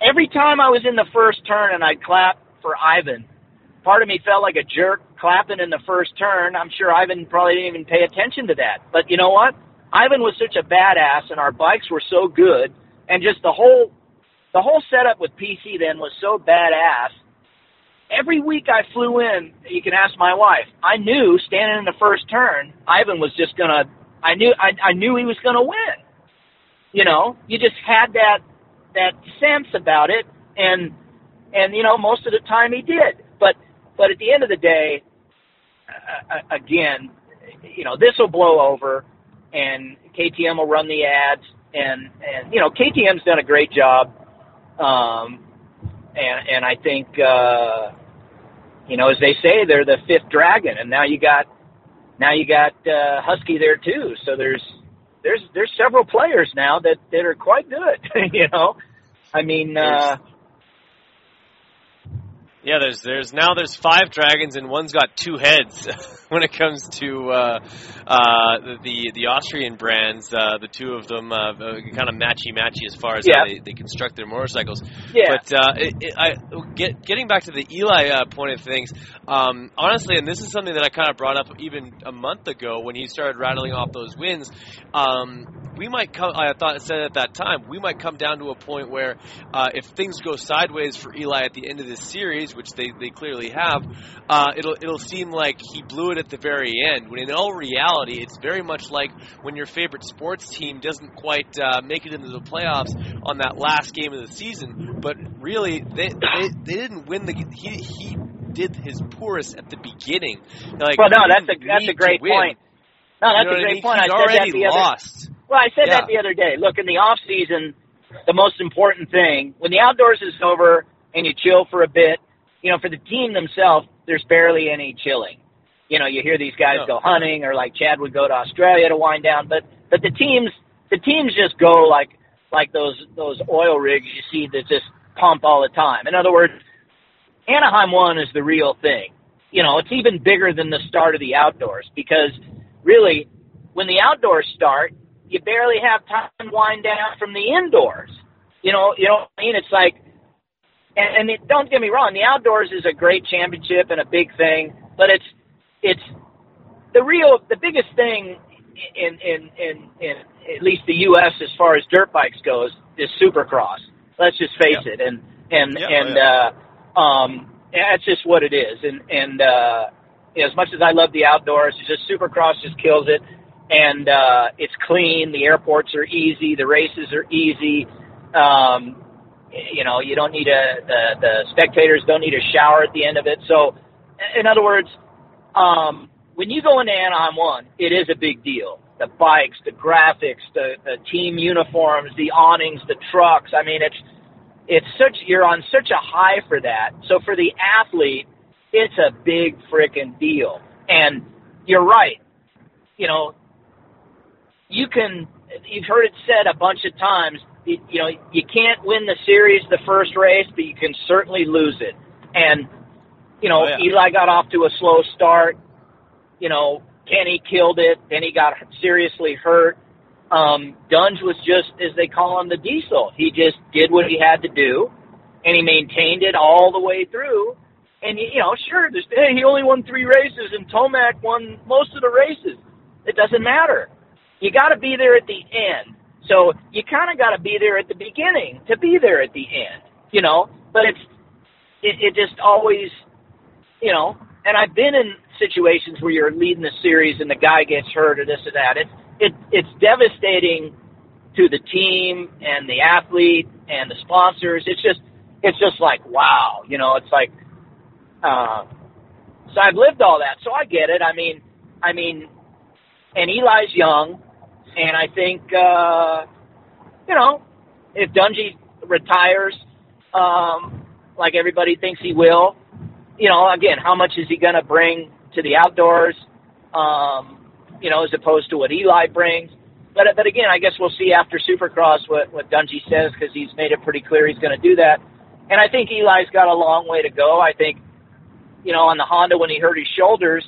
every 0.02 0.28
time 0.28 0.60
I 0.60 0.70
was 0.70 0.84
in 0.88 0.96
the 0.96 1.06
first 1.14 1.46
turn 1.46 1.74
and 1.74 1.84
I'd 1.84 2.04
clap 2.04 2.39
for 2.62 2.76
Ivan, 2.78 3.26
part 3.84 4.02
of 4.02 4.08
me 4.08 4.20
felt 4.24 4.41
like 4.41 4.56
a 4.56 4.64
jerk 4.64 5.02
clapping 5.20 5.60
in 5.60 5.70
the 5.70 5.80
first 5.86 6.18
turn. 6.18 6.56
I'm 6.56 6.70
sure 6.78 6.91
Ivan 6.91 7.26
probably 7.26 7.56
didn't 7.56 7.76
even 7.76 7.86
pay 7.86 8.04
attention 8.04 8.48
to 8.48 8.56
that. 8.56 8.80
But 8.91 9.10
you 9.10 9.18
know 9.18 9.30
what? 9.30 9.56
Ivan 9.91 10.22
was 10.22 10.36
such 10.39 10.56
a 10.56 10.64
badass 10.64 11.32
and 11.32 11.39
our 11.39 11.52
bikes 11.52 11.89
were 11.89 12.02
so 12.10 12.28
good 12.28 12.74
and 13.08 13.24
just 13.24 13.41
the 13.43 13.52
whole 13.52 13.91
the 14.54 14.62
whole 14.62 14.82
setup 14.89 15.20
with 15.20 15.32
PC 15.36 15.80
then 15.80 16.00
was 16.00 16.12
so 16.22 16.39
badass. 16.39 17.12
Every 18.18 18.41
week 18.41 18.68
I 18.70 18.82
flew 18.93 19.20
in, 19.20 19.53
you 19.70 19.82
can 19.82 19.93
ask 19.93 20.18
my 20.18 20.34
wife. 20.34 20.68
I 20.84 20.97
knew 20.97 21.38
standing 21.47 21.80
in 21.80 21.86
the 21.86 21.97
first 21.99 22.30
turn, 22.30 22.74
Ivan 22.88 23.20
was 23.20 23.32
just 23.36 23.57
gonna 23.57 23.84
I 24.24 24.36
knew 24.36 24.53
I 24.59 24.72
I 24.84 24.93
knew 24.93 25.16
he 25.16 25.26
was 25.26 25.38
gonna 25.43 25.63
win. 25.63 25.97
You 26.93 27.03
know, 27.03 27.36
you 27.47 27.59
just 27.59 27.76
had 27.86 28.13
that 28.13 28.39
that 28.93 29.11
sense 29.39 29.68
about 29.74 30.09
it 30.09 30.26
and 30.57 30.93
and 31.53 31.76
you 31.76 31.84
know, 31.84 31.97
most 31.97 32.26
of 32.26 32.34
the 32.34 32.45
time 32.47 32.72
he 32.74 32.82
did. 32.82 33.24
But 33.39 33.55
but 33.97 34.11
at 34.11 34.18
the 34.18 34.34
end 34.34 34.43
of 34.43 34.49
the 34.49 34.57
day, 34.57 35.03
uh, 35.89 36.55
again, 36.55 37.11
you 37.63 37.84
know, 37.84 37.95
this 37.97 38.13
will 38.20 38.28
blow 38.28 38.59
over, 38.59 39.05
and 39.53 39.97
KTM 40.18 40.57
will 40.57 40.68
run 40.68 40.88
the 40.88 41.05
ads, 41.05 41.43
and 41.74 42.09
and 42.24 42.53
you 42.53 42.59
know, 42.59 42.70
KTM's 42.70 43.24
done 43.24 43.39
a 43.39 43.43
great 43.43 43.72
job, 43.72 44.13
um, 44.80 45.39
and 46.16 46.49
and 46.49 46.66
I 46.66 46.76
think, 46.76 47.07
uh, 47.20 47.91
you 48.88 48.98
know, 48.98 49.10
as 49.10 49.18
they 49.20 49.34
say, 49.42 49.66
they're 49.66 49.86
the 49.86 49.98
fifth 50.08 50.30
dragon, 50.30 50.78
and 50.78 50.90
now 50.90 51.04
you 51.04 51.20
got 51.20 51.48
now 52.20 52.34
you 52.34 52.46
got 52.46 52.74
uh, 52.88 53.22
Husky 53.22 53.58
there 53.58 53.78
too. 53.78 54.16
So 54.26 54.36
there's 54.36 54.64
there's 55.24 55.42
there's 55.54 55.72
several 55.78 56.06
players 56.06 56.52
now 56.56 56.80
that 56.80 56.98
that 57.12 57.26
are 57.26 57.36
quite 57.36 57.70
good. 57.70 58.00
you 58.34 58.48
know, 58.52 58.78
I 59.34 59.42
mean, 59.42 59.76
uh, 59.78 60.18
yeah, 62.66 62.80
there's 62.82 63.01
there's 63.01 63.32
now 63.32 63.53
there's 63.55 63.76
five 63.76 64.09
dragons 64.09 64.55
and 64.55 64.68
one's 64.68 64.91
got 64.91 65.16
two 65.16 65.38
heads 65.38 65.88
when 66.30 66.41
it 66.41 66.51
comes 66.51 66.89
to 66.99 67.30
uh, 67.30 67.59
uh, 68.07 68.57
the 68.82 69.11
the 69.13 69.28
Austrian 69.28 69.76
brands. 69.76 70.34
Uh, 70.34 70.57
the 70.59 70.68
two 70.68 70.93
of 70.93 71.05
them 71.05 71.32
uh, 71.32 71.53
kind 71.93 72.09
of 72.09 72.16
matchy 72.16 72.51
matchy 72.51 72.86
as 72.88 72.95
far 72.95 73.18
as 73.18 73.28
yeah. 73.28 73.36
how 73.38 73.45
they, 73.45 73.59
they 73.63 73.74
construct 73.74 74.16
their 74.16 74.26
motorcycles. 74.26 74.82
Yeah. 75.13 75.36
But 75.38 75.53
uh, 75.53 75.74
it, 75.78 75.93
it, 76.01 76.13
I 76.18 76.34
get 76.74 77.05
getting 77.05 77.28
back 77.28 77.43
to 77.43 77.51
the 77.51 77.68
Eli 77.70 78.09
uh, 78.09 78.26
point 78.26 78.53
of 78.53 78.61
things. 78.61 78.91
Um, 79.28 79.70
honestly, 79.78 80.18
and 80.18 80.28
this 80.28 80.39
is 80.39 80.51
something 80.51 80.74
that 80.74 80.84
I 80.84 80.89
kind 80.89 81.09
of 81.09 81.18
brought 81.18 81.38
up 81.38 81.59
even 81.59 81.93
a 82.03 82.11
month 82.11 82.47
ago 82.47 82.80
when 82.80 82.95
he 82.95 83.05
started 83.07 83.38
rattling 83.38 83.74
off 83.74 83.91
those 83.91 84.18
wins. 84.18 84.49
Um, 84.91 85.66
we 85.78 85.88
might 85.88 86.13
come. 86.13 86.32
I 86.36 86.53
thought 86.53 86.82
said 86.82 86.99
at 87.01 87.13
that 87.13 87.34
time 87.34 87.68
we 87.68 87.80
might 87.80 87.99
come 87.99 88.18
down 88.18 88.39
to 88.39 88.49
a 88.49 88.55
point 88.55 88.89
where 88.89 89.18
uh, 89.53 89.70
if 89.74 89.86
things 89.86 90.22
go 90.22 90.36
sideways 90.36 90.95
for 90.95 91.13
Eli 91.16 91.43
at 91.43 91.53
the 91.53 91.70
end 91.70 91.80
of 91.80 91.88
this 91.88 92.01
series, 92.01 92.55
which 92.56 92.70
they, 92.76 92.91
they 92.99 93.10
clearly 93.10 93.49
have, 93.49 93.84
uh, 94.30 94.51
it'll 94.56 94.76
it'll 94.82 94.99
seem 94.99 95.32
like 95.32 95.60
he 95.74 95.82
blew 95.82 96.12
it 96.12 96.18
at 96.18 96.30
the 96.30 96.38
very 96.38 96.74
end. 96.84 97.10
When 97.10 97.22
in 97.22 97.32
all 97.32 97.53
reality, 97.53 98.22
it's 98.22 98.38
very 98.41 98.62
much 98.62 98.89
like 98.89 99.12
when 99.41 99.56
your 99.56 99.66
favorite 99.66 100.03
sports 100.03 100.49
team 100.49 100.80
doesn't 100.80 101.16
quite 101.16 101.47
uh, 101.62 101.82
make 101.82 102.06
it 102.06 102.14
into 102.14 102.30
the 102.30 102.41
playoffs 102.41 102.93
on 103.24 103.39
that 103.39 103.58
last 103.58 103.93
game 103.93 104.14
of 104.14 104.28
the 104.28 104.34
season, 104.34 104.99
but 105.01 105.16
really 105.39 105.84
they 105.95 106.10
they, 106.10 106.49
they 106.66 106.76
didn't 106.76 107.08
win 107.08 107.26
the 107.26 107.34
he 107.34 107.70
he 107.78 108.18
did 108.53 108.76
his 108.76 108.99
poorest 109.12 109.56
at 109.58 109.70
the 109.70 109.78
beginning. 109.78 110.39
Like, 110.80 110.97
well, 110.97 111.10
no, 111.10 111.28
that's 111.28 111.45
a 111.45 111.56
that's 111.66 111.88
a 111.88 111.93
great 111.93 112.22
point. 112.22 112.58
No, 113.22 113.30
that's 113.32 113.45
you 113.45 113.51
know 113.51 113.58
a 113.58 113.62
great 113.62 113.70
I 113.70 113.74
mean? 113.74 113.82
point. 113.82 114.01
He's 114.01 114.12
I 114.12 114.16
said 114.16 114.22
already 114.22 114.51
that 114.51 114.58
the 114.58 114.66
lost. 114.70 115.28
Other, 115.28 115.36
well, 115.49 115.60
I 115.60 115.70
said 115.76 115.86
Yeah. 115.88 115.99
that 115.99 116.08
the 116.08 116.18
other 116.18 116.34
day. 116.34 116.56
Look, 116.58 116.78
in 116.78 116.86
the 116.86 116.97
off 116.97 117.20
season, 117.28 117.76
the 118.26 118.34
most 118.34 118.60
important 118.60 119.12
thing 119.12 119.53
when 119.60 119.72
the 119.72 119.80
outdoors 119.80 120.22
is 120.22 120.34
over 120.43 120.86
and 121.14 121.26
you 121.26 121.34
chill 121.34 121.66
for 121.70 121.84
a 121.84 121.88
bit, 121.88 122.20
you 122.66 122.72
know, 122.72 122.80
for 122.80 122.89
the 122.89 122.97
team 122.97 123.32
themselves, 123.32 123.88
there's 124.07 124.26
barely 124.28 124.72
any 124.72 124.95
chilling. 125.03 125.38
You 125.88 125.99
know, 125.99 126.07
you 126.07 126.24
hear 126.24 126.36
these 126.36 126.55
guys 126.57 126.78
No. 126.80 126.88
go 126.88 126.99
hunting, 126.99 127.43
or 127.45 127.53
like 127.53 127.76
Chad 127.76 127.99
would 127.99 128.11
go 128.11 128.28
to 128.28 128.34
Australia 128.34 128.89
to 128.89 128.97
wind 128.97 129.22
down, 129.22 129.47
but 129.47 129.61
but 129.91 130.01
the 130.01 130.09
teams 130.09 130.49
the 130.89 130.97
teams 130.97 131.32
just 131.36 131.59
go 131.59 131.84
like 131.88 132.09
like 132.51 132.74
those 132.74 132.99
those 133.16 133.39
oil 133.47 133.78
rigs 133.78 134.07
you 134.07 134.24
see 134.32 134.47
that 134.51 134.68
just 134.68 134.86
pump 135.16 135.43
all 135.43 135.61
the 135.61 135.74
time. 135.76 136.07
In 136.07 136.16
other 136.16 136.32
words, 136.32 136.53
Anaheim 137.47 137.91
one 137.91 138.18
is 138.18 138.30
the 138.34 138.41
real 138.41 138.76
thing. 138.82 139.13
You 139.51 139.61
know, 139.61 139.78
it's 139.78 139.91
even 139.91 140.18
bigger 140.18 140.51
than 140.51 140.72
the 140.72 140.80
start 140.88 141.13
of 141.13 141.22
the 141.22 141.36
outdoors 141.36 141.86
because 141.95 142.32
really, 142.84 143.30
when 143.74 143.86
the 143.86 143.99
outdoors 143.99 144.47
start, 144.55 144.91
you 145.30 145.39
barely 145.41 145.76
have 145.84 146.01
time 146.07 146.32
to 146.41 146.49
wind 146.51 146.84
down 146.84 147.18
from 147.20 147.32
the 147.32 147.45
indoors. 147.45 148.09
You 148.63 148.74
know, 148.74 148.95
you 148.97 149.07
know 149.07 149.13
what 149.22 149.32
I 149.38 149.41
mean? 149.41 149.55
It's 149.55 149.72
like, 149.72 149.93
and, 150.98 151.18
and 151.18 151.30
it, 151.30 151.48
don't 151.48 151.70
get 151.70 151.82
me 151.82 151.89
wrong, 151.89 152.14
the 152.14 152.24
outdoors 152.24 152.70
is 152.72 152.86
a 152.86 152.93
great 152.93 153.26
championship 153.26 153.89
and 153.89 154.00
a 154.00 154.06
big 154.06 154.36
thing, 154.38 154.74
but 154.98 155.10
it's 155.10 155.26
it's 155.82 156.02
the 156.93 157.04
real 157.04 157.39
the 157.50 157.58
biggest 157.58 157.89
thing 157.96 158.38
in 158.96 159.20
in 159.20 159.50
in, 159.58 159.89
in 160.02 160.16
at 160.56 160.62
least 160.64 160.84
the 160.88 160.93
U.S. 161.10 161.34
as 161.41 161.50
far 161.58 161.76
as 161.76 161.84
dirt 161.91 162.12
bikes 162.12 162.38
goes 162.46 162.72
is 162.98 163.10
Supercross. 163.22 163.80
Let's 164.18 164.38
just 164.38 164.54
face 164.58 164.78
Yep. 164.86 165.00
it, 165.00 165.02
and 165.02 165.22
and 165.52 165.78
Yep, 165.78 165.89
and 165.89 166.16
yeah. 166.16 166.52
uh, 166.96 167.00
um, 167.00 167.52
that's 167.74 168.06
just 168.06 168.26
what 168.26 168.43
it 168.43 168.54
is. 168.54 168.80
And 168.84 169.02
and 169.10 169.41
uh, 169.41 169.86
as 170.38 170.56
much 170.56 170.70
as 170.74 170.82
I 170.82 170.91
love 170.91 171.12
the 171.12 171.26
outdoors, 171.26 171.76
it's 171.80 171.88
just 171.88 172.10
Supercross 172.10 172.62
just 172.62 172.78
kills 172.82 173.08
it, 173.08 173.22
and 173.70 174.08
uh, 174.08 174.48
it's 174.58 174.74
clean. 174.88 175.32
The 175.32 175.43
airports 175.43 175.93
are 175.96 176.06
easy. 176.06 176.56
The 176.56 176.68
races 176.68 177.12
are 177.12 177.26
easy. 177.30 177.86
Um, 178.34 179.02
you 179.74 179.84
know, 179.84 179.99
you 179.99 180.16
don't 180.16 180.32
need 180.32 180.47
a 180.47 180.86
the 180.86 181.01
the 181.22 181.34
spectators 181.51 182.03
don't 182.08 182.22
need 182.22 182.34
a 182.34 182.43
shower 182.53 182.84
at 182.84 182.93
the 182.93 183.06
end 183.06 183.18
of 183.18 183.26
it. 183.28 183.39
So, 183.47 183.76
in 184.38 184.47
other 184.47 184.64
words, 184.64 184.89
um, 185.56 186.10
when 186.36 186.49
you 186.49 186.62
go 186.62 186.80
into 186.80 186.91
Anaheim 186.91 187.36
one, 187.36 187.68
it 187.80 187.91
is 187.91 188.08
a 188.12 188.18
big 188.18 188.43
deal. 188.43 188.80
The 188.99 189.08
bikes, 189.08 189.58
the 189.66 189.72
graphics, 189.72 190.43
the, 190.53 190.76
the 190.84 190.97
team 191.12 191.38
uniforms, 191.38 192.12
the 192.16 192.32
awnings, 192.32 192.82
the 192.88 192.95
trucks. 193.12 193.51
I 193.58 193.64
mean, 193.64 193.82
it's 193.82 193.95
it's 194.68 194.88
such 194.97 195.18
you're 195.26 195.45
on 195.45 195.64
such 195.72 195.89
a 195.91 195.99
high 195.99 196.45
for 196.47 196.60
that. 196.62 196.91
So 197.08 197.20
for 197.24 197.36
the 197.36 197.53
athlete, 197.60 198.28
it's 198.74 198.93
a 198.97 199.12
big 199.12 199.58
freaking 199.72 200.20
deal. 200.20 200.62
And 200.88 201.26
you're 201.66 201.84
right. 201.84 202.22
You 202.97 203.08
know, 203.08 203.36
you 204.70 204.88
can. 204.88 205.28
You've 205.66 205.86
heard 205.86 206.06
it 206.06 206.14
said 206.26 206.51
a 206.51 206.58
bunch 206.58 206.80
of 206.86 206.97
times. 206.97 207.39
You, 207.66 207.80
you 207.89 207.99
know, 207.99 208.09
you 208.32 208.43
can't 208.45 208.86
win 208.86 209.05
the 209.05 209.16
series 209.26 209.61
the 209.70 209.80
first 209.86 210.16
race, 210.16 210.47
but 210.55 210.63
you 210.63 210.76
can 210.76 210.93
certainly 211.07 211.45
lose 211.45 211.76
it. 211.82 211.95
And 212.34 212.68
you 213.41 213.49
know, 213.49 213.63
Oh, 213.63 213.68
yeah. 213.68 213.78
Eli 213.80 214.09
got 214.11 214.30
off 214.30 214.49
to 214.51 214.66
a 214.66 214.70
slow 214.80 215.01
start. 215.16 215.57
You 216.39 216.49
know, 216.49 216.84
Kenny 217.07 217.41
killed 217.49 217.80
it. 217.80 217.97
Then 218.09 218.24
he 218.24 218.32
got 218.32 218.53
seriously 218.82 219.36
hurt. 219.36 219.78
Um, 220.32 220.76
Dunge 220.89 221.22
was 221.22 221.36
just, 221.45 221.70
as 221.80 221.95
they 221.95 222.07
call 222.07 222.41
him, 222.41 222.49
the 222.49 222.57
diesel. 222.57 223.11
He 223.16 223.30
just 223.30 223.57
did 223.74 223.91
what 223.91 224.07
he 224.07 224.20
had 224.20 224.41
to 224.41 224.49
do, 224.49 224.91
and 225.45 225.55
he 225.55 225.61
maintained 225.61 226.24
it 226.24 226.34
all 226.36 226.72
the 226.72 226.80
way 226.80 227.05
through. 227.05 227.55
And 228.01 228.18
you 228.20 228.39
know, 228.39 228.55
sure, 228.70 228.89
there's, 228.91 229.05
hey, 229.09 229.34
he 229.36 229.43
only 229.43 229.63
won 229.63 229.84
three 229.84 230.05
races, 230.05 230.53
and 230.57 230.70
Tomac 230.70 231.22
won 231.22 231.59
most 231.68 231.93
of 231.95 232.01
the 232.01 232.09
races. 232.09 232.57
It 233.05 233.16
doesn't 233.16 233.43
matter. 233.43 233.89
You 234.39 234.51
got 234.51 234.70
to 234.70 234.78
be 234.78 234.95
there 234.97 235.16
at 235.16 235.28
the 235.28 235.41
end. 235.53 235.95
So 236.28 236.53
you 236.71 236.84
kind 236.84 237.11
of 237.11 237.17
got 237.17 237.36
to 237.36 237.41
be 237.41 237.57
there 237.59 237.78
at 237.78 237.88
the 237.88 237.95
beginning 237.95 238.61
to 238.67 238.78
be 238.78 238.97
there 239.01 239.21
at 239.21 239.34
the 239.34 239.45
end. 239.45 239.84
You 240.11 240.21
know, 240.21 240.49
but 240.71 240.86
it's 240.86 240.99
it, 241.82 241.95
it 242.01 242.15
just 242.15 242.39
always, 242.39 242.89
you 243.82 243.91
know. 243.91 244.17
And 244.45 244.55
I've 244.55 244.76
been 244.76 244.93
in 244.93 245.15
situations 245.39 245.97
where 246.01 246.11
you're 246.11 246.32
leading 246.32 246.61
the 246.61 246.71
series 246.82 247.19
and 247.19 247.30
the 247.30 247.36
guy 247.36 247.63
gets 247.63 247.88
hurt 247.93 248.19
or 248.19 248.26
this 248.26 248.39
or 248.45 248.51
that. 248.53 248.78
It's 248.78 248.91
it 249.19 249.34
it's 249.51 249.69
devastating 249.82 250.76
to 251.36 251.49
the 251.49 251.59
team 251.59 252.30
and 252.41 252.69
the 252.69 252.82
athlete 252.82 253.47
and 253.67 253.89
the 253.89 253.95
sponsors. 254.01 254.63
It's 254.65 254.82
just 254.82 255.01
it's 255.43 255.59
just 255.59 255.80
like 255.80 256.05
wow, 256.05 256.63
you 256.67 256.78
know. 256.78 256.95
It's 256.95 257.11
like 257.11 257.32
uh, 258.23 258.65
so 259.53 259.61
I've 259.61 259.76
lived 259.76 260.01
all 260.01 260.19
that, 260.19 260.38
so 260.43 260.51
I 260.51 260.65
get 260.65 260.89
it. 260.89 261.01
I 261.01 261.13
mean, 261.13 261.41
I 261.84 261.93
mean, 261.93 262.28
and 263.15 263.30
Eli's 263.30 263.73
young, 263.73 264.21
and 264.78 264.95
I 264.95 265.07
think 265.13 265.41
uh, 265.53 266.26
you 267.07 267.15
know 267.15 267.41
if 267.95 268.11
Dungey 268.11 268.57
retires, 268.86 269.55
um, 270.13 270.86
like 271.17 271.34
everybody 271.36 271.76
thinks 271.76 272.01
he 272.01 272.13
will, 272.13 272.55
you 273.17 273.30
know, 273.30 273.51
again, 273.51 273.78
how 273.82 273.95
much 273.95 274.13
is 274.17 274.28
he 274.28 274.38
going 274.38 274.55
to 274.55 274.63
bring 274.63 275.11
to 275.34 275.41
the 275.41 275.55
outdoors? 275.55 276.15
Um, 276.73 277.51
you 277.82 277.89
know, 277.89 278.03
as 278.03 278.09
opposed 278.13 278.49
to 278.49 278.57
what 278.57 278.71
Eli 278.71 279.07
brings. 279.07 279.51
But 279.93 280.07
but 280.15 280.28
again, 280.28 280.45
I 280.49 280.59
guess 280.59 280.73
we'll 280.80 280.93
see 280.97 281.13
after 281.13 281.39
Supercross 281.39 282.07
what 282.07 282.32
what 282.34 282.51
Dungey 282.51 282.84
says 282.89 283.11
because 283.13 283.34
he's 283.34 283.49
made 283.55 283.71
it 283.71 283.82
pretty 283.84 284.01
clear 284.01 284.28
he's 284.28 284.39
going 284.39 284.59
to 284.59 284.61
do 284.61 284.76
that. 284.76 284.99
And 285.49 285.61
I 285.61 285.69
think 285.69 285.89
Eli's 285.91 286.30
got 286.34 286.47
a 286.47 286.53
long 286.53 286.88
way 286.88 287.01
to 287.01 287.09
go. 287.09 287.39
I 287.39 287.53
think, 287.53 287.80
you 288.63 288.73
know, 288.73 288.88
on 288.89 288.97
the 288.97 289.05
Honda 289.05 289.38
when 289.38 289.49
he 289.49 289.59
hurt 289.59 289.78
his 289.78 289.88
shoulders. 289.97 290.43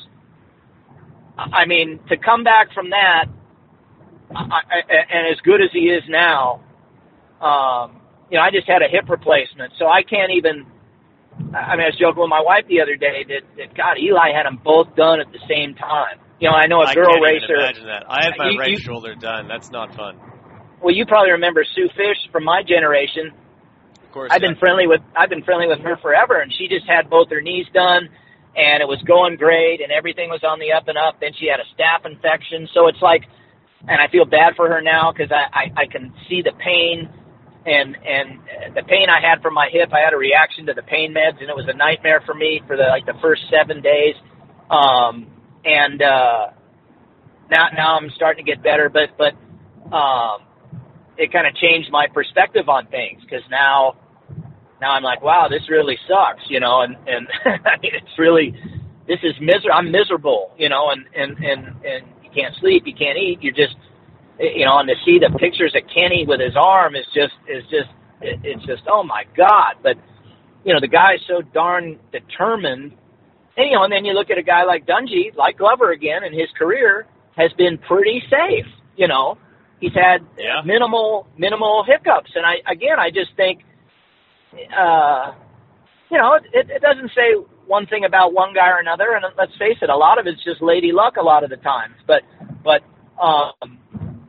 I 1.37 1.65
mean, 1.65 1.99
to 2.09 2.17
come 2.17 2.43
back 2.43 2.73
from 2.73 2.89
that, 2.89 3.25
I, 4.35 4.41
I, 4.41 4.79
and 5.11 5.27
as 5.33 5.39
good 5.41 5.61
as 5.61 5.69
he 5.71 5.87
is 5.89 6.03
now, 6.09 6.61
um, 7.41 8.01
you 8.29 8.37
know, 8.37 8.43
I 8.43 8.51
just 8.51 8.67
had 8.67 8.81
a 8.81 8.87
hip 8.89 9.09
replacement, 9.09 9.73
so 9.79 9.87
I 9.87 10.03
can't 10.03 10.31
even. 10.35 10.65
I 11.53 11.77
mean, 11.77 11.85
I 11.85 11.93
was 11.93 11.97
joking 11.99 12.21
with 12.21 12.29
my 12.29 12.41
wife 12.41 12.65
the 12.67 12.81
other 12.81 12.95
day 12.95 13.23
that, 13.29 13.43
that 13.57 13.77
God, 13.77 13.99
Eli 14.01 14.33
had 14.33 14.47
them 14.47 14.59
both 14.63 14.95
done 14.95 15.21
at 15.21 15.31
the 15.31 15.39
same 15.47 15.75
time. 15.75 16.17
You 16.39 16.49
know, 16.49 16.55
I 16.55 16.65
know 16.65 16.81
a 16.81 16.87
I 16.89 16.95
girl 16.95 17.13
can't 17.13 17.23
racer. 17.23 17.45
Even 17.45 17.61
imagine 17.61 17.85
that. 17.85 18.03
I 18.09 18.25
had 18.25 18.33
my 18.37 18.49
You- 18.49 18.59
right 18.59 18.69
you- 18.71 18.79
shoulder 18.79 19.13
done. 19.13 19.47
That's 19.47 19.69
not 19.69 19.93
fun. 19.93 20.17
Well, 20.81 20.93
you 20.93 21.05
probably 21.05 21.31
remember 21.31 21.63
Sue 21.63 21.89
Fish 21.95 22.17
from 22.31 22.43
my 22.43 22.63
generation. 22.63 23.33
Of 24.03 24.11
course. 24.11 24.31
I've 24.31 24.41
yeah. 24.41 24.49
been 24.49 24.57
friendly 24.57 24.87
with 24.87 25.01
I've 25.15 25.29
been 25.29 25.43
friendly 25.43 25.67
with 25.67 25.79
her 25.81 25.97
forever, 25.97 26.41
and 26.41 26.51
she 26.51 26.67
just 26.67 26.87
had 26.87 27.09
both 27.09 27.29
her 27.29 27.41
knees 27.41 27.67
done, 27.73 28.09
and 28.55 28.81
it 28.81 28.87
was 28.87 29.01
going 29.03 29.37
great, 29.37 29.81
and 29.81 29.91
everything 29.91 30.29
was 30.29 30.43
on 30.43 30.59
the 30.59 30.73
up 30.73 30.87
and 30.87 30.97
up. 30.97 31.19
Then 31.21 31.33
she 31.37 31.47
had 31.47 31.59
a 31.59 31.65
staph 31.77 32.05
infection, 32.05 32.67
so 32.73 32.87
it's 32.87 33.01
like, 33.01 33.25
and 33.81 34.01
I 34.01 34.07
feel 34.11 34.25
bad 34.25 34.55
for 34.55 34.67
her 34.67 34.81
now 34.81 35.11
because 35.11 35.31
I, 35.31 35.45
I 35.53 35.81
I 35.83 35.85
can 35.85 36.13
see 36.29 36.41
the 36.41 36.53
pain, 36.57 37.09
and 37.65 37.95
and 37.95 38.75
the 38.75 38.83
pain 38.83 39.07
I 39.09 39.21
had 39.21 39.41
from 39.41 39.53
my 39.53 39.69
hip, 39.71 39.89
I 39.93 39.99
had 39.99 40.13
a 40.13 40.17
reaction 40.17 40.65
to 40.67 40.73
the 40.73 40.81
pain 40.83 41.13
meds, 41.13 41.39
and 41.39 41.49
it 41.49 41.55
was 41.55 41.67
a 41.67 41.75
nightmare 41.75 42.21
for 42.25 42.33
me 42.33 42.61
for 42.65 42.75
the 42.75 42.83
like 42.89 43.05
the 43.05 43.17
first 43.21 43.41
seven 43.51 43.81
days. 43.81 44.15
Um, 44.69 45.27
and 45.63 46.01
uh, 46.01 46.47
now 47.51 47.67
now 47.75 47.97
I'm 47.97 48.09
starting 48.15 48.45
to 48.45 48.51
get 48.51 48.63
better, 48.63 48.89
but 48.89 49.15
but 49.17 49.33
um, 49.95 50.41
it 51.17 51.31
kind 51.31 51.47
of 51.47 51.55
changed 51.55 51.89
my 51.91 52.07
perspective 52.07 52.69
on 52.69 52.87
things 52.87 53.21
because 53.21 53.43
now 53.49 53.95
now 54.81 54.91
I'm 54.91 55.03
like, 55.03 55.21
wow, 55.21 55.47
this 55.49 55.69
really 55.69 55.97
sucks, 56.07 56.43
you 56.49 56.59
know, 56.59 56.81
and 56.81 56.95
and 57.07 57.27
I 57.45 57.79
mean, 57.81 57.91
it's 57.93 58.17
really 58.17 58.53
this 59.07 59.19
is 59.23 59.33
miser 59.41 59.71
I'm 59.71 59.91
miserable, 59.91 60.51
you 60.57 60.69
know, 60.69 60.89
and 60.91 61.05
and 61.15 61.37
and 61.37 61.67
and 61.85 62.05
can't 62.37 62.55
sleep, 62.61 62.83
you 62.85 62.93
can't 62.93 63.17
eat, 63.17 63.39
you're 63.41 63.53
just 63.55 63.75
you 64.39 64.65
know, 64.65 64.77
and 64.79 64.87
to 64.87 64.95
see 65.05 65.19
the 65.19 65.35
pictures 65.39 65.73
of 65.75 65.83
Kenny 65.93 66.25
with 66.27 66.39
his 66.39 66.55
arm 66.55 66.95
is 66.95 67.05
just 67.13 67.33
is 67.49 67.63
just 67.71 67.89
it's 68.21 68.65
just 68.65 68.83
oh 68.87 69.03
my 69.03 69.23
god, 69.35 69.75
but 69.83 69.97
you 70.63 70.73
know 70.73 70.79
the 70.79 70.87
guy's 70.87 71.19
so 71.27 71.41
darn 71.53 71.99
determined, 72.11 72.93
and 73.57 73.69
you 73.69 73.75
know, 73.75 73.83
and 73.83 73.91
then 73.91 74.05
you 74.05 74.13
look 74.13 74.29
at 74.29 74.37
a 74.37 74.43
guy 74.43 74.63
like 74.63 74.85
Dungey, 74.85 75.35
like 75.35 75.57
Glover 75.57 75.91
again, 75.91 76.23
and 76.23 76.33
his 76.33 76.49
career 76.57 77.07
has 77.35 77.51
been 77.57 77.77
pretty 77.79 78.21
safe, 78.29 78.65
you 78.95 79.07
know. 79.07 79.37
He's 79.79 79.93
had 79.93 80.25
Yeah. 80.37 80.61
minimal 80.65 81.27
minimal 81.37 81.83
hiccups, 81.87 82.31
and 82.35 82.45
I 82.45 82.55
again 82.71 82.99
I 82.99 83.09
just 83.11 83.31
think, 83.35 83.61
uh, 84.77 85.33
you 86.11 86.17
know, 86.17 86.35
it, 86.35 86.69
it 86.69 86.81
doesn't 86.81 87.11
say 87.15 87.35
one 87.67 87.85
thing 87.85 88.05
about 88.05 88.33
one 88.33 88.53
guy 88.53 88.69
or 88.69 88.79
another, 88.79 89.13
and 89.13 89.25
let's 89.37 89.51
face 89.57 89.77
it, 89.81 89.89
a 89.89 89.95
lot 89.95 90.19
of 90.19 90.27
it's 90.27 90.43
just 90.43 90.61
lady 90.61 90.91
luck 90.91 91.17
a 91.17 91.21
lot 91.21 91.43
of 91.43 91.49
the 91.49 91.57
times. 91.57 91.95
But 92.07 92.23
but 92.63 92.81
um, 93.21 94.27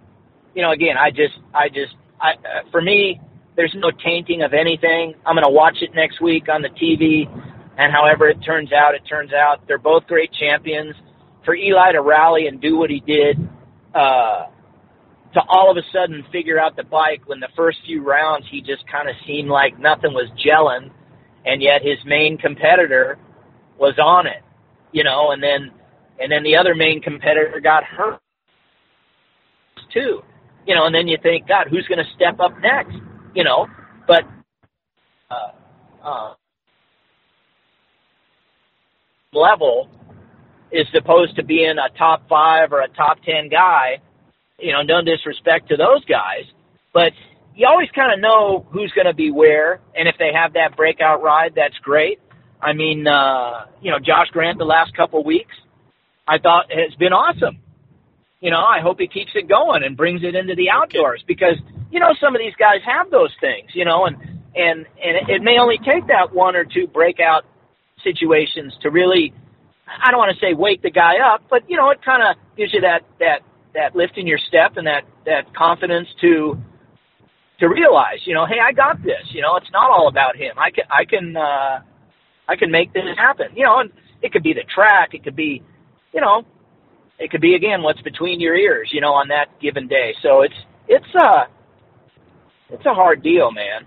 you 0.54 0.62
know, 0.62 0.72
again, 0.72 0.96
I 0.98 1.10
just 1.10 1.38
I 1.54 1.68
just 1.68 1.94
I 2.20 2.32
uh, 2.32 2.70
for 2.70 2.82
me, 2.82 3.20
there's 3.56 3.74
no 3.76 3.90
tainting 3.90 4.42
of 4.42 4.52
anything. 4.52 5.14
I'm 5.24 5.34
going 5.34 5.44
to 5.44 5.50
watch 5.50 5.78
it 5.80 5.90
next 5.94 6.20
week 6.20 6.48
on 6.48 6.62
the 6.62 6.68
TV, 6.68 7.26
and 7.78 7.92
however 7.92 8.28
it 8.28 8.38
turns 8.44 8.72
out, 8.72 8.94
it 8.94 9.02
turns 9.08 9.32
out. 9.32 9.66
They're 9.66 9.78
both 9.78 10.06
great 10.06 10.32
champions. 10.32 10.94
For 11.44 11.54
Eli 11.54 11.92
to 11.92 12.02
rally 12.02 12.46
and 12.46 12.60
do 12.60 12.76
what 12.76 12.90
he 12.90 13.00
did, 13.00 13.38
uh, 13.94 14.46
to 15.34 15.40
all 15.48 15.70
of 15.70 15.76
a 15.76 15.82
sudden 15.92 16.24
figure 16.30 16.58
out 16.58 16.76
the 16.76 16.84
bike 16.84 17.22
when 17.26 17.40
the 17.40 17.48
first 17.56 17.78
few 17.86 18.02
rounds 18.02 18.46
he 18.50 18.60
just 18.60 18.86
kind 18.90 19.08
of 19.08 19.14
seemed 19.26 19.48
like 19.48 19.78
nothing 19.78 20.12
was 20.12 20.28
gelling, 20.44 20.90
and 21.46 21.62
yet 21.62 21.82
his 21.82 21.98
main 22.04 22.36
competitor 22.36 23.18
was 23.78 23.94
on 23.98 24.26
it, 24.26 24.42
you 24.92 25.04
know, 25.04 25.30
and 25.30 25.42
then 25.42 25.70
and 26.20 26.30
then 26.32 26.42
the 26.42 26.56
other 26.56 26.74
main 26.74 27.00
competitor 27.00 27.60
got 27.62 27.84
hurt 27.84 28.20
too, 29.92 30.22
you 30.66 30.74
know, 30.74 30.86
and 30.86 30.94
then 30.94 31.08
you 31.08 31.16
think, 31.22 31.48
God, 31.48 31.68
who's 31.70 31.86
going 31.88 31.98
to 31.98 32.10
step 32.14 32.40
up 32.40 32.52
next, 32.60 32.96
you 33.34 33.44
know? 33.44 33.66
But 34.06 34.24
uh, 35.30 36.06
uh, 36.06 36.34
level 39.32 39.88
is 40.70 40.86
supposed 40.92 41.36
to 41.36 41.44
be 41.44 41.64
in 41.64 41.78
a 41.78 41.88
top 41.96 42.28
five 42.28 42.72
or 42.72 42.80
a 42.80 42.88
top 42.88 43.18
ten 43.24 43.48
guy. 43.48 44.00
You 44.58 44.72
know, 44.72 44.82
no 44.82 45.02
disrespect 45.02 45.68
to 45.68 45.76
those 45.76 46.04
guys, 46.04 46.44
but 46.92 47.12
you 47.54 47.66
always 47.66 47.88
kind 47.94 48.12
of 48.12 48.20
know 48.20 48.66
who's 48.72 48.92
going 48.92 49.06
to 49.06 49.14
be 49.14 49.30
where, 49.30 49.80
and 49.94 50.08
if 50.08 50.16
they 50.18 50.32
have 50.34 50.54
that 50.54 50.76
breakout 50.76 51.22
ride, 51.22 51.52
that's 51.54 51.76
great. 51.82 52.18
I 52.60 52.72
mean, 52.72 53.06
uh, 53.06 53.66
you 53.80 53.90
know, 53.90 53.98
Josh 53.98 54.28
Grant 54.32 54.58
the 54.58 54.64
last 54.64 54.94
couple 54.96 55.22
weeks, 55.24 55.54
I 56.26 56.38
thought 56.38 56.66
has 56.70 56.94
been 56.98 57.12
awesome. 57.12 57.58
You 58.40 58.50
know, 58.50 58.60
I 58.60 58.80
hope 58.80 58.98
he 59.00 59.08
keeps 59.08 59.32
it 59.34 59.48
going 59.48 59.82
and 59.82 59.96
brings 59.96 60.22
it 60.22 60.34
into 60.34 60.54
the 60.54 60.70
outdoors 60.70 61.24
because 61.26 61.56
you 61.90 61.98
know 61.98 62.14
some 62.20 62.36
of 62.36 62.40
these 62.40 62.54
guys 62.58 62.80
have 62.86 63.10
those 63.10 63.34
things. 63.40 63.70
You 63.74 63.84
know, 63.84 64.06
and 64.06 64.16
and 64.54 64.86
and 65.02 65.28
it, 65.28 65.42
may 65.42 65.58
only 65.58 65.78
take 65.78 66.06
that 66.08 66.34
one 66.34 66.54
or 66.54 66.64
two 66.64 66.86
breakout 66.86 67.44
situations 68.04 68.74
to 68.82 68.90
really, 68.90 69.32
I 69.86 70.10
don't 70.10 70.18
want 70.18 70.34
to 70.34 70.40
say 70.40 70.54
wake 70.54 70.82
the 70.82 70.90
guy 70.90 71.14
up, 71.18 71.42
but 71.50 71.68
you 71.68 71.76
know, 71.76 71.90
it 71.90 72.02
kind 72.04 72.22
of 72.22 72.36
gives 72.56 72.72
you 72.72 72.82
that 72.82 73.02
that 73.18 73.40
that 73.74 73.96
lift 73.96 74.16
in 74.16 74.26
your 74.26 74.38
step 74.38 74.76
and 74.76 74.86
that 74.86 75.02
that 75.26 75.54
confidence 75.54 76.08
to 76.20 76.58
to 77.60 77.68
realize, 77.68 78.18
you 78.24 78.34
know, 78.34 78.46
hey, 78.46 78.58
I 78.62 78.72
got 78.72 79.02
this. 79.02 79.26
You 79.30 79.42
know, 79.42 79.56
it's 79.56 79.70
not 79.72 79.90
all 79.90 80.06
about 80.06 80.36
him. 80.36 80.54
I 80.58 80.70
can 80.70 80.84
I 80.90 81.04
can 81.04 81.36
uh, 81.36 81.80
I 82.48 82.56
can 82.56 82.70
make 82.70 82.92
this 82.92 83.04
happen. 83.16 83.48
You 83.54 83.64
know, 83.64 83.80
and 83.80 83.90
it 84.22 84.32
could 84.32 84.42
be 84.42 84.54
the 84.54 84.64
track, 84.64 85.14
it 85.14 85.22
could 85.22 85.36
be, 85.36 85.62
you 86.12 86.20
know, 86.20 86.44
it 87.18 87.30
could 87.30 87.40
be 87.40 87.54
again 87.54 87.82
what's 87.82 88.00
between 88.02 88.40
your 88.40 88.56
ears, 88.56 88.90
you 88.92 89.00
know, 89.00 89.12
on 89.12 89.28
that 89.28 89.60
given 89.60 89.88
day. 89.88 90.14
So 90.22 90.42
it's 90.42 90.54
it's 90.88 91.14
uh 91.18 91.46
it's 92.70 92.86
a 92.86 92.94
hard 92.94 93.22
deal, 93.22 93.50
man. 93.50 93.86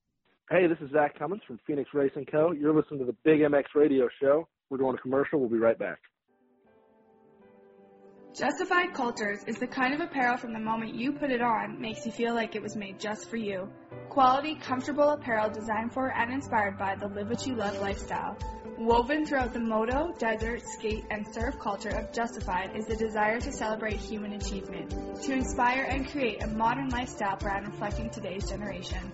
Hey, 0.51 0.67
this 0.67 0.79
is 0.81 0.91
Zach 0.91 1.17
Cummins 1.17 1.41
from 1.47 1.61
Phoenix 1.65 1.91
Racing 1.93 2.25
Co. 2.25 2.51
You're 2.51 2.75
listening 2.75 2.99
to 2.99 3.05
the 3.05 3.15
Big 3.23 3.39
MX 3.39 3.63
Radio 3.73 4.09
Show. 4.21 4.49
We're 4.69 4.79
going 4.79 4.97
to 4.97 5.01
commercial. 5.01 5.39
We'll 5.39 5.47
be 5.47 5.57
right 5.57 5.79
back. 5.79 5.99
Justified 8.35 8.93
Cultures 8.93 9.45
is 9.47 9.59
the 9.59 9.67
kind 9.67 9.93
of 9.93 10.01
apparel 10.01 10.35
from 10.35 10.51
the 10.51 10.59
moment 10.59 10.93
you 10.93 11.13
put 11.13 11.31
it 11.31 11.41
on 11.41 11.79
makes 11.79 12.05
you 12.05 12.11
feel 12.11 12.35
like 12.35 12.53
it 12.53 12.61
was 12.61 12.75
made 12.75 12.99
just 12.99 13.29
for 13.29 13.37
you. 13.37 13.69
Quality, 14.09 14.55
comfortable 14.55 15.11
apparel 15.11 15.49
designed 15.49 15.93
for 15.93 16.13
and 16.13 16.33
inspired 16.33 16.77
by 16.77 16.95
the 16.95 17.07
live 17.07 17.29
what 17.29 17.47
you 17.47 17.55
love 17.55 17.79
lifestyle. 17.79 18.37
Woven 18.77 19.25
throughout 19.25 19.53
the 19.53 19.59
moto, 19.61 20.11
desert, 20.19 20.63
skate, 20.65 21.05
and 21.11 21.25
surf 21.33 21.57
culture 21.59 21.95
of 21.95 22.11
Justified 22.11 22.75
is 22.75 22.87
the 22.87 22.97
desire 22.97 23.39
to 23.39 23.53
celebrate 23.53 23.95
human 23.95 24.33
achievement, 24.33 24.93
to 25.23 25.31
inspire 25.31 25.83
and 25.83 26.09
create 26.09 26.43
a 26.43 26.47
modern 26.47 26.89
lifestyle 26.89 27.37
brand 27.37 27.67
reflecting 27.67 28.09
today's 28.09 28.49
generation. 28.49 29.13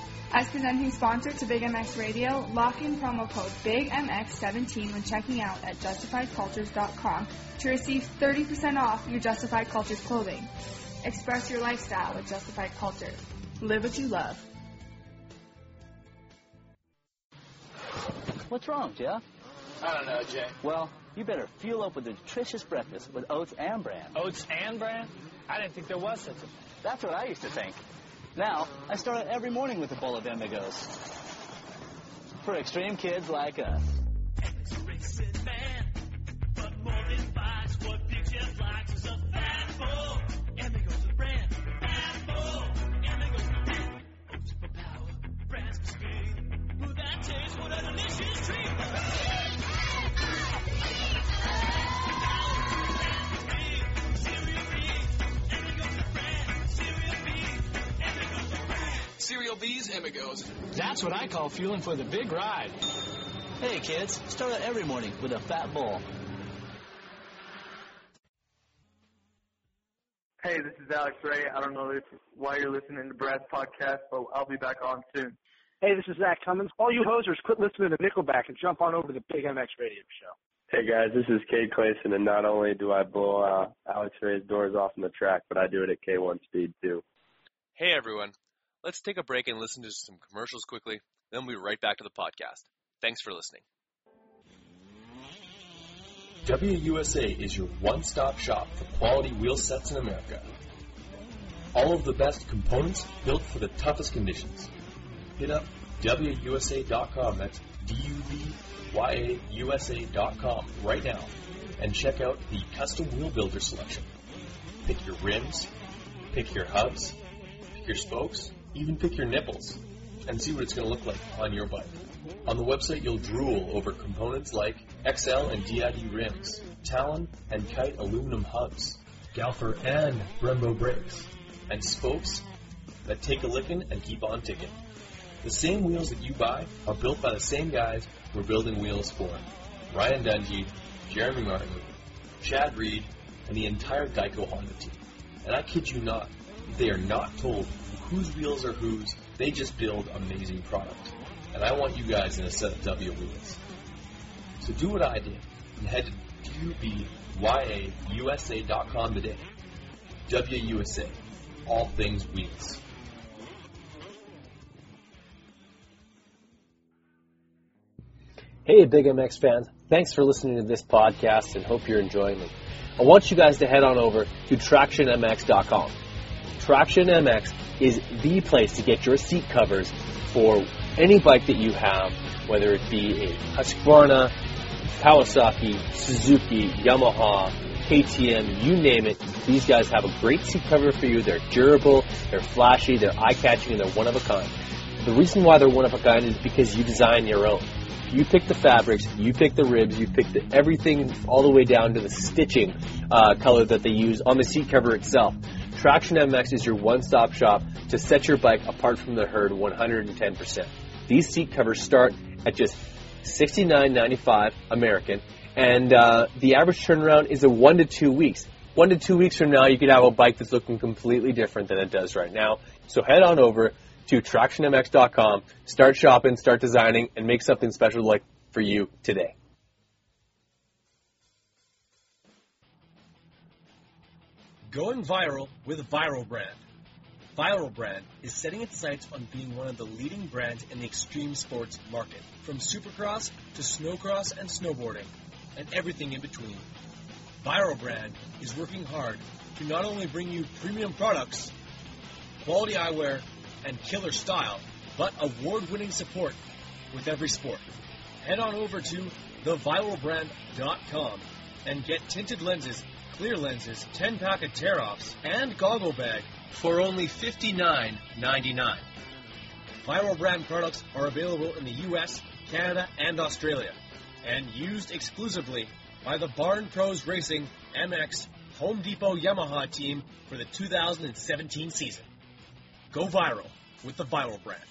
As 0.33 0.47
presenting 0.49 0.91
sponsor 0.91 1.31
to 1.31 1.45
Big 1.45 1.61
MX 1.61 1.99
Radio, 1.99 2.47
lock 2.53 2.81
in 2.81 2.95
promo 2.95 3.29
code 3.29 3.51
BIGMX17 3.65 4.93
when 4.93 5.03
checking 5.03 5.41
out 5.41 5.61
at 5.61 5.77
justifiedcultures.com 5.81 7.27
to 7.59 7.69
receive 7.69 8.09
30% 8.17 8.77
off 8.77 9.05
your 9.09 9.19
Justified 9.19 9.67
Cultures 9.67 9.99
clothing. 9.99 10.47
Express 11.03 11.51
your 11.51 11.59
lifestyle 11.59 12.15
with 12.15 12.27
Justified 12.27 12.71
Cultures. 12.77 13.13
Live 13.59 13.83
what 13.83 13.99
you 13.99 14.07
love. 14.07 14.41
What's 18.47 18.69
wrong, 18.69 18.93
Jeff? 18.97 19.21
I 19.83 19.93
don't 19.95 20.05
know, 20.05 20.23
Jay. 20.23 20.47
Well, 20.63 20.89
you 21.17 21.25
better 21.25 21.47
fuel 21.57 21.83
up 21.83 21.95
with 21.97 22.07
a 22.07 22.11
nutritious 22.11 22.63
breakfast 22.63 23.13
with 23.13 23.25
oats 23.29 23.53
and 23.57 23.83
bran. 23.83 24.05
Oats 24.15 24.47
and 24.49 24.79
bran? 24.79 25.09
I 25.49 25.59
didn't 25.59 25.73
think 25.73 25.87
there 25.87 25.97
was 25.97 26.21
such 26.21 26.35
a 26.35 26.39
thing. 26.39 26.49
That's 26.83 27.03
what 27.03 27.13
I 27.13 27.25
used 27.25 27.41
to 27.41 27.49
think. 27.49 27.75
Now, 28.35 28.69
I 28.87 28.95
start 28.95 29.17
out 29.17 29.27
every 29.27 29.49
morning 29.49 29.81
with 29.81 29.91
a 29.91 29.95
bowl 29.95 30.15
of 30.15 30.25
Amigos. 30.25 30.87
For 32.45 32.55
extreme 32.55 32.95
kids 32.95 33.29
like 33.29 33.59
us. 33.59 33.81
these 59.55 59.95
amigos. 59.95 60.49
That's 60.75 61.03
what 61.03 61.13
I 61.13 61.27
call 61.27 61.49
fueling 61.49 61.81
for 61.81 61.95
the 61.95 62.03
big 62.03 62.31
ride. 62.31 62.71
Hey, 63.59 63.79
kids, 63.79 64.21
start 64.27 64.53
out 64.53 64.61
every 64.61 64.83
morning 64.83 65.11
with 65.21 65.31
a 65.31 65.39
fat 65.39 65.73
ball. 65.73 66.01
Hey, 70.43 70.57
this 70.57 70.73
is 70.83 70.89
Alex 70.91 71.17
Ray. 71.23 71.43
I 71.55 71.61
don't 71.61 71.73
know 71.73 71.91
if, 71.91 72.03
why 72.35 72.57
you're 72.57 72.71
listening 72.71 73.07
to 73.07 73.13
Brad's 73.13 73.43
podcast, 73.53 73.99
but 74.09 74.23
I'll 74.33 74.47
be 74.47 74.57
back 74.57 74.77
on 74.83 75.03
soon. 75.15 75.37
Hey, 75.81 75.93
this 75.95 76.05
is 76.07 76.17
Zach 76.17 76.39
Cummins. 76.43 76.71
All 76.79 76.91
you 76.91 77.03
hosers, 77.03 77.37
quit 77.43 77.59
listening 77.59 77.91
to 77.91 77.97
Nickelback 77.97 78.47
and 78.47 78.57
jump 78.59 78.81
on 78.81 78.95
over 78.95 79.07
to 79.07 79.13
the 79.13 79.23
Big 79.31 79.45
MX 79.45 79.67
Radio 79.79 80.01
Show. 80.19 80.33
Hey 80.71 80.87
guys, 80.87 81.09
this 81.13 81.25
is 81.27 81.41
Kate 81.49 81.69
Clayson, 81.69 82.15
and 82.15 82.23
not 82.23 82.45
only 82.45 82.73
do 82.73 82.93
I 82.93 83.03
blow 83.03 83.41
uh, 83.41 83.91
Alex 83.93 84.15
Ray's 84.21 84.41
doors 84.47 84.73
off 84.73 84.91
in 84.95 85.03
the 85.03 85.09
track, 85.09 85.41
but 85.49 85.57
I 85.57 85.67
do 85.67 85.83
it 85.83 85.89
at 85.89 85.97
K1 86.01 86.41
speed 86.45 86.73
too. 86.81 87.03
Hey 87.73 87.91
everyone, 87.91 88.31
let's 88.83 89.01
take 89.01 89.17
a 89.17 89.23
break 89.23 89.47
and 89.47 89.59
listen 89.59 89.83
to 89.83 89.91
some 89.91 90.17
commercials 90.29 90.63
quickly, 90.63 90.99
then 91.31 91.45
we'll 91.45 91.55
be 91.57 91.61
right 91.61 91.79
back 91.79 91.97
to 91.97 92.03
the 92.03 92.09
podcast. 92.09 92.63
Thanks 93.01 93.21
for 93.21 93.31
listening. 93.33 93.61
WUSA 96.45 97.39
is 97.39 97.55
your 97.55 97.67
one-stop 97.67 98.39
shop 98.39 98.67
for 98.75 98.85
quality 98.97 99.31
wheel 99.31 99.57
sets 99.57 99.91
in 99.91 99.97
America. 99.97 100.41
All 101.75 101.93
of 101.93 102.03
the 102.03 102.13
best 102.13 102.47
components 102.47 103.05
built 103.25 103.43
for 103.43 103.59
the 103.59 103.67
toughest 103.67 104.13
conditions. 104.13 104.67
Hit 105.37 105.51
up 105.51 105.63
WUSA.com, 106.01 107.37
that's 107.37 107.61
D-U-B-Y-A-U-S-A.com 107.85 108.55
right 110.83 111.03
now 111.03 111.19
and 111.81 111.93
check 111.93 112.21
out 112.21 112.39
the 112.49 112.61
custom 112.75 113.07
wheel 113.17 113.29
builder 113.29 113.59
selection. 113.59 114.03
Pick 114.85 115.05
your 115.05 115.15
rims, 115.17 115.67
pick 116.31 116.53
your 116.53 116.65
hubs, 116.65 117.13
pick 117.73 117.87
your 117.87 117.95
spokes, 117.95 118.51
even 118.73 118.97
pick 118.97 119.17
your 119.17 119.27
nipples, 119.27 119.77
and 120.27 120.41
see 120.41 120.53
what 120.53 120.63
it's 120.63 120.73
going 120.73 120.87
to 120.87 120.93
look 120.93 121.05
like 121.05 121.17
on 121.39 121.53
your 121.53 121.65
bike. 121.65 121.85
On 122.47 122.57
the 122.57 122.63
website, 122.63 123.03
you'll 123.03 123.17
drool 123.17 123.69
over 123.73 123.91
components 123.91 124.53
like 124.53 124.77
Excel 125.05 125.49
and 125.49 125.65
DID 125.65 126.13
rims, 126.13 126.61
Talon 126.83 127.27
and 127.49 127.69
Kite 127.69 127.97
aluminum 127.97 128.43
hubs, 128.43 128.97
Galfer 129.33 129.77
and 129.83 130.21
Brembo 130.39 130.77
brakes, 130.77 131.25
and 131.69 131.83
spokes 131.83 132.41
that 133.05 133.21
take 133.21 133.43
a 133.43 133.47
licking 133.47 133.85
and 133.89 134.03
keep 134.03 134.23
on 134.23 134.41
ticking. 134.41 134.69
The 135.43 135.49
same 135.49 135.83
wheels 135.83 136.09
that 136.09 136.21
you 136.21 136.33
buy 136.33 136.65
are 136.87 136.93
built 136.93 137.21
by 137.21 137.33
the 137.33 137.39
same 137.39 137.69
guys 137.69 138.07
we're 138.35 138.43
building 138.43 138.79
wheels 138.79 139.09
for. 139.09 139.29
Ryan 139.95 140.23
Dungey, 140.23 140.67
Jeremy 141.09 141.43
Martin, 141.43 141.69
Chad 142.43 142.77
Reed, 142.77 143.03
and 143.47 143.57
the 143.57 143.65
entire 143.65 144.07
Geico 144.07 144.47
Honda 144.47 144.73
team. 144.73 144.91
And 145.45 145.55
I 145.55 145.63
kid 145.63 145.89
you 145.89 145.99
not, 145.99 146.29
they 146.77 146.89
are 146.89 146.97
not 146.97 147.35
told 147.37 147.65
whose 148.11 148.35
wheels 148.35 148.63
are 148.65 148.73
whose, 148.73 149.15
they 149.37 149.49
just 149.49 149.75
build 149.77 150.07
amazing 150.13 150.61
product 150.61 151.11
and 151.53 151.63
I 151.63 151.73
want 151.73 151.97
you 151.97 152.03
guys 152.03 152.39
in 152.39 152.45
a 152.45 152.51
set 152.51 152.71
of 152.73 152.81
W 152.83 153.11
wheels. 153.11 153.57
So 154.61 154.73
do 154.73 154.89
what 154.89 155.01
I 155.03 155.19
did 155.19 155.37
and 155.79 155.87
head 155.87 156.05
to 156.43 156.51
DubyaUSA.com 157.39 159.13
today. 159.13 159.37
WUSA, 160.29 161.07
all 161.67 161.87
things 161.87 162.27
wheels. 162.27 162.79
Hey, 168.63 168.85
Big 168.85 169.05
MX 169.05 169.41
fans. 169.41 169.67
Thanks 169.89 170.13
for 170.13 170.23
listening 170.23 170.57
to 170.57 170.63
this 170.63 170.83
podcast 170.83 171.55
and 171.55 171.65
hope 171.65 171.87
you're 171.87 171.99
enjoying 171.99 172.39
it. 172.39 172.49
I 172.97 173.03
want 173.03 173.29
you 173.31 173.35
guys 173.35 173.57
to 173.57 173.67
head 173.67 173.83
on 173.83 173.97
over 173.97 174.25
to 174.25 174.55
TractionMX.com. 174.55 175.91
Traction 176.71 177.07
MX 177.07 177.53
is 177.81 177.99
the 178.21 178.39
place 178.39 178.77
to 178.77 178.81
get 178.81 179.05
your 179.05 179.17
seat 179.17 179.43
covers 179.49 179.91
for 180.31 180.63
any 180.97 181.19
bike 181.19 181.45
that 181.47 181.57
you 181.57 181.73
have, 181.73 182.13
whether 182.47 182.71
it 182.71 182.89
be 182.89 183.25
a 183.25 183.33
Husqvarna, 183.57 184.31
Kawasaki, 185.01 185.77
Suzuki, 185.93 186.69
Yamaha, 186.69 187.51
KTM, 187.89 188.63
you 188.63 188.77
name 188.77 189.05
it, 189.05 189.19
these 189.45 189.65
guys 189.65 189.89
have 189.89 190.05
a 190.05 190.19
great 190.21 190.39
seat 190.45 190.63
cover 190.69 190.93
for 190.93 191.07
you. 191.07 191.21
They're 191.21 191.41
durable, 191.49 192.05
they're 192.29 192.39
flashy, 192.39 192.97
they're 192.97 193.19
eye-catching, 193.19 193.73
and 193.73 193.81
they're 193.81 193.91
one 193.91 194.07
of 194.07 194.15
a 194.15 194.21
kind. 194.21 194.49
The 195.03 195.11
reason 195.11 195.43
why 195.43 195.57
they're 195.57 195.67
one 195.67 195.83
of 195.83 195.93
a 195.93 195.99
kind 195.99 196.23
is 196.23 196.37
because 196.37 196.73
you 196.73 196.85
design 196.85 197.27
your 197.27 197.47
own. 197.47 197.59
You 198.13 198.23
pick 198.23 198.45
the 198.47 198.55
fabrics, 198.55 199.05
you 199.17 199.33
pick 199.33 199.55
the 199.55 199.65
ribs, 199.65 199.99
you 199.99 200.07
pick 200.07 200.31
the, 200.31 200.41
everything 200.53 201.13
all 201.27 201.43
the 201.43 201.51
way 201.51 201.65
down 201.65 201.95
to 201.95 201.99
the 201.99 202.09
stitching 202.09 202.75
uh, 203.11 203.35
color 203.35 203.65
that 203.65 203.83
they 203.83 203.89
use 203.89 204.21
on 204.25 204.37
the 204.37 204.43
seat 204.45 204.69
cover 204.69 204.95
itself. 204.95 205.35
Traction 205.77 206.17
MX 206.17 206.53
is 206.53 206.65
your 206.65 206.75
one-stop 206.75 207.33
shop 207.33 207.63
to 207.89 207.97
set 207.97 208.27
your 208.27 208.37
bike 208.37 208.67
apart 208.67 208.99
from 208.99 209.15
the 209.15 209.25
herd 209.25 209.51
110%. 209.51 210.67
These 211.07 211.29
seat 211.29 211.51
covers 211.51 211.81
start 211.81 212.13
at 212.45 212.55
just 212.55 212.75
$69.95 213.23 214.51
American, 214.69 215.21
and 215.55 215.93
uh, 215.93 216.27
the 216.39 216.55
average 216.55 216.85
turnaround 216.85 217.27
is 217.27 217.43
a 217.43 217.49
one 217.49 217.77
to 217.77 217.85
two 217.85 218.11
weeks. 218.11 218.47
One 218.75 218.89
to 218.89 218.97
two 218.97 219.17
weeks 219.17 219.37
from 219.37 219.51
now, 219.51 219.67
you 219.67 219.77
could 219.77 219.89
have 219.89 220.03
a 220.03 220.11
bike 220.11 220.37
that's 220.37 220.51
looking 220.51 220.79
completely 220.79 221.33
different 221.33 221.67
than 221.67 221.77
it 221.77 221.91
does 221.91 222.15
right 222.15 222.31
now. 222.31 222.59
So 222.87 223.01
head 223.03 223.21
on 223.21 223.39
over 223.39 223.73
to 224.07 224.21
TractionMX.com, 224.21 225.43
start 225.65 225.95
shopping, 225.97 226.37
start 226.37 226.61
designing, 226.61 227.09
and 227.15 227.25
make 227.25 227.41
something 227.41 227.71
special 227.71 228.03
like 228.03 228.23
for 228.51 228.61
you 228.61 228.89
today. 229.03 229.35
Going 234.71 235.03
viral 235.03 235.49
with 235.65 235.89
Viral 235.89 236.25
Brand. 236.25 236.55
Viral 237.37 237.73
Brand 237.73 238.05
is 238.23 238.33
setting 238.33 238.61
its 238.61 238.79
sights 238.79 239.05
on 239.11 239.27
being 239.33 239.53
one 239.57 239.67
of 239.67 239.75
the 239.75 239.83
leading 239.83 240.27
brands 240.27 240.65
in 240.71 240.79
the 240.79 240.85
extreme 240.85 241.35
sports 241.35 241.77
market, 241.91 242.21
from 242.43 242.59
supercross 242.59 243.31
to 243.55 243.63
snowcross 243.63 244.37
and 244.37 244.47
snowboarding, 244.47 245.03
and 245.57 245.67
everything 245.73 246.13
in 246.13 246.21
between. 246.21 246.55
Viral 247.45 247.77
Brand 247.77 248.13
is 248.39 248.55
working 248.55 248.85
hard 248.85 249.19
to 249.57 249.65
not 249.65 249.83
only 249.83 250.07
bring 250.07 250.31
you 250.31 250.45
premium 250.61 250.93
products, 250.93 251.51
quality 252.45 252.75
eyewear, 252.75 253.19
and 253.65 253.77
killer 253.81 254.13
style, 254.13 254.61
but 254.97 255.13
award-winning 255.19 255.91
support 255.91 256.33
with 256.95 257.09
every 257.09 257.27
sport. 257.27 257.59
Head 258.25 258.39
on 258.39 258.55
over 258.55 258.79
to 258.79 259.05
theviralbrand.com 259.43 261.19
and 261.65 261.85
get 261.85 262.07
tinted 262.07 262.41
lenses 262.41 262.81
clear 263.21 263.37
lenses, 263.37 263.85
10 263.93 264.17
pack 264.17 264.41
of 264.41 264.51
tear 264.51 264.81
offs, 264.81 265.15
and 265.23 265.55
goggle 265.55 265.93
bag 265.93 266.23
for 266.53 266.81
only 266.81 267.05
$59.99. 267.05 268.77
Viral 269.85 270.17
brand 270.17 270.43
products 270.47 270.83
are 270.95 271.05
available 271.05 271.53
in 271.53 271.63
the 271.63 271.71
US, 271.91 272.19
Canada, 272.49 272.89
and 272.97 273.19
Australia, 273.19 273.73
and 274.25 274.47
used 274.47 274.89
exclusively 274.89 275.69
by 276.03 276.17
the 276.17 276.29
Barn 276.29 276.65
Pros 276.73 277.05
Racing 277.05 277.45
MX 277.77 278.25
Home 278.57 278.81
Depot 278.81 279.15
Yamaha 279.15 279.69
team 279.69 280.01
for 280.27 280.35
the 280.35 280.45
2017 280.45 281.69
season. 281.69 282.03
Go 282.91 283.05
viral 283.05 283.45
with 283.83 283.97
the 283.97 284.05
Viral 284.05 284.43
brand. 284.43 284.70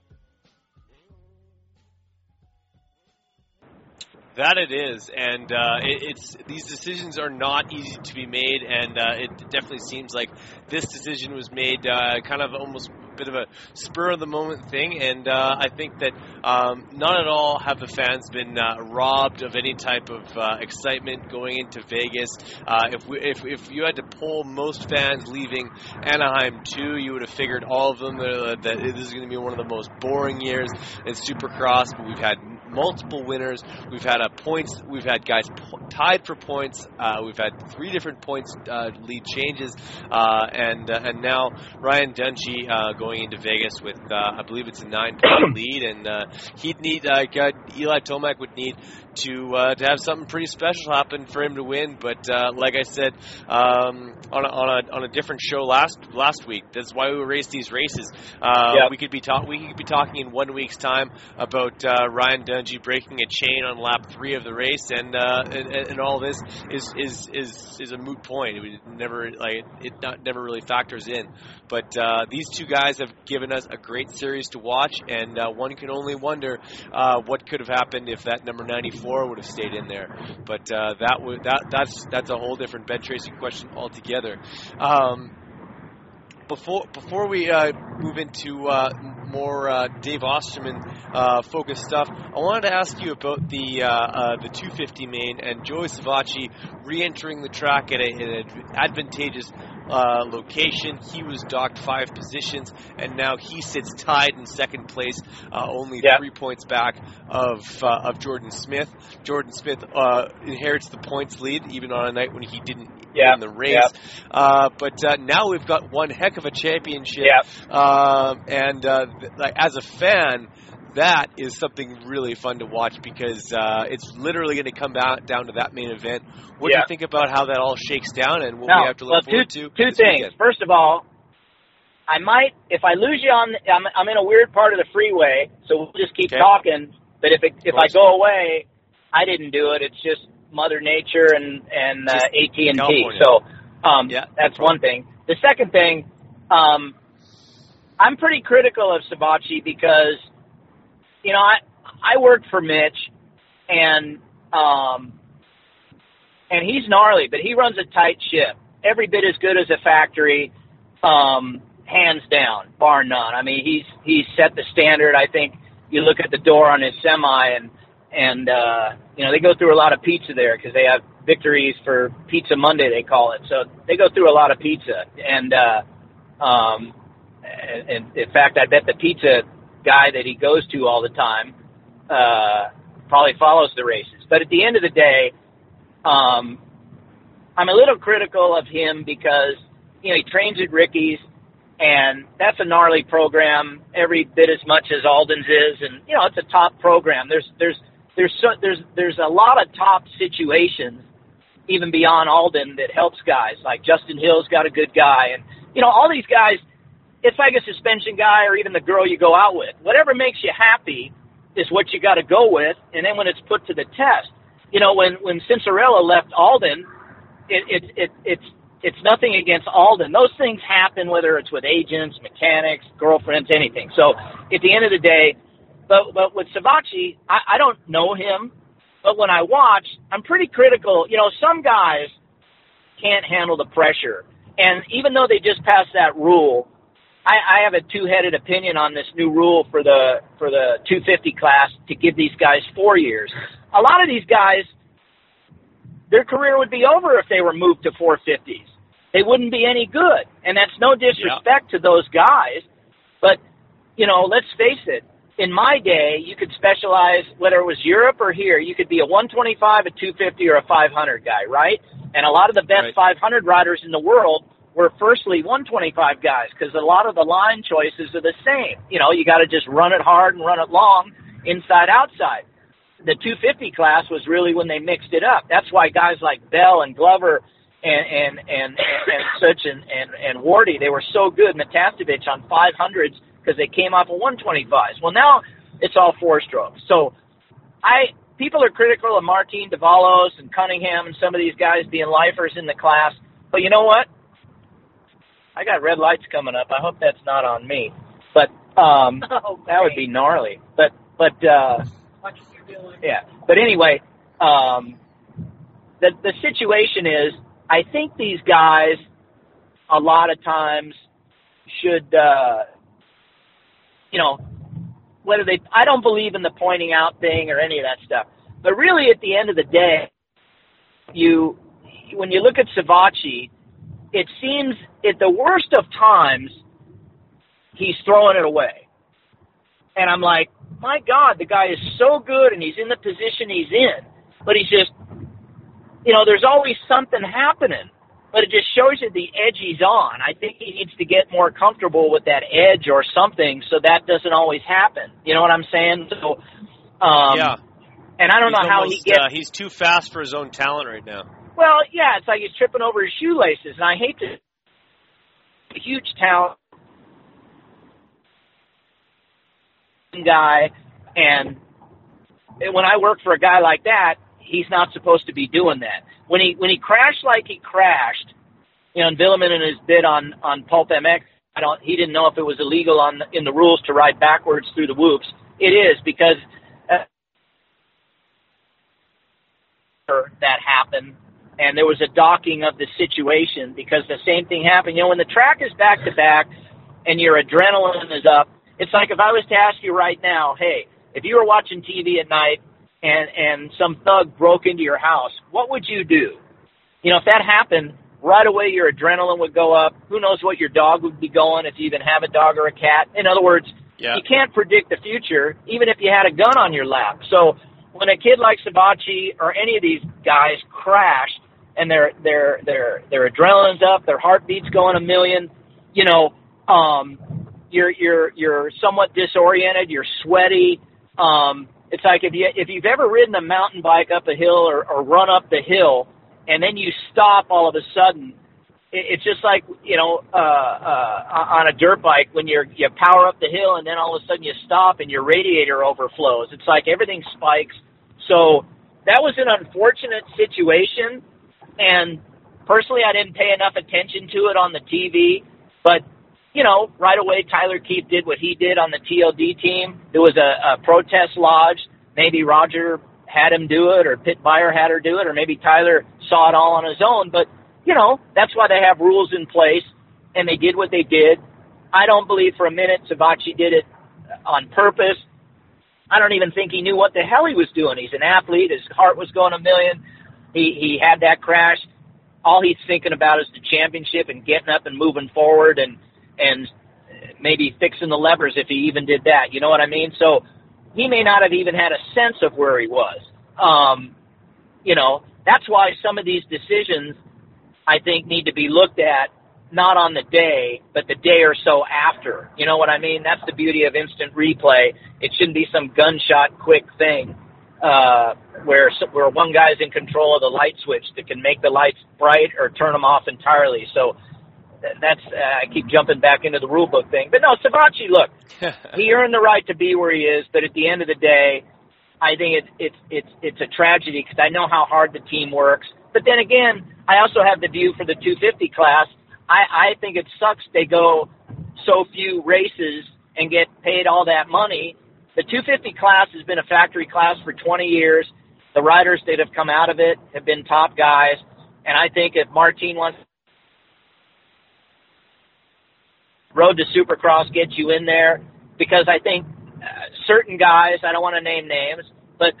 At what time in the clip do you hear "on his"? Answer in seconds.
166.69-166.93, 456.73-457.01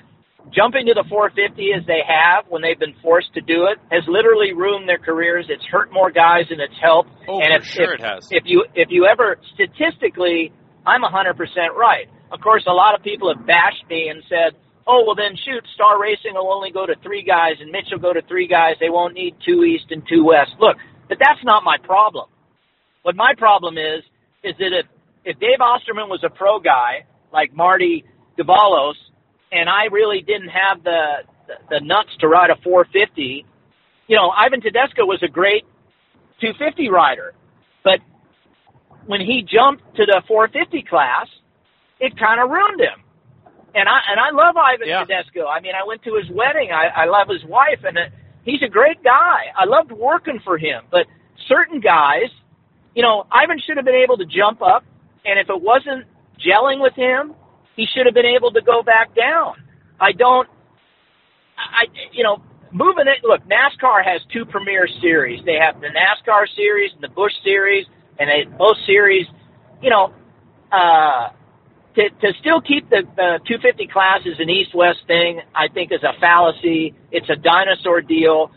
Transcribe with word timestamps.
jumping 0.53 0.85
to 0.87 0.93
the 0.93 1.03
450 1.07 1.71
as 1.73 1.85
they 1.87 2.03
have 2.05 2.45
when 2.49 2.61
they've 2.61 2.79
been 2.79 2.95
forced 3.01 3.33
to 3.33 3.41
do 3.41 3.67
it 3.71 3.79
has 3.91 4.03
literally 4.07 4.53
ruined 4.53 4.87
their 4.87 4.99
careers. 4.99 5.47
It's 5.49 5.65
hurt 5.65 5.91
more 5.91 6.11
guys 6.11 6.45
than 6.49 6.59
it's 6.59 6.77
helped. 6.81 7.09
Oh, 7.27 7.39
and 7.39 7.55
if, 7.55 7.65
sure 7.65 7.93
if, 7.95 7.99
it 7.99 8.05
has. 8.05 8.27
If 8.31 8.43
you 8.45 8.65
if 8.75 8.89
you 8.91 9.05
ever 9.05 9.37
statistically, 9.55 10.51
I'm 10.85 11.01
100% 11.01 11.35
right. 11.75 12.07
Of 12.31 12.39
course, 12.41 12.63
a 12.67 12.73
lot 12.73 12.95
of 12.95 13.03
people 13.03 13.33
have 13.33 13.45
bashed 13.45 13.83
me 13.89 14.07
and 14.07 14.23
said, 14.29 14.55
"Oh, 14.87 15.03
well 15.05 15.15
then 15.15 15.35
shoot, 15.35 15.63
Star 15.75 15.99
Racing 15.99 16.35
will 16.35 16.51
only 16.51 16.71
go 16.71 16.85
to 16.85 16.95
three 17.03 17.23
guys, 17.23 17.59
and 17.59 17.71
Mitch 17.71 17.87
will 17.91 17.99
go 17.99 18.13
to 18.13 18.21
three 18.27 18.47
guys. 18.47 18.75
They 18.79 18.89
won't 18.89 19.13
need 19.13 19.35
two 19.45 19.63
East 19.63 19.91
and 19.91 20.03
two 20.07 20.23
West." 20.23 20.55
Look, 20.59 20.77
but 21.09 21.17
that's 21.19 21.43
not 21.43 21.63
my 21.63 21.77
problem. 21.77 22.27
What 23.03 23.15
my 23.15 23.33
problem 23.37 23.77
is 23.77 24.03
is 24.43 24.55
that 24.59 24.71
if 24.71 24.85
if 25.23 25.39
Dave 25.39 25.61
Osterman 25.61 26.09
was 26.09 26.23
a 26.23 26.29
pro 26.29 26.59
guy 26.59 27.05
like 27.31 27.53
Marty 27.53 28.03
Davalos, 28.37 28.95
and 29.51 29.69
I 29.69 29.85
really 29.85 30.21
didn't 30.21 30.49
have 30.49 30.83
the, 30.83 31.23
the 31.69 31.79
nuts 31.81 32.09
to 32.19 32.27
ride 32.27 32.49
a 32.49 32.55
450, 32.63 33.45
you 34.07 34.15
know, 34.15 34.29
Ivan 34.29 34.61
Tedesco 34.61 35.05
was 35.05 35.21
a 35.23 35.27
great 35.27 35.63
250 36.41 36.89
rider, 36.89 37.33
but 37.83 37.99
when 39.05 39.21
he 39.21 39.41
jumped 39.43 39.83
to 39.95 40.05
the 40.05 40.21
450 40.27 40.83
class, 40.89 41.27
it 41.99 42.17
kind 42.17 42.41
of 42.41 42.49
ruined 42.49 42.79
him. 42.81 42.99
And 43.73 43.87
I 43.87 43.99
and 44.09 44.19
I 44.19 44.31
love 44.31 44.57
Ivan 44.57 44.87
Yeah. 44.87 45.05
Tedesco. 45.05 45.47
I 45.47 45.61
mean, 45.61 45.73
I 45.81 45.85
went 45.87 46.03
to 46.03 46.15
his 46.15 46.29
wedding. 46.29 46.71
I, 46.73 47.03
I 47.03 47.05
love 47.05 47.29
his 47.29 47.43
wife, 47.45 47.79
and 47.85 47.97
uh, 47.97 48.01
he's 48.43 48.61
a 48.61 48.67
great 48.67 49.01
guy. 49.01 49.47
I 49.55 49.63
loved 49.65 49.91
working 49.93 50.41
for 50.43 50.57
him. 50.57 50.83
But 50.91 51.07
certain 51.47 51.79
guys, 51.79 52.29
you 52.95 53.01
know, 53.01 53.25
Ivan 53.31 53.59
should 53.65 53.77
have 53.77 53.85
been 53.85 53.95
able 53.95 54.17
to 54.17 54.25
jump 54.25 54.61
up, 54.61 54.83
and 55.23 55.39
if 55.39 55.49
it 55.49 55.61
wasn't 55.61 56.05
gelling 56.45 56.81
with 56.81 56.93
him, 56.95 57.33
he 57.81 57.87
should 57.95 58.05
have 58.05 58.13
been 58.13 58.27
able 58.37 58.51
to 58.51 58.61
go 58.61 58.83
back 58.83 59.15
down. 59.15 59.55
I 59.99 60.11
don't. 60.11 60.47
I 61.57 61.85
you 62.11 62.23
know 62.23 62.37
moving 62.71 63.07
it. 63.07 63.23
Look, 63.23 63.41
NASCAR 63.49 64.05
has 64.05 64.21
two 64.31 64.45
premier 64.45 64.87
series. 65.01 65.43
They 65.45 65.57
have 65.57 65.81
the 65.81 65.87
NASCAR 65.87 66.45
series 66.55 66.91
and 66.93 67.01
the 67.01 67.09
Busch 67.09 67.33
series, 67.43 67.87
and 68.19 68.29
they, 68.29 68.45
both 68.55 68.77
series, 68.85 69.25
you 69.81 69.89
know, 69.89 70.13
uh, 70.71 71.29
to 71.95 72.09
to 72.21 72.33
still 72.39 72.61
keep 72.61 72.87
the 72.91 73.01
uh, 73.17 73.41
250 73.49 73.87
class 73.87 74.19
as 74.31 74.39
an 74.39 74.49
east-west 74.49 74.99
thing, 75.07 75.41
I 75.55 75.67
think 75.73 75.91
is 75.91 76.03
a 76.03 76.13
fallacy. 76.19 76.93
It's 77.11 77.29
a 77.29 77.35
dinosaur 77.35 78.01
deal. 78.01 78.51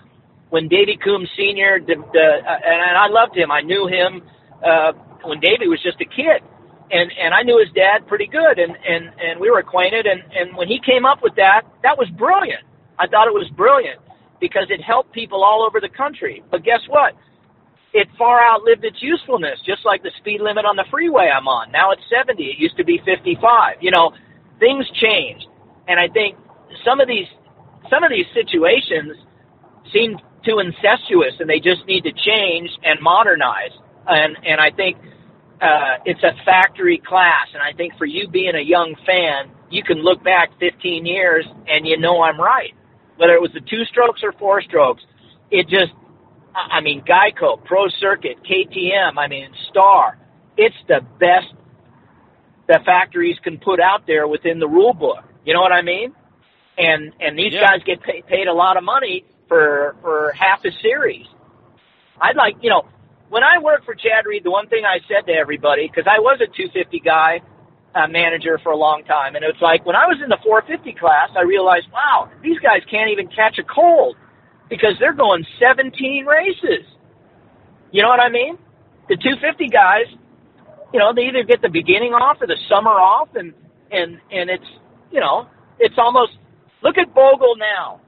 When 0.51 0.69
Davy 0.69 0.99
Coombs 1.03 1.31
Sr. 1.35 1.81
The, 1.81 1.97
the, 2.13 2.27
uh, 2.47 2.59
and 2.63 2.97
I 2.97 3.09
loved 3.09 3.37
him. 3.37 3.51
I 3.51 3.63
knew 3.63 3.89
him 3.89 4.23
uh, 4.63 4.93
when 5.25 5.41
Davy 5.41 5.67
was 5.67 5.83
just 5.83 6.01
a 6.01 6.05
kid, 6.05 6.45
and 6.91 7.11
and 7.21 7.35
I 7.35 7.43
knew 7.43 7.59
his 7.59 7.73
dad 7.75 8.07
pretty 8.07 8.27
good, 8.27 8.59
and 8.59 8.77
and 8.87 9.11
and 9.21 9.41
we 9.41 9.51
were 9.51 9.59
acquainted. 9.59 10.07
And 10.07 10.23
and 10.33 10.57
when 10.57 10.69
he 10.69 10.81
came 10.85 11.05
up 11.05 11.23
with 11.23 11.35
that, 11.37 11.63
that 11.83 11.99
was 11.99 12.09
brilliant. 12.11 12.65
I 12.99 13.07
thought 13.07 13.27
it 13.29 13.35
was 13.35 13.51
brilliant 13.57 14.01
because 14.41 14.67
it 14.71 14.81
helped 14.83 15.13
people 15.13 15.43
all 15.43 15.65
over 15.67 15.81
the 15.81 15.89
country. 15.89 16.43
But 16.51 16.65
guess 16.65 16.81
what? 16.89 17.15
it 17.95 18.09
far 18.19 18.45
outlived 18.45 18.85
its 18.85 19.01
usefulness, 19.01 19.61
just 19.65 19.87
like 19.87 20.03
the 20.03 20.11
speed 20.19 20.41
limit 20.43 20.65
on 20.67 20.75
the 20.75 20.85
freeway 20.91 21.31
I'm 21.31 21.47
on. 21.47 21.71
Now 21.71 21.93
it's 21.93 22.03
70. 22.11 22.43
It 22.43 22.59
used 22.59 22.77
to 22.77 22.85
be 22.85 22.99
55. 23.07 23.79
You 23.81 23.93
know, 23.93 24.13
things 24.59 24.85
changed. 25.01 25.47
And 25.87 25.99
I 26.01 26.09
think 26.09 26.37
some 26.85 26.99
of 26.99 27.07
these, 27.07 27.31
some 27.89 28.03
of 28.03 28.11
these 28.11 28.27
situations 28.35 29.15
seem 29.93 30.19
too 30.45 30.59
incestuous 30.59 31.39
and 31.39 31.49
they 31.49 31.61
just 31.61 31.87
need 31.87 32.03
to 32.03 32.13
change 32.13 32.69
and 32.83 32.99
modernize. 33.01 33.71
And, 34.07 34.37
and 34.45 34.61
I 34.61 34.71
think, 34.75 34.99
uh, 35.61 35.99
it's 36.05 36.23
a 36.23 36.33
factory 36.45 36.99
class. 36.99 37.49
And 37.53 37.63
I 37.63 37.73
think 37.73 37.97
for 37.97 38.05
you 38.05 38.29
being 38.29 38.55
a 38.55 38.61
young 38.63 38.95
fan, 39.07 39.51
you 39.71 39.83
can 39.83 39.99
look 39.99 40.23
back 40.23 40.51
15 40.61 41.07
years 41.07 41.47
and 41.69 41.87
you 41.87 41.99
know 41.99 42.23
I'm 42.23 42.41
right. 42.41 42.75
Whether 43.17 43.35
it 43.35 43.43
was 43.43 43.53
the 43.53 43.61
two 43.61 43.85
strokes 43.85 44.21
or 44.23 44.33
four 44.33 44.61
strokes, 44.63 45.03
it 45.51 45.69
just 45.69 45.93
I 46.55 46.81
mean, 46.81 47.03
Geico, 47.03 47.65
Pro 47.65 47.89
Circuit, 47.89 48.39
KTM, 48.45 49.19
I 49.19 49.27
mean, 49.27 49.51
Star. 49.71 50.19
It's 50.57 50.77
the 50.87 51.01
best 51.19 51.53
the 52.69 52.79
factories 52.85 53.37
can 53.43 53.59
put 53.59 53.81
out 53.81 54.07
there 54.07 54.27
within 54.27 54.59
the 54.59 54.69
rule 54.69 54.95
book. 54.95 55.25
You 55.45 55.53
know 55.55 55.61
what 55.61 55.73
I 55.73 55.83
mean? 55.83 56.15
And 56.79 57.13
and 57.21 57.39
these 57.39 57.53
Yeah. 57.53 57.61
guys 57.61 57.83
get 57.85 58.03
pay, 58.03 58.23
paid 58.23 58.47
a 58.47 58.53
lot 58.53 58.77
of 58.77 58.85
money 58.85 59.25
for 59.49 59.97
for 60.01 60.33
half 60.33 60.65
a 60.65 60.71
series. 60.81 61.27
I'd 62.21 62.37
like, 62.37 62.57
you 62.63 62.71
know, 62.71 62.83
when 63.35 63.43
I 63.43 63.59
worked 63.59 63.85
for 63.85 63.99
Chad 63.99 64.31
Reed, 64.31 64.47
the 64.47 64.55
one 64.55 64.71
thing 64.71 64.87
I 64.87 65.03
said 65.11 65.27
to 65.27 65.35
everybody, 65.35 65.91
because 65.91 66.07
I 66.07 66.23
was 66.23 66.39
a 66.39 66.47
250 66.47 67.03
guy 67.03 67.43
uh, 67.91 68.07
manager 68.07 68.63
for 68.63 68.71
a 68.71 68.79
long 68.79 69.03
time, 69.11 69.35
and 69.35 69.43
it's 69.43 69.59
like 69.59 69.83
when 69.83 69.99
I 69.99 70.07
was 70.07 70.23
in 70.23 70.31
the 70.31 70.39
450 70.39 70.95
class, 70.95 71.35
I 71.35 71.43
realized, 71.43 71.91
wow, 71.91 72.31
these 72.47 72.63
guys 72.63 72.87
can't 72.87 73.11
even 73.11 73.27
catch 73.35 73.59
a 73.59 73.67
cold 73.67 74.15
because 74.71 74.95
they're 75.03 75.19
going 75.19 75.43
17 75.59 75.91
races. 76.31 76.87
You 77.91 78.07
know 78.07 78.09
what 78.09 78.23
I 78.23 78.31
mean? 78.31 78.55
The 79.11 79.19
250 79.19 79.67
guys, 79.67 80.07
you 80.95 81.03
know, 81.03 81.11
they 81.11 81.27
either 81.27 81.43
get 81.43 81.59
the 81.59 81.75
beginning 81.75 82.15
off 82.15 82.39
or 82.39 82.47
the 82.47 82.59
summer 82.71 82.95
off, 82.95 83.35
and 83.35 83.51
and 83.91 84.23
and 84.31 84.47
it's 84.47 84.71
you 85.11 85.19
know, 85.19 85.51
it's 85.83 85.99
almost 85.99 86.39
look 86.87 86.99
at 87.03 87.11
Bogle 87.11 87.59
now. 87.59 87.99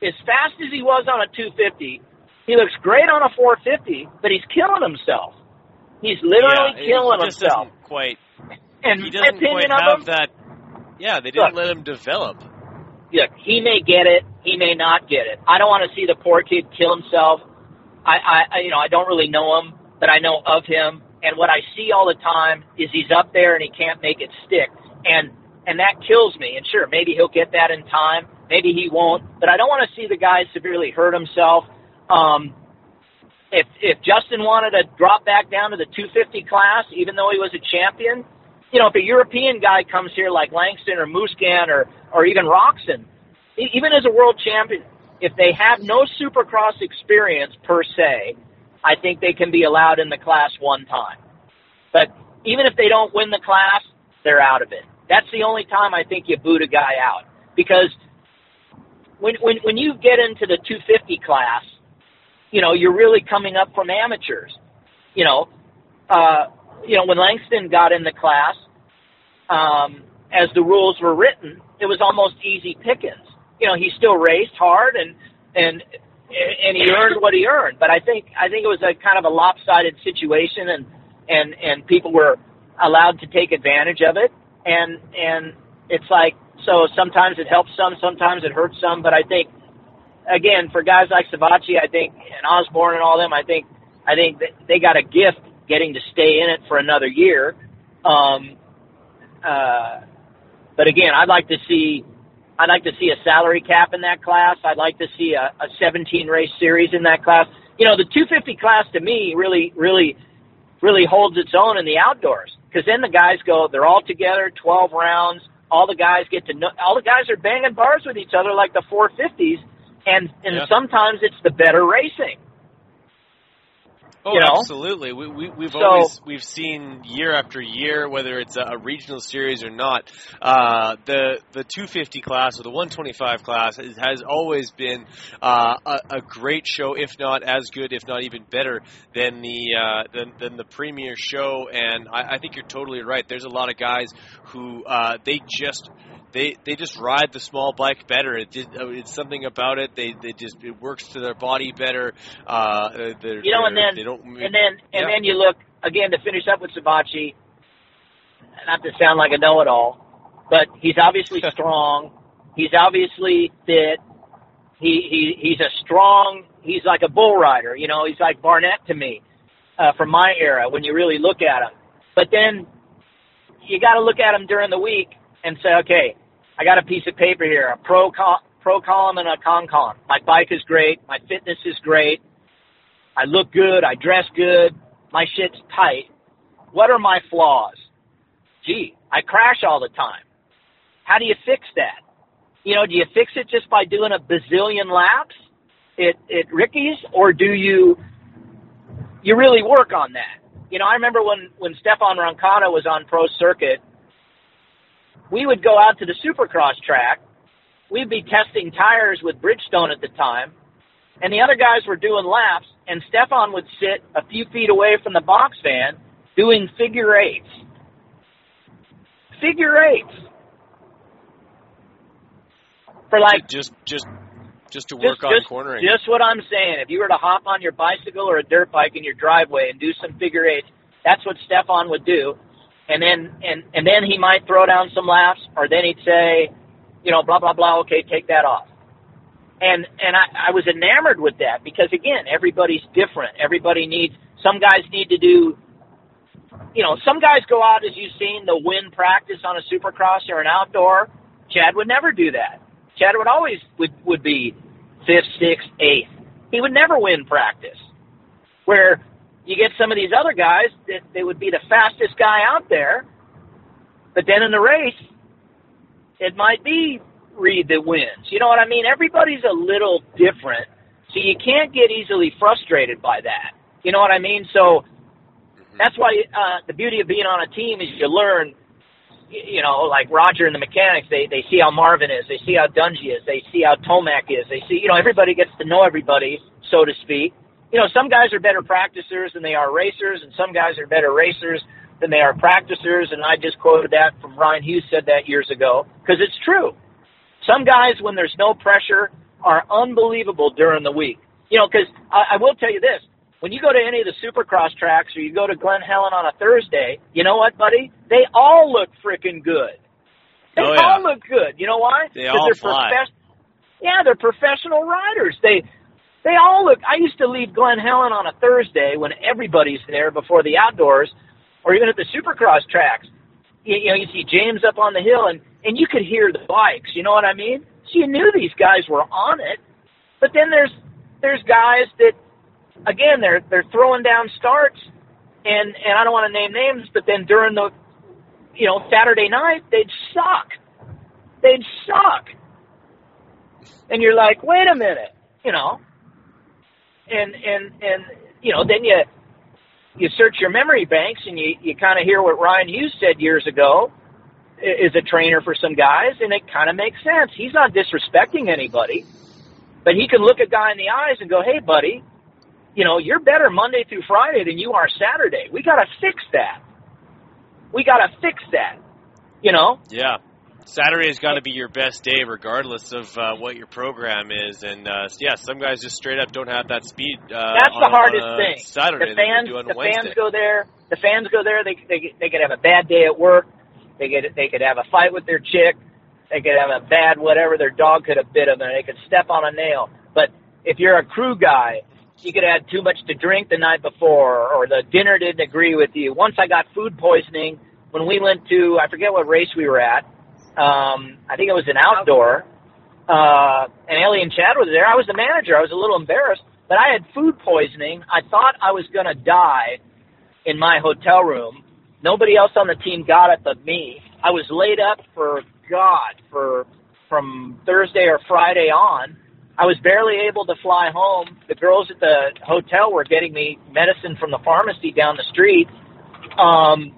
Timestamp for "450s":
118.90-119.64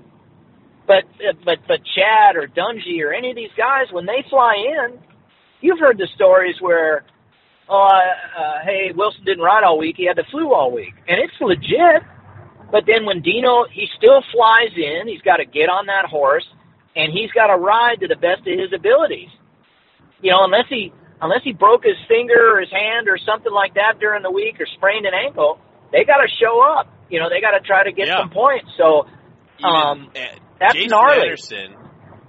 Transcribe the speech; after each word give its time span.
but 0.86 1.04
but 1.44 1.58
but 1.66 1.80
Chad 1.94 2.36
or 2.36 2.46
Dungey 2.48 3.02
or 3.04 3.12
any 3.12 3.30
of 3.30 3.36
these 3.36 3.54
guys, 3.56 3.86
when 3.92 4.06
they 4.06 4.24
fly 4.28 4.54
in, 4.56 4.98
you've 5.60 5.78
heard 5.78 5.98
the 5.98 6.08
stories 6.14 6.56
where, 6.60 7.04
oh, 7.68 7.74
uh, 7.76 8.40
uh, 8.40 8.58
hey, 8.64 8.92
Wilson 8.94 9.24
didn't 9.24 9.44
ride 9.44 9.64
all 9.64 9.78
week; 9.78 9.96
he 9.96 10.06
had 10.06 10.16
the 10.16 10.24
flu 10.30 10.52
all 10.52 10.72
week, 10.72 10.94
and 11.08 11.18
it's 11.20 11.34
legit. 11.40 12.02
But 12.70 12.84
then 12.86 13.04
when 13.04 13.20
Dino, 13.20 13.66
he 13.70 13.86
still 13.98 14.22
flies 14.32 14.72
in. 14.76 15.06
He's 15.06 15.20
got 15.20 15.36
to 15.36 15.44
get 15.44 15.68
on 15.68 15.86
that 15.86 16.06
horse, 16.06 16.46
and 16.96 17.12
he's 17.12 17.30
got 17.32 17.48
to 17.48 17.56
ride 17.56 18.00
to 18.00 18.08
the 18.08 18.16
best 18.16 18.40
of 18.40 18.58
his 18.58 18.72
abilities. 18.74 19.28
You 20.22 20.30
know, 20.30 20.44
unless 20.44 20.66
he 20.68 20.92
unless 21.20 21.42
he 21.44 21.52
broke 21.52 21.84
his 21.84 21.96
finger 22.08 22.56
or 22.56 22.60
his 22.60 22.70
hand 22.70 23.08
or 23.08 23.18
something 23.18 23.52
like 23.52 23.74
that 23.74 24.00
during 24.00 24.22
the 24.22 24.30
week 24.30 24.60
or 24.60 24.66
sprained 24.66 25.06
an 25.06 25.12
ankle, 25.14 25.60
they 25.92 26.04
got 26.04 26.18
to 26.18 26.28
show 26.40 26.60
up. 26.60 26.88
You 27.10 27.20
know, 27.20 27.28
they 27.28 27.40
got 27.40 27.52
to 27.52 27.60
try 27.60 27.84
to 27.84 27.92
get 27.92 28.08
Yeah. 28.08 28.18
some 28.18 28.30
points. 28.30 28.70
So, 28.76 29.06
um, 29.62 30.10
uh, 30.16 30.20
that's 30.62 30.74
Jason 30.74 30.90
gnarly. 30.90 31.22
Anderson, 31.22 31.74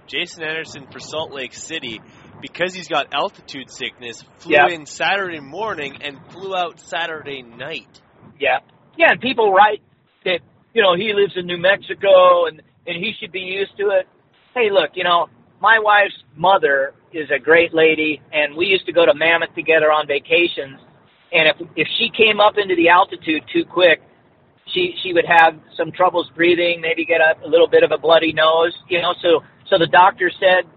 Jason 0.07 0.43
Anderson 0.43 0.87
for 0.91 0.99
Salt 0.99 1.31
Lake 1.31 1.53
City, 1.53 2.01
because 2.41 2.73
he's 2.73 2.87
got 2.87 3.13
altitude 3.13 3.69
sickness, 3.69 4.23
flew 4.39 4.55
Yeah. 4.55 4.67
in 4.67 4.85
Saturday 4.85 5.39
morning 5.39 5.97
and 6.01 6.19
flew 6.31 6.55
out 6.55 6.79
Saturday 6.79 7.41
night. 7.41 8.01
Yeah. 8.39 8.59
Yeah, 8.97 9.07
and 9.11 9.21
people 9.21 9.53
write 9.53 9.81
that, 10.25 10.39
you 10.73 10.81
know, 10.81 10.95
he 10.95 11.13
lives 11.13 11.33
in 11.35 11.45
New 11.45 11.57
Mexico 11.57 12.45
and, 12.47 12.61
and 12.85 12.97
he 12.97 13.13
should 13.19 13.31
be 13.31 13.39
used 13.39 13.77
to 13.77 13.89
it. 13.89 14.07
Hey, 14.53 14.69
look, 14.71 14.91
you 14.95 15.03
know, 15.03 15.27
my 15.61 15.79
wife's 15.79 16.21
mother 16.35 16.93
is 17.13 17.29
a 17.31 17.39
great 17.39 17.73
lady 17.73 18.21
and 18.31 18.55
we 18.55 18.65
used 18.65 18.85
to 18.87 18.91
go 18.91 19.05
to 19.05 19.13
Mammoth 19.13 19.53
together 19.55 19.91
on 19.91 20.07
vacations 20.07 20.79
and 21.31 21.47
if 21.49 21.67
if 21.75 21.87
she 21.97 22.09
came 22.15 22.39
up 22.39 22.57
into 22.57 22.75
the 22.75 22.89
altitude 22.89 23.43
too 23.51 23.65
quick, 23.65 24.01
she 24.71 24.95
she 25.03 25.13
would 25.13 25.25
have 25.25 25.59
some 25.75 25.91
troubles 25.91 26.29
breathing, 26.35 26.81
maybe 26.81 27.05
get 27.05 27.21
a, 27.21 27.45
a 27.45 27.49
little 27.49 27.67
bit 27.67 27.83
of 27.83 27.91
a 27.91 27.97
bloody 27.97 28.33
nose, 28.33 28.73
you 28.89 29.01
know, 29.01 29.13
so 29.21 29.41
so 29.69 29.77
the 29.77 29.87
doctor 29.87 30.31
said, 30.39 30.69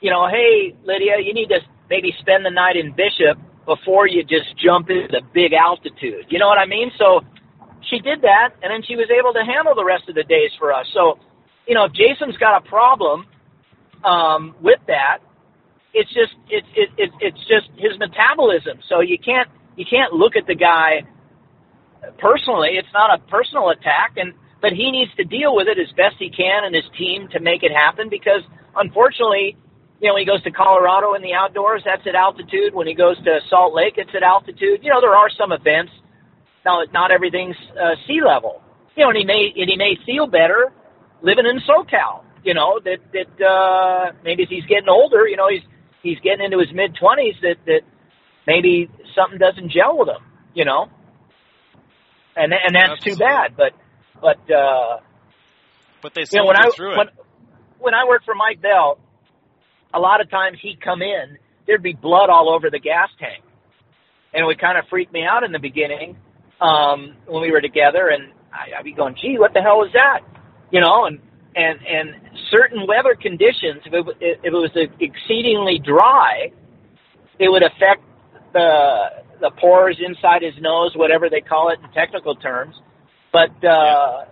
you 0.00 0.10
know, 0.10 0.28
hey, 0.28 0.74
Lydia, 0.84 1.20
you 1.24 1.32
need 1.32 1.48
to 1.48 1.60
maybe 1.88 2.12
spend 2.20 2.44
the 2.44 2.50
night 2.50 2.76
in 2.76 2.92
Bishop 2.92 3.38
before 3.66 4.06
you 4.06 4.22
just 4.22 4.56
jump 4.58 4.90
into 4.90 5.08
the 5.08 5.22
big 5.32 5.52
altitude. 5.52 6.26
You 6.28 6.38
know 6.38 6.48
what 6.48 6.58
I 6.58 6.66
mean? 6.66 6.90
So 6.98 7.20
she 7.88 7.98
did 8.00 8.22
that, 8.22 8.50
and 8.62 8.70
then 8.72 8.82
she 8.86 8.96
was 8.96 9.08
able 9.10 9.32
to 9.32 9.44
handle 9.44 9.74
the 9.74 9.84
rest 9.84 10.08
of 10.08 10.14
the 10.14 10.24
days 10.24 10.50
for 10.58 10.72
us. 10.72 10.86
So, 10.92 11.18
you 11.66 11.74
know, 11.74 11.84
if 11.84 11.92
Jason's 11.92 12.36
got 12.36 12.64
a 12.64 12.68
problem, 12.68 13.26
um, 14.04 14.54
with 14.60 14.80
that, 14.86 15.18
it's 15.92 16.08
just 16.14 16.32
it's 16.48 16.66
it, 16.74 16.88
it, 16.96 17.10
it's 17.20 17.40
just 17.48 17.68
his 17.76 17.98
metabolism. 17.98 18.78
So 18.88 19.00
you 19.00 19.18
can't 19.18 19.48
you 19.76 19.84
can't 19.88 20.12
look 20.12 20.36
at 20.36 20.46
the 20.46 20.54
guy 20.54 21.02
personally. 22.18 22.70
It's 22.74 22.92
not 22.92 23.18
a 23.18 23.22
personal 23.30 23.70
attack, 23.70 24.14
and 24.16 24.34
but 24.60 24.72
he 24.72 24.90
needs 24.90 25.10
to 25.16 25.24
deal 25.24 25.54
with 25.56 25.68
it 25.68 25.78
as 25.78 25.88
best 25.96 26.16
he 26.18 26.30
can 26.30 26.64
and 26.64 26.74
his 26.74 26.84
team 26.98 27.28
to 27.32 27.40
make 27.40 27.62
it 27.62 27.72
happen 27.72 28.08
because 28.10 28.42
unfortunately, 28.76 29.56
you 30.00 30.08
know, 30.08 30.14
when 30.14 30.20
he 30.20 30.26
goes 30.26 30.42
to 30.44 30.50
Colorado 30.50 31.14
in 31.14 31.22
the 31.22 31.32
outdoors, 31.34 31.82
that's 31.84 32.06
at 32.06 32.14
altitude. 32.14 32.74
When 32.74 32.86
he 32.86 32.94
goes 32.94 33.16
to 33.24 33.40
Salt 33.48 33.74
Lake, 33.74 33.94
it's 33.96 34.10
at 34.14 34.22
altitude. 34.22 34.80
You 34.82 34.90
know, 34.90 35.00
there 35.00 35.14
are 35.14 35.28
some 35.30 35.52
events. 35.52 35.92
Now, 36.64 36.84
not 36.92 37.10
everything's 37.10 37.56
uh, 37.72 37.96
sea 38.06 38.20
level. 38.24 38.62
You 38.96 39.04
know, 39.04 39.10
and 39.10 39.18
he 39.18 39.24
may 39.24 39.52
and 39.56 39.68
he 39.68 39.76
may 39.76 39.96
feel 40.04 40.26
better 40.26 40.72
living 41.22 41.46
in 41.46 41.60
SoCal. 41.60 42.24
You 42.44 42.54
know 42.54 42.80
that 42.84 42.98
that 43.12 43.44
uh, 43.44 44.12
maybe 44.24 44.44
as 44.44 44.48
he's 44.48 44.64
getting 44.64 44.88
older, 44.88 45.28
you 45.28 45.36
know, 45.36 45.48
he's 45.48 45.62
he's 46.02 46.18
getting 46.20 46.44
into 46.44 46.58
his 46.58 46.72
mid 46.72 46.96
twenties. 46.96 47.34
That 47.42 47.56
that 47.66 47.82
maybe 48.46 48.90
something 49.14 49.38
doesn't 49.38 49.70
gel 49.70 49.98
with 49.98 50.08
him. 50.08 50.24
You 50.54 50.64
know, 50.64 50.88
and 52.40 52.52
and 52.52 52.74
that's 52.74 52.92
Absolutely. 52.92 53.12
too 53.12 53.18
bad. 53.18 53.56
But 53.56 53.72
but 54.20 54.50
uh, 54.50 55.00
But 56.02 56.14
they 56.14 56.22
you 56.32 56.40
know, 56.40 56.46
when 56.46 56.56
I 56.56 56.70
when, 56.78 57.08
when 57.78 57.94
I 57.94 58.04
worked 58.06 58.24
for 58.24 58.34
Mike 58.34 58.60
Bell, 58.62 58.98
a 59.92 60.00
lot 60.00 60.20
of 60.20 60.30
times 60.30 60.58
he'd 60.60 60.80
come 60.80 61.02
in, 61.02 61.38
there'd 61.66 61.82
be 61.82 61.92
blood 61.92 62.30
all 62.30 62.52
over 62.52 62.70
the 62.70 62.78
gas 62.78 63.08
tank, 63.18 63.44
and 64.32 64.42
it 64.42 64.46
would 64.46 64.60
kind 64.60 64.78
of 64.78 64.84
freak 64.88 65.12
me 65.12 65.24
out 65.24 65.44
in 65.44 65.52
the 65.52 65.58
beginning 65.58 66.16
um, 66.60 67.16
when 67.26 67.42
we 67.42 67.50
were 67.50 67.60
together, 67.60 68.08
and 68.08 68.32
I, 68.52 68.78
I'd 68.78 68.84
be 68.84 68.92
going, 68.92 69.16
"Gee, 69.20 69.36
what 69.38 69.52
the 69.52 69.60
hell 69.60 69.84
is 69.84 69.92
that?" 69.92 70.20
You 70.70 70.80
know, 70.80 71.04
and 71.06 71.20
and 71.54 71.78
and 71.86 72.38
certain 72.50 72.86
weather 72.86 73.14
conditions, 73.14 73.82
if 73.84 73.92
it, 73.92 74.16
if 74.20 74.44
it 74.44 74.52
was 74.52 74.70
exceedingly 75.00 75.78
dry, 75.78 76.52
it 77.38 77.48
would 77.48 77.62
affect 77.62 78.02
the 78.52 79.20
the 79.40 79.50
pores 79.60 79.98
inside 80.04 80.42
his 80.42 80.54
nose, 80.60 80.92
whatever 80.96 81.28
they 81.30 81.40
call 81.40 81.70
it 81.70 81.78
in 81.82 81.90
technical 81.92 82.34
terms. 82.34 82.74
But 83.32 83.52
uh, 83.64 84.24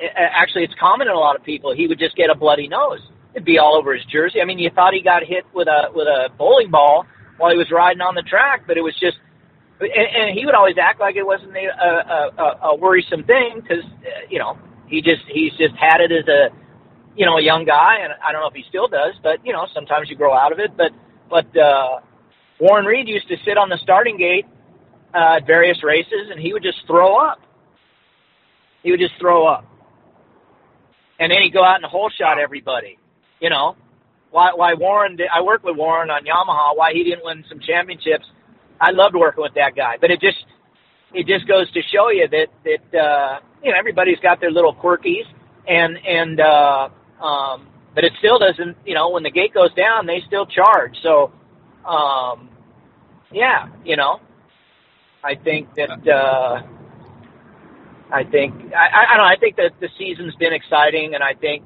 a- 0.00 0.18
actually, 0.18 0.64
it's 0.64 0.74
common 0.80 1.08
in 1.08 1.14
a 1.14 1.18
lot 1.18 1.36
of 1.36 1.44
people. 1.44 1.74
He 1.74 1.86
would 1.86 1.98
just 1.98 2.16
get 2.16 2.30
a 2.30 2.34
bloody 2.34 2.68
nose. 2.68 3.00
It'd 3.34 3.44
be 3.44 3.58
all 3.58 3.76
over 3.76 3.94
his 3.94 4.04
jersey. 4.06 4.40
I 4.40 4.44
mean, 4.44 4.58
you 4.58 4.70
thought 4.74 4.94
he 4.94 5.02
got 5.02 5.22
hit 5.24 5.44
with 5.54 5.68
a 5.68 5.90
with 5.94 6.06
a 6.08 6.30
bowling 6.36 6.70
ball 6.70 7.06
while 7.36 7.50
he 7.52 7.58
was 7.58 7.70
riding 7.70 8.00
on 8.00 8.14
the 8.14 8.22
track, 8.22 8.64
but 8.66 8.76
it 8.76 8.82
was 8.82 8.94
just. 9.00 9.16
And, 9.80 9.90
and 9.92 10.36
he 10.36 10.44
would 10.44 10.56
always 10.56 10.74
act 10.76 10.98
like 10.98 11.14
it 11.14 11.22
wasn't 11.22 11.54
a, 11.54 11.68
a, 11.70 12.42
a, 12.42 12.68
a 12.70 12.76
worrisome 12.76 13.22
thing 13.22 13.62
because 13.62 13.84
uh, 13.84 14.26
you 14.28 14.38
know 14.40 14.58
he 14.88 15.00
just 15.02 15.22
he's 15.28 15.52
just 15.52 15.74
had 15.78 16.00
it 16.00 16.10
as 16.10 16.26
a 16.26 16.50
you 17.14 17.24
know 17.24 17.36
a 17.38 17.42
young 17.42 17.64
guy, 17.64 17.98
and 18.02 18.12
I 18.26 18.32
don't 18.32 18.40
know 18.40 18.48
if 18.48 18.54
he 18.54 18.64
still 18.68 18.88
does, 18.88 19.14
but 19.22 19.44
you 19.46 19.52
know 19.52 19.66
sometimes 19.74 20.10
you 20.10 20.16
grow 20.16 20.34
out 20.34 20.50
of 20.50 20.58
it. 20.58 20.76
But 20.76 20.90
but 21.30 21.46
uh, 21.56 22.00
Warren 22.60 22.84
Reed 22.84 23.08
used 23.08 23.28
to 23.28 23.36
sit 23.44 23.56
on 23.56 23.68
the 23.68 23.78
starting 23.82 24.16
gate 24.16 24.46
uh, 25.14 25.36
at 25.36 25.46
various 25.46 25.82
races, 25.82 26.30
and 26.30 26.40
he 26.40 26.52
would 26.52 26.62
just 26.62 26.78
throw 26.86 27.16
up. 27.16 27.40
He 28.82 28.90
would 28.90 29.00
just 29.00 29.14
throw 29.20 29.46
up, 29.46 29.64
and 31.18 31.30
then 31.30 31.42
he'd 31.42 31.52
go 31.52 31.64
out 31.64 31.76
and 31.76 31.84
hole 31.84 32.10
shot 32.16 32.38
everybody. 32.38 32.98
You 33.40 33.50
know, 33.50 33.76
why 34.30 34.52
why 34.54 34.74
Warren? 34.74 35.16
Did, 35.16 35.28
I 35.34 35.42
worked 35.42 35.64
with 35.64 35.76
Warren 35.76 36.10
on 36.10 36.22
Yamaha. 36.24 36.76
Why 36.76 36.92
he 36.92 37.04
didn't 37.04 37.24
win 37.24 37.44
some 37.48 37.60
championships? 37.60 38.26
I 38.80 38.92
loved 38.92 39.16
working 39.16 39.42
with 39.42 39.54
that 39.54 39.74
guy, 39.74 39.96
but 40.00 40.10
it 40.10 40.20
just 40.20 40.44
it 41.14 41.26
just 41.26 41.46
goes 41.48 41.70
to 41.72 41.80
show 41.92 42.10
you 42.10 42.28
that 42.28 42.48
that 42.64 42.98
uh, 42.98 43.40
you 43.62 43.72
know 43.72 43.78
everybody's 43.78 44.18
got 44.20 44.40
their 44.40 44.50
little 44.50 44.74
quirkies, 44.74 45.26
and 45.66 45.96
and 46.06 46.40
uh, 46.40 46.88
um, 47.22 47.66
but 47.94 48.04
it 48.04 48.12
still 48.18 48.38
doesn't. 48.38 48.76
You 48.86 48.94
know, 48.94 49.10
when 49.10 49.22
the 49.22 49.30
gate 49.30 49.54
goes 49.54 49.72
down, 49.74 50.06
they 50.06 50.22
still 50.26 50.46
charge. 50.46 50.96
So, 51.02 51.32
um, 51.88 52.50
yeah, 53.32 53.68
you 53.84 53.96
know, 53.96 54.20
I 55.24 55.34
think 55.34 55.68
that 55.76 55.90
uh, 56.08 56.62
I 58.12 58.24
think 58.24 58.54
I, 58.74 59.12
I 59.12 59.16
don't 59.16 59.24
know. 59.24 59.24
I 59.24 59.36
think 59.38 59.56
that 59.56 59.72
the 59.80 59.88
season's 59.98 60.34
been 60.36 60.52
exciting, 60.52 61.14
and 61.14 61.22
I 61.22 61.34
think 61.34 61.64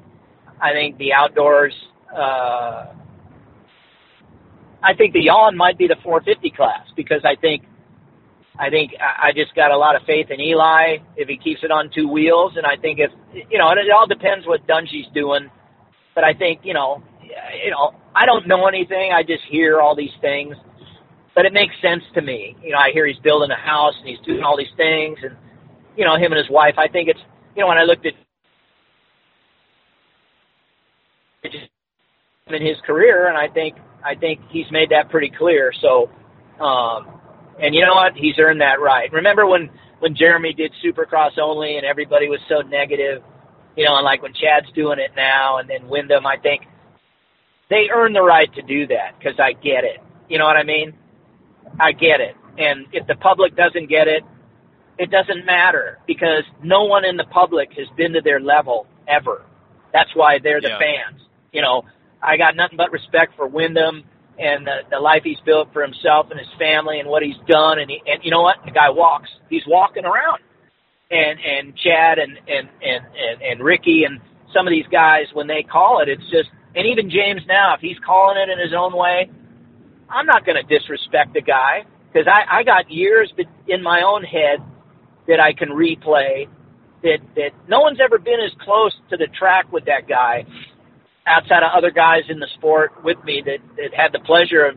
I 0.61 0.71
think 0.71 0.97
the 0.97 1.13
outdoors. 1.13 1.73
Uh, 2.13 2.93
I 4.83 4.93
think 4.93 5.13
the 5.13 5.21
yawn 5.21 5.55
might 5.55 5.77
be 5.77 5.87
the 5.87 5.95
450 6.03 6.51
class 6.51 6.85
because 6.95 7.21
I 7.23 7.35
think 7.39 7.63
I 8.59 8.69
think 8.69 8.91
I 8.99 9.31
just 9.33 9.55
got 9.55 9.71
a 9.71 9.77
lot 9.77 9.95
of 9.95 10.03
faith 10.03 10.27
in 10.29 10.39
Eli 10.39 10.97
if 11.15 11.27
he 11.27 11.37
keeps 11.37 11.63
it 11.63 11.71
on 11.71 11.89
two 11.93 12.07
wheels, 12.07 12.53
and 12.55 12.65
I 12.65 12.75
think 12.75 12.99
if 12.99 13.11
you 13.49 13.57
know, 13.57 13.71
it, 13.71 13.77
it 13.79 13.91
all 13.91 14.07
depends 14.07 14.45
what 14.45 14.67
Dungey's 14.67 15.07
doing. 15.13 15.49
But 16.13 16.23
I 16.23 16.33
think 16.33 16.61
you 16.63 16.73
know, 16.73 17.01
you 17.63 17.71
know, 17.71 17.93
I 18.15 18.25
don't 18.25 18.47
know 18.47 18.67
anything. 18.67 19.11
I 19.13 19.23
just 19.23 19.43
hear 19.49 19.81
all 19.81 19.95
these 19.95 20.13
things, 20.21 20.55
but 21.35 21.45
it 21.45 21.53
makes 21.53 21.73
sense 21.81 22.03
to 22.15 22.21
me. 22.21 22.55
You 22.63 22.71
know, 22.71 22.77
I 22.77 22.91
hear 22.91 23.05
he's 23.07 23.19
building 23.23 23.51
a 23.51 23.59
house 23.59 23.95
and 23.99 24.07
he's 24.07 24.19
doing 24.25 24.43
all 24.43 24.57
these 24.57 24.73
things, 24.77 25.17
and 25.23 25.35
you 25.97 26.05
know, 26.05 26.15
him 26.15 26.31
and 26.31 26.37
his 26.37 26.49
wife. 26.49 26.75
I 26.77 26.87
think 26.87 27.09
it's 27.09 27.19
you 27.55 27.61
know, 27.61 27.67
when 27.67 27.77
I 27.77 27.83
looked 27.83 28.05
at 28.05 28.13
in 32.47 32.65
his 32.65 32.77
career, 32.85 33.27
and 33.27 33.37
I 33.37 33.47
think 33.47 33.75
I 34.03 34.15
think 34.15 34.41
he's 34.49 34.69
made 34.71 34.89
that 34.89 35.09
pretty 35.09 35.31
clear. 35.37 35.71
So, 35.81 36.09
um, 36.63 37.19
and 37.61 37.73
you 37.73 37.85
know 37.85 37.93
what? 37.93 38.13
He's 38.15 38.35
earned 38.39 38.61
that 38.61 38.81
right. 38.81 39.11
Remember 39.11 39.45
when 39.45 39.69
when 39.99 40.15
Jeremy 40.15 40.53
did 40.53 40.73
Supercross 40.83 41.37
only, 41.41 41.77
and 41.77 41.85
everybody 41.85 42.27
was 42.27 42.39
so 42.49 42.61
negative, 42.61 43.23
you 43.77 43.85
know, 43.85 43.95
and 43.95 44.05
like 44.05 44.21
when 44.21 44.33
Chad's 44.33 44.71
doing 44.75 44.99
it 44.99 45.11
now, 45.15 45.57
and 45.59 45.69
then 45.69 45.87
Windham, 45.87 46.25
I 46.25 46.37
think 46.37 46.63
they 47.69 47.89
earn 47.93 48.13
the 48.13 48.21
right 48.21 48.53
to 48.55 48.61
do 48.61 48.87
that 48.87 49.17
because 49.17 49.39
I 49.39 49.53
get 49.53 49.83
it. 49.83 49.99
You 50.29 50.37
know 50.37 50.45
what 50.45 50.57
I 50.57 50.63
mean? 50.63 50.93
I 51.79 51.91
get 51.91 52.19
it. 52.21 52.35
And 52.57 52.85
if 52.91 53.07
the 53.07 53.15
public 53.15 53.55
doesn't 53.55 53.89
get 53.89 54.07
it, 54.07 54.23
it 54.97 55.09
doesn't 55.09 55.45
matter 55.45 55.97
because 56.05 56.43
no 56.63 56.83
one 56.83 57.03
in 57.03 57.17
the 57.17 57.25
public 57.25 57.71
has 57.73 57.87
been 57.97 58.13
to 58.13 58.21
their 58.21 58.39
level 58.39 58.85
ever. 59.07 59.43
That's 59.91 60.13
why 60.15 60.39
they're 60.39 60.61
the 60.61 60.69
Yeah. 60.69 60.79
fans. 60.79 61.21
You 61.51 61.61
know, 61.61 61.83
I 62.21 62.37
got 62.37 62.55
nothing 62.55 62.77
but 62.77 62.91
respect 62.91 63.35
for 63.35 63.47
Windham 63.47 64.03
and 64.37 64.65
the, 64.65 64.81
the 64.89 64.99
life 64.99 65.23
he's 65.23 65.39
built 65.45 65.73
for 65.73 65.81
himself 65.81 66.27
and 66.31 66.39
his 66.39 66.49
family 66.57 66.99
and 66.99 67.09
what 67.09 67.23
he's 67.23 67.37
done. 67.47 67.79
And, 67.79 67.89
he, 67.89 68.01
and 68.05 68.23
you 68.23 68.31
know 68.31 68.41
what? 68.41 68.57
The 68.65 68.71
guy 68.71 68.89
walks. 68.89 69.29
He's 69.49 69.63
walking 69.67 70.05
around. 70.05 70.39
And 71.11 71.39
and 71.39 71.75
Chad 71.77 72.17
and 72.17 72.37
and 72.47 72.69
and 72.81 73.05
and, 73.15 73.41
and 73.41 73.61
Ricky 73.61 74.03
and 74.03 74.19
some 74.51 74.65
of 74.65 74.71
these 74.71 74.87
guys 74.91 75.25
when 75.33 75.45
they 75.45 75.61
call 75.61 75.99
it, 76.01 76.09
it's 76.09 76.23
just 76.31 76.49
and 76.75 76.87
even 76.87 77.09
James 77.09 77.41
now, 77.47 77.75
if 77.75 77.81
he's 77.81 77.97
calling 78.05 78.37
it 78.37 78.49
in 78.49 78.59
his 78.59 78.73
own 78.73 78.95
way, 78.95 79.29
I'm 80.09 80.25
not 80.25 80.45
going 80.45 80.55
to 80.55 80.63
disrespect 80.79 81.33
the 81.33 81.41
guy 81.41 81.85
because 82.11 82.27
I, 82.27 82.59
I 82.59 82.63
got 82.63 82.91
years 82.91 83.33
in 83.67 83.81
my 83.83 84.01
own 84.03 84.23
head 84.23 84.59
that 85.27 85.39
I 85.39 85.53
can 85.53 85.69
replay 85.69 86.47
that 87.03 87.19
that 87.35 87.49
no 87.67 87.81
one's 87.81 87.99
ever 88.01 88.17
been 88.17 88.39
as 88.39 88.51
close 88.61 88.93
to 89.09 89.17
the 89.17 89.27
track 89.27 89.71
with 89.71 89.85
that 89.85 90.07
guy 90.07 90.45
outside 91.25 91.63
of 91.63 91.71
other 91.75 91.91
guys 91.91 92.23
in 92.29 92.39
the 92.39 92.47
sport 92.55 93.03
with 93.03 93.17
me 93.23 93.41
that, 93.45 93.59
that 93.77 93.93
had 93.93 94.11
the 94.11 94.19
pleasure 94.19 94.65
of, 94.65 94.75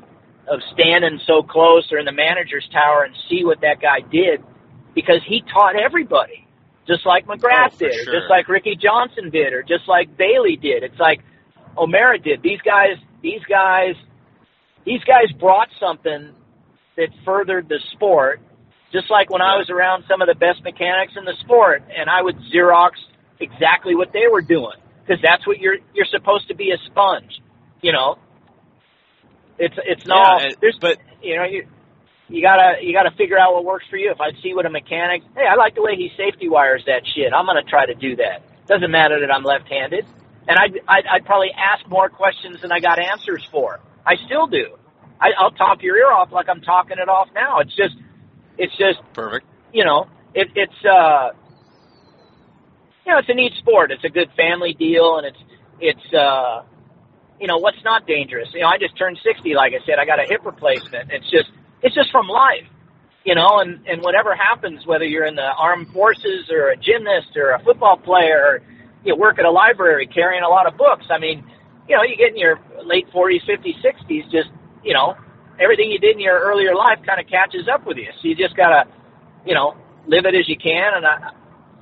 of 0.48 0.60
standing 0.72 1.20
so 1.26 1.42
close 1.42 1.90
or 1.92 1.98
in 1.98 2.04
the 2.04 2.12
manager's 2.12 2.68
tower 2.72 3.02
and 3.04 3.14
see 3.28 3.44
what 3.44 3.60
that 3.62 3.80
guy 3.80 4.00
did 4.00 4.42
because 4.94 5.20
he 5.26 5.42
taught 5.52 5.74
everybody 5.76 6.46
just 6.86 7.04
like 7.04 7.24
oh, 7.28 7.34
McGrath 7.34 7.72
Oh, 7.74 7.78
did, 7.78 7.94
sure. 7.94 8.14
just 8.14 8.30
like 8.30 8.48
Ricky 8.48 8.76
Johnson 8.76 9.30
did, 9.30 9.52
or 9.52 9.62
just 9.62 9.88
like 9.88 10.16
Bailey 10.16 10.56
did. 10.56 10.84
It's 10.84 10.98
like 11.00 11.20
O'Mara 11.76 12.18
did. 12.18 12.42
These 12.42 12.60
guys, 12.60 12.96
these 13.22 13.42
guys, 13.48 13.94
these 14.84 15.02
guys 15.04 15.30
brought 15.38 15.68
something 15.80 16.32
that 16.96 17.08
furthered 17.24 17.68
the 17.68 17.80
sport. 17.92 18.40
Just 18.92 19.10
like 19.10 19.30
when 19.30 19.42
I 19.42 19.56
was 19.56 19.68
around 19.68 20.04
some 20.08 20.22
of 20.22 20.28
the 20.28 20.34
best 20.34 20.62
mechanics 20.62 21.14
in 21.16 21.24
the 21.24 21.34
sport, 21.40 21.82
and 21.94 22.08
I 22.08 22.22
would 22.22 22.36
Xerox 22.54 22.92
exactly 23.40 23.94
what 23.94 24.12
they 24.12 24.26
were 24.30 24.42
doing 24.42 24.76
because 25.06 25.22
that's 25.22 25.46
what 25.46 25.58
you're 25.58 25.78
you're 25.94 26.06
supposed 26.06 26.48
to 26.48 26.54
be 26.54 26.70
a 26.70 26.78
sponge, 26.86 27.40
you 27.82 27.92
know. 27.92 28.16
It's 29.58 29.74
it's 29.84 30.06
not 30.06 30.42
Yeah, 30.42 30.52
there's 30.60 30.78
but 30.80 30.98
you 31.22 31.36
know 31.36 31.44
you 31.44 31.66
you 32.28 32.42
gotta 32.42 32.82
you 32.82 32.92
gotta 32.92 33.10
figure 33.16 33.38
out 33.38 33.54
what 33.54 33.64
works 33.64 33.86
for 33.88 33.96
you. 33.96 34.10
If 34.10 34.20
I 34.20 34.32
see 34.42 34.54
what 34.54 34.66
a 34.66 34.70
mechanic, 34.70 35.22
hey, 35.34 35.46
I 35.46 35.54
like 35.56 35.74
the 35.74 35.82
way 35.82 35.96
he 35.96 36.10
safety 36.16 36.48
wires 36.48 36.82
that 36.86 37.02
shit. 37.06 37.32
I'm 37.32 37.46
gonna 37.46 37.62
try 37.62 37.86
to 37.86 37.94
do 37.94 38.16
that. 38.16 38.42
Doesn't 38.66 38.90
matter 38.90 39.20
that 39.20 39.32
I'm 39.32 39.44
left-handed, 39.44 40.06
and 40.48 40.58
I'd 40.58 40.80
I'd, 40.88 41.06
I'd 41.06 41.24
probably 41.24 41.50
ask 41.52 41.86
more 41.88 42.08
questions 42.08 42.60
than 42.62 42.72
I 42.72 42.80
got 42.80 42.98
answers 42.98 43.46
for. 43.50 43.80
I 44.04 44.16
still 44.26 44.46
do. 44.46 44.76
I, 45.20 45.28
I'll 45.38 45.50
talk 45.50 45.82
your 45.82 45.96
ear 45.96 46.12
off 46.12 46.30
like 46.32 46.48
I'm 46.48 46.60
talking 46.60 46.98
it 46.98 47.08
off 47.08 47.28
now. 47.34 47.60
It's 47.60 47.74
just 47.74 47.94
it's 48.58 48.76
just 48.76 49.00
Perfect. 49.12 49.46
you 49.72 49.84
know 49.84 50.08
it, 50.34 50.48
it's 50.54 50.84
uh 50.84 51.30
you 53.04 53.12
know 53.12 53.18
it's 53.18 53.28
a 53.28 53.34
neat 53.34 53.52
sport. 53.58 53.90
It's 53.90 54.04
a 54.04 54.10
good 54.10 54.30
family 54.36 54.74
deal, 54.74 55.16
and 55.18 55.26
it's 55.26 55.38
it's 55.80 56.14
uh 56.14 56.62
you 57.40 57.46
know 57.46 57.58
what's 57.58 57.82
not 57.84 58.06
dangerous. 58.06 58.48
You 58.52 58.60
know 58.60 58.68
I 58.68 58.78
just 58.78 58.96
turned 58.96 59.18
sixty, 59.24 59.54
like 59.54 59.72
I 59.72 59.84
said. 59.86 59.98
I 59.98 60.04
got 60.04 60.20
a 60.20 60.26
hip 60.28 60.44
replacement. 60.44 61.10
It's 61.10 61.30
just 61.30 61.50
it's 61.82 61.94
just 61.94 62.10
from 62.10 62.28
life, 62.28 62.66
you 63.24 63.34
know. 63.34 63.60
And 63.60 63.86
and 63.86 64.02
whatever 64.02 64.34
happens, 64.34 64.86
whether 64.86 65.04
you're 65.04 65.26
in 65.26 65.36
the 65.36 65.50
armed 65.56 65.88
forces 65.92 66.50
or 66.50 66.70
a 66.70 66.76
gymnast 66.76 67.36
or 67.36 67.52
a 67.52 67.62
football 67.62 67.96
player, 67.96 68.38
or 68.38 68.62
you 69.06 69.16
work 69.16 69.38
at 69.38 69.44
a 69.44 69.50
library 69.50 70.06
carrying 70.06 70.42
a 70.42 70.48
lot 70.48 70.66
of 70.66 70.76
books. 70.76 71.06
I 71.10 71.18
mean, 71.18 71.44
you 71.88 71.96
know, 71.96 72.02
you 72.02 72.16
get 72.16 72.30
in 72.30 72.36
your 72.36 72.58
late 72.84 73.06
40s, 73.14 73.46
50s, 73.48 73.78
60s, 73.82 74.24
just, 74.30 74.50
you 74.82 74.92
know, 74.92 75.14
everything 75.60 75.90
you 75.90 75.98
did 75.98 76.16
in 76.16 76.20
your 76.20 76.38
earlier 76.38 76.74
life 76.74 76.98
kind 77.06 77.20
of 77.20 77.26
catches 77.26 77.68
up 77.72 77.86
with 77.86 77.96
you. 77.96 78.08
So 78.20 78.28
you 78.28 78.34
just 78.34 78.56
got 78.56 78.70
to, 78.70 78.90
you 79.44 79.54
know, 79.54 79.76
live 80.06 80.26
it 80.26 80.34
as 80.34 80.48
you 80.48 80.56
can. 80.56 80.94
And 80.96 81.06
I, 81.06 81.30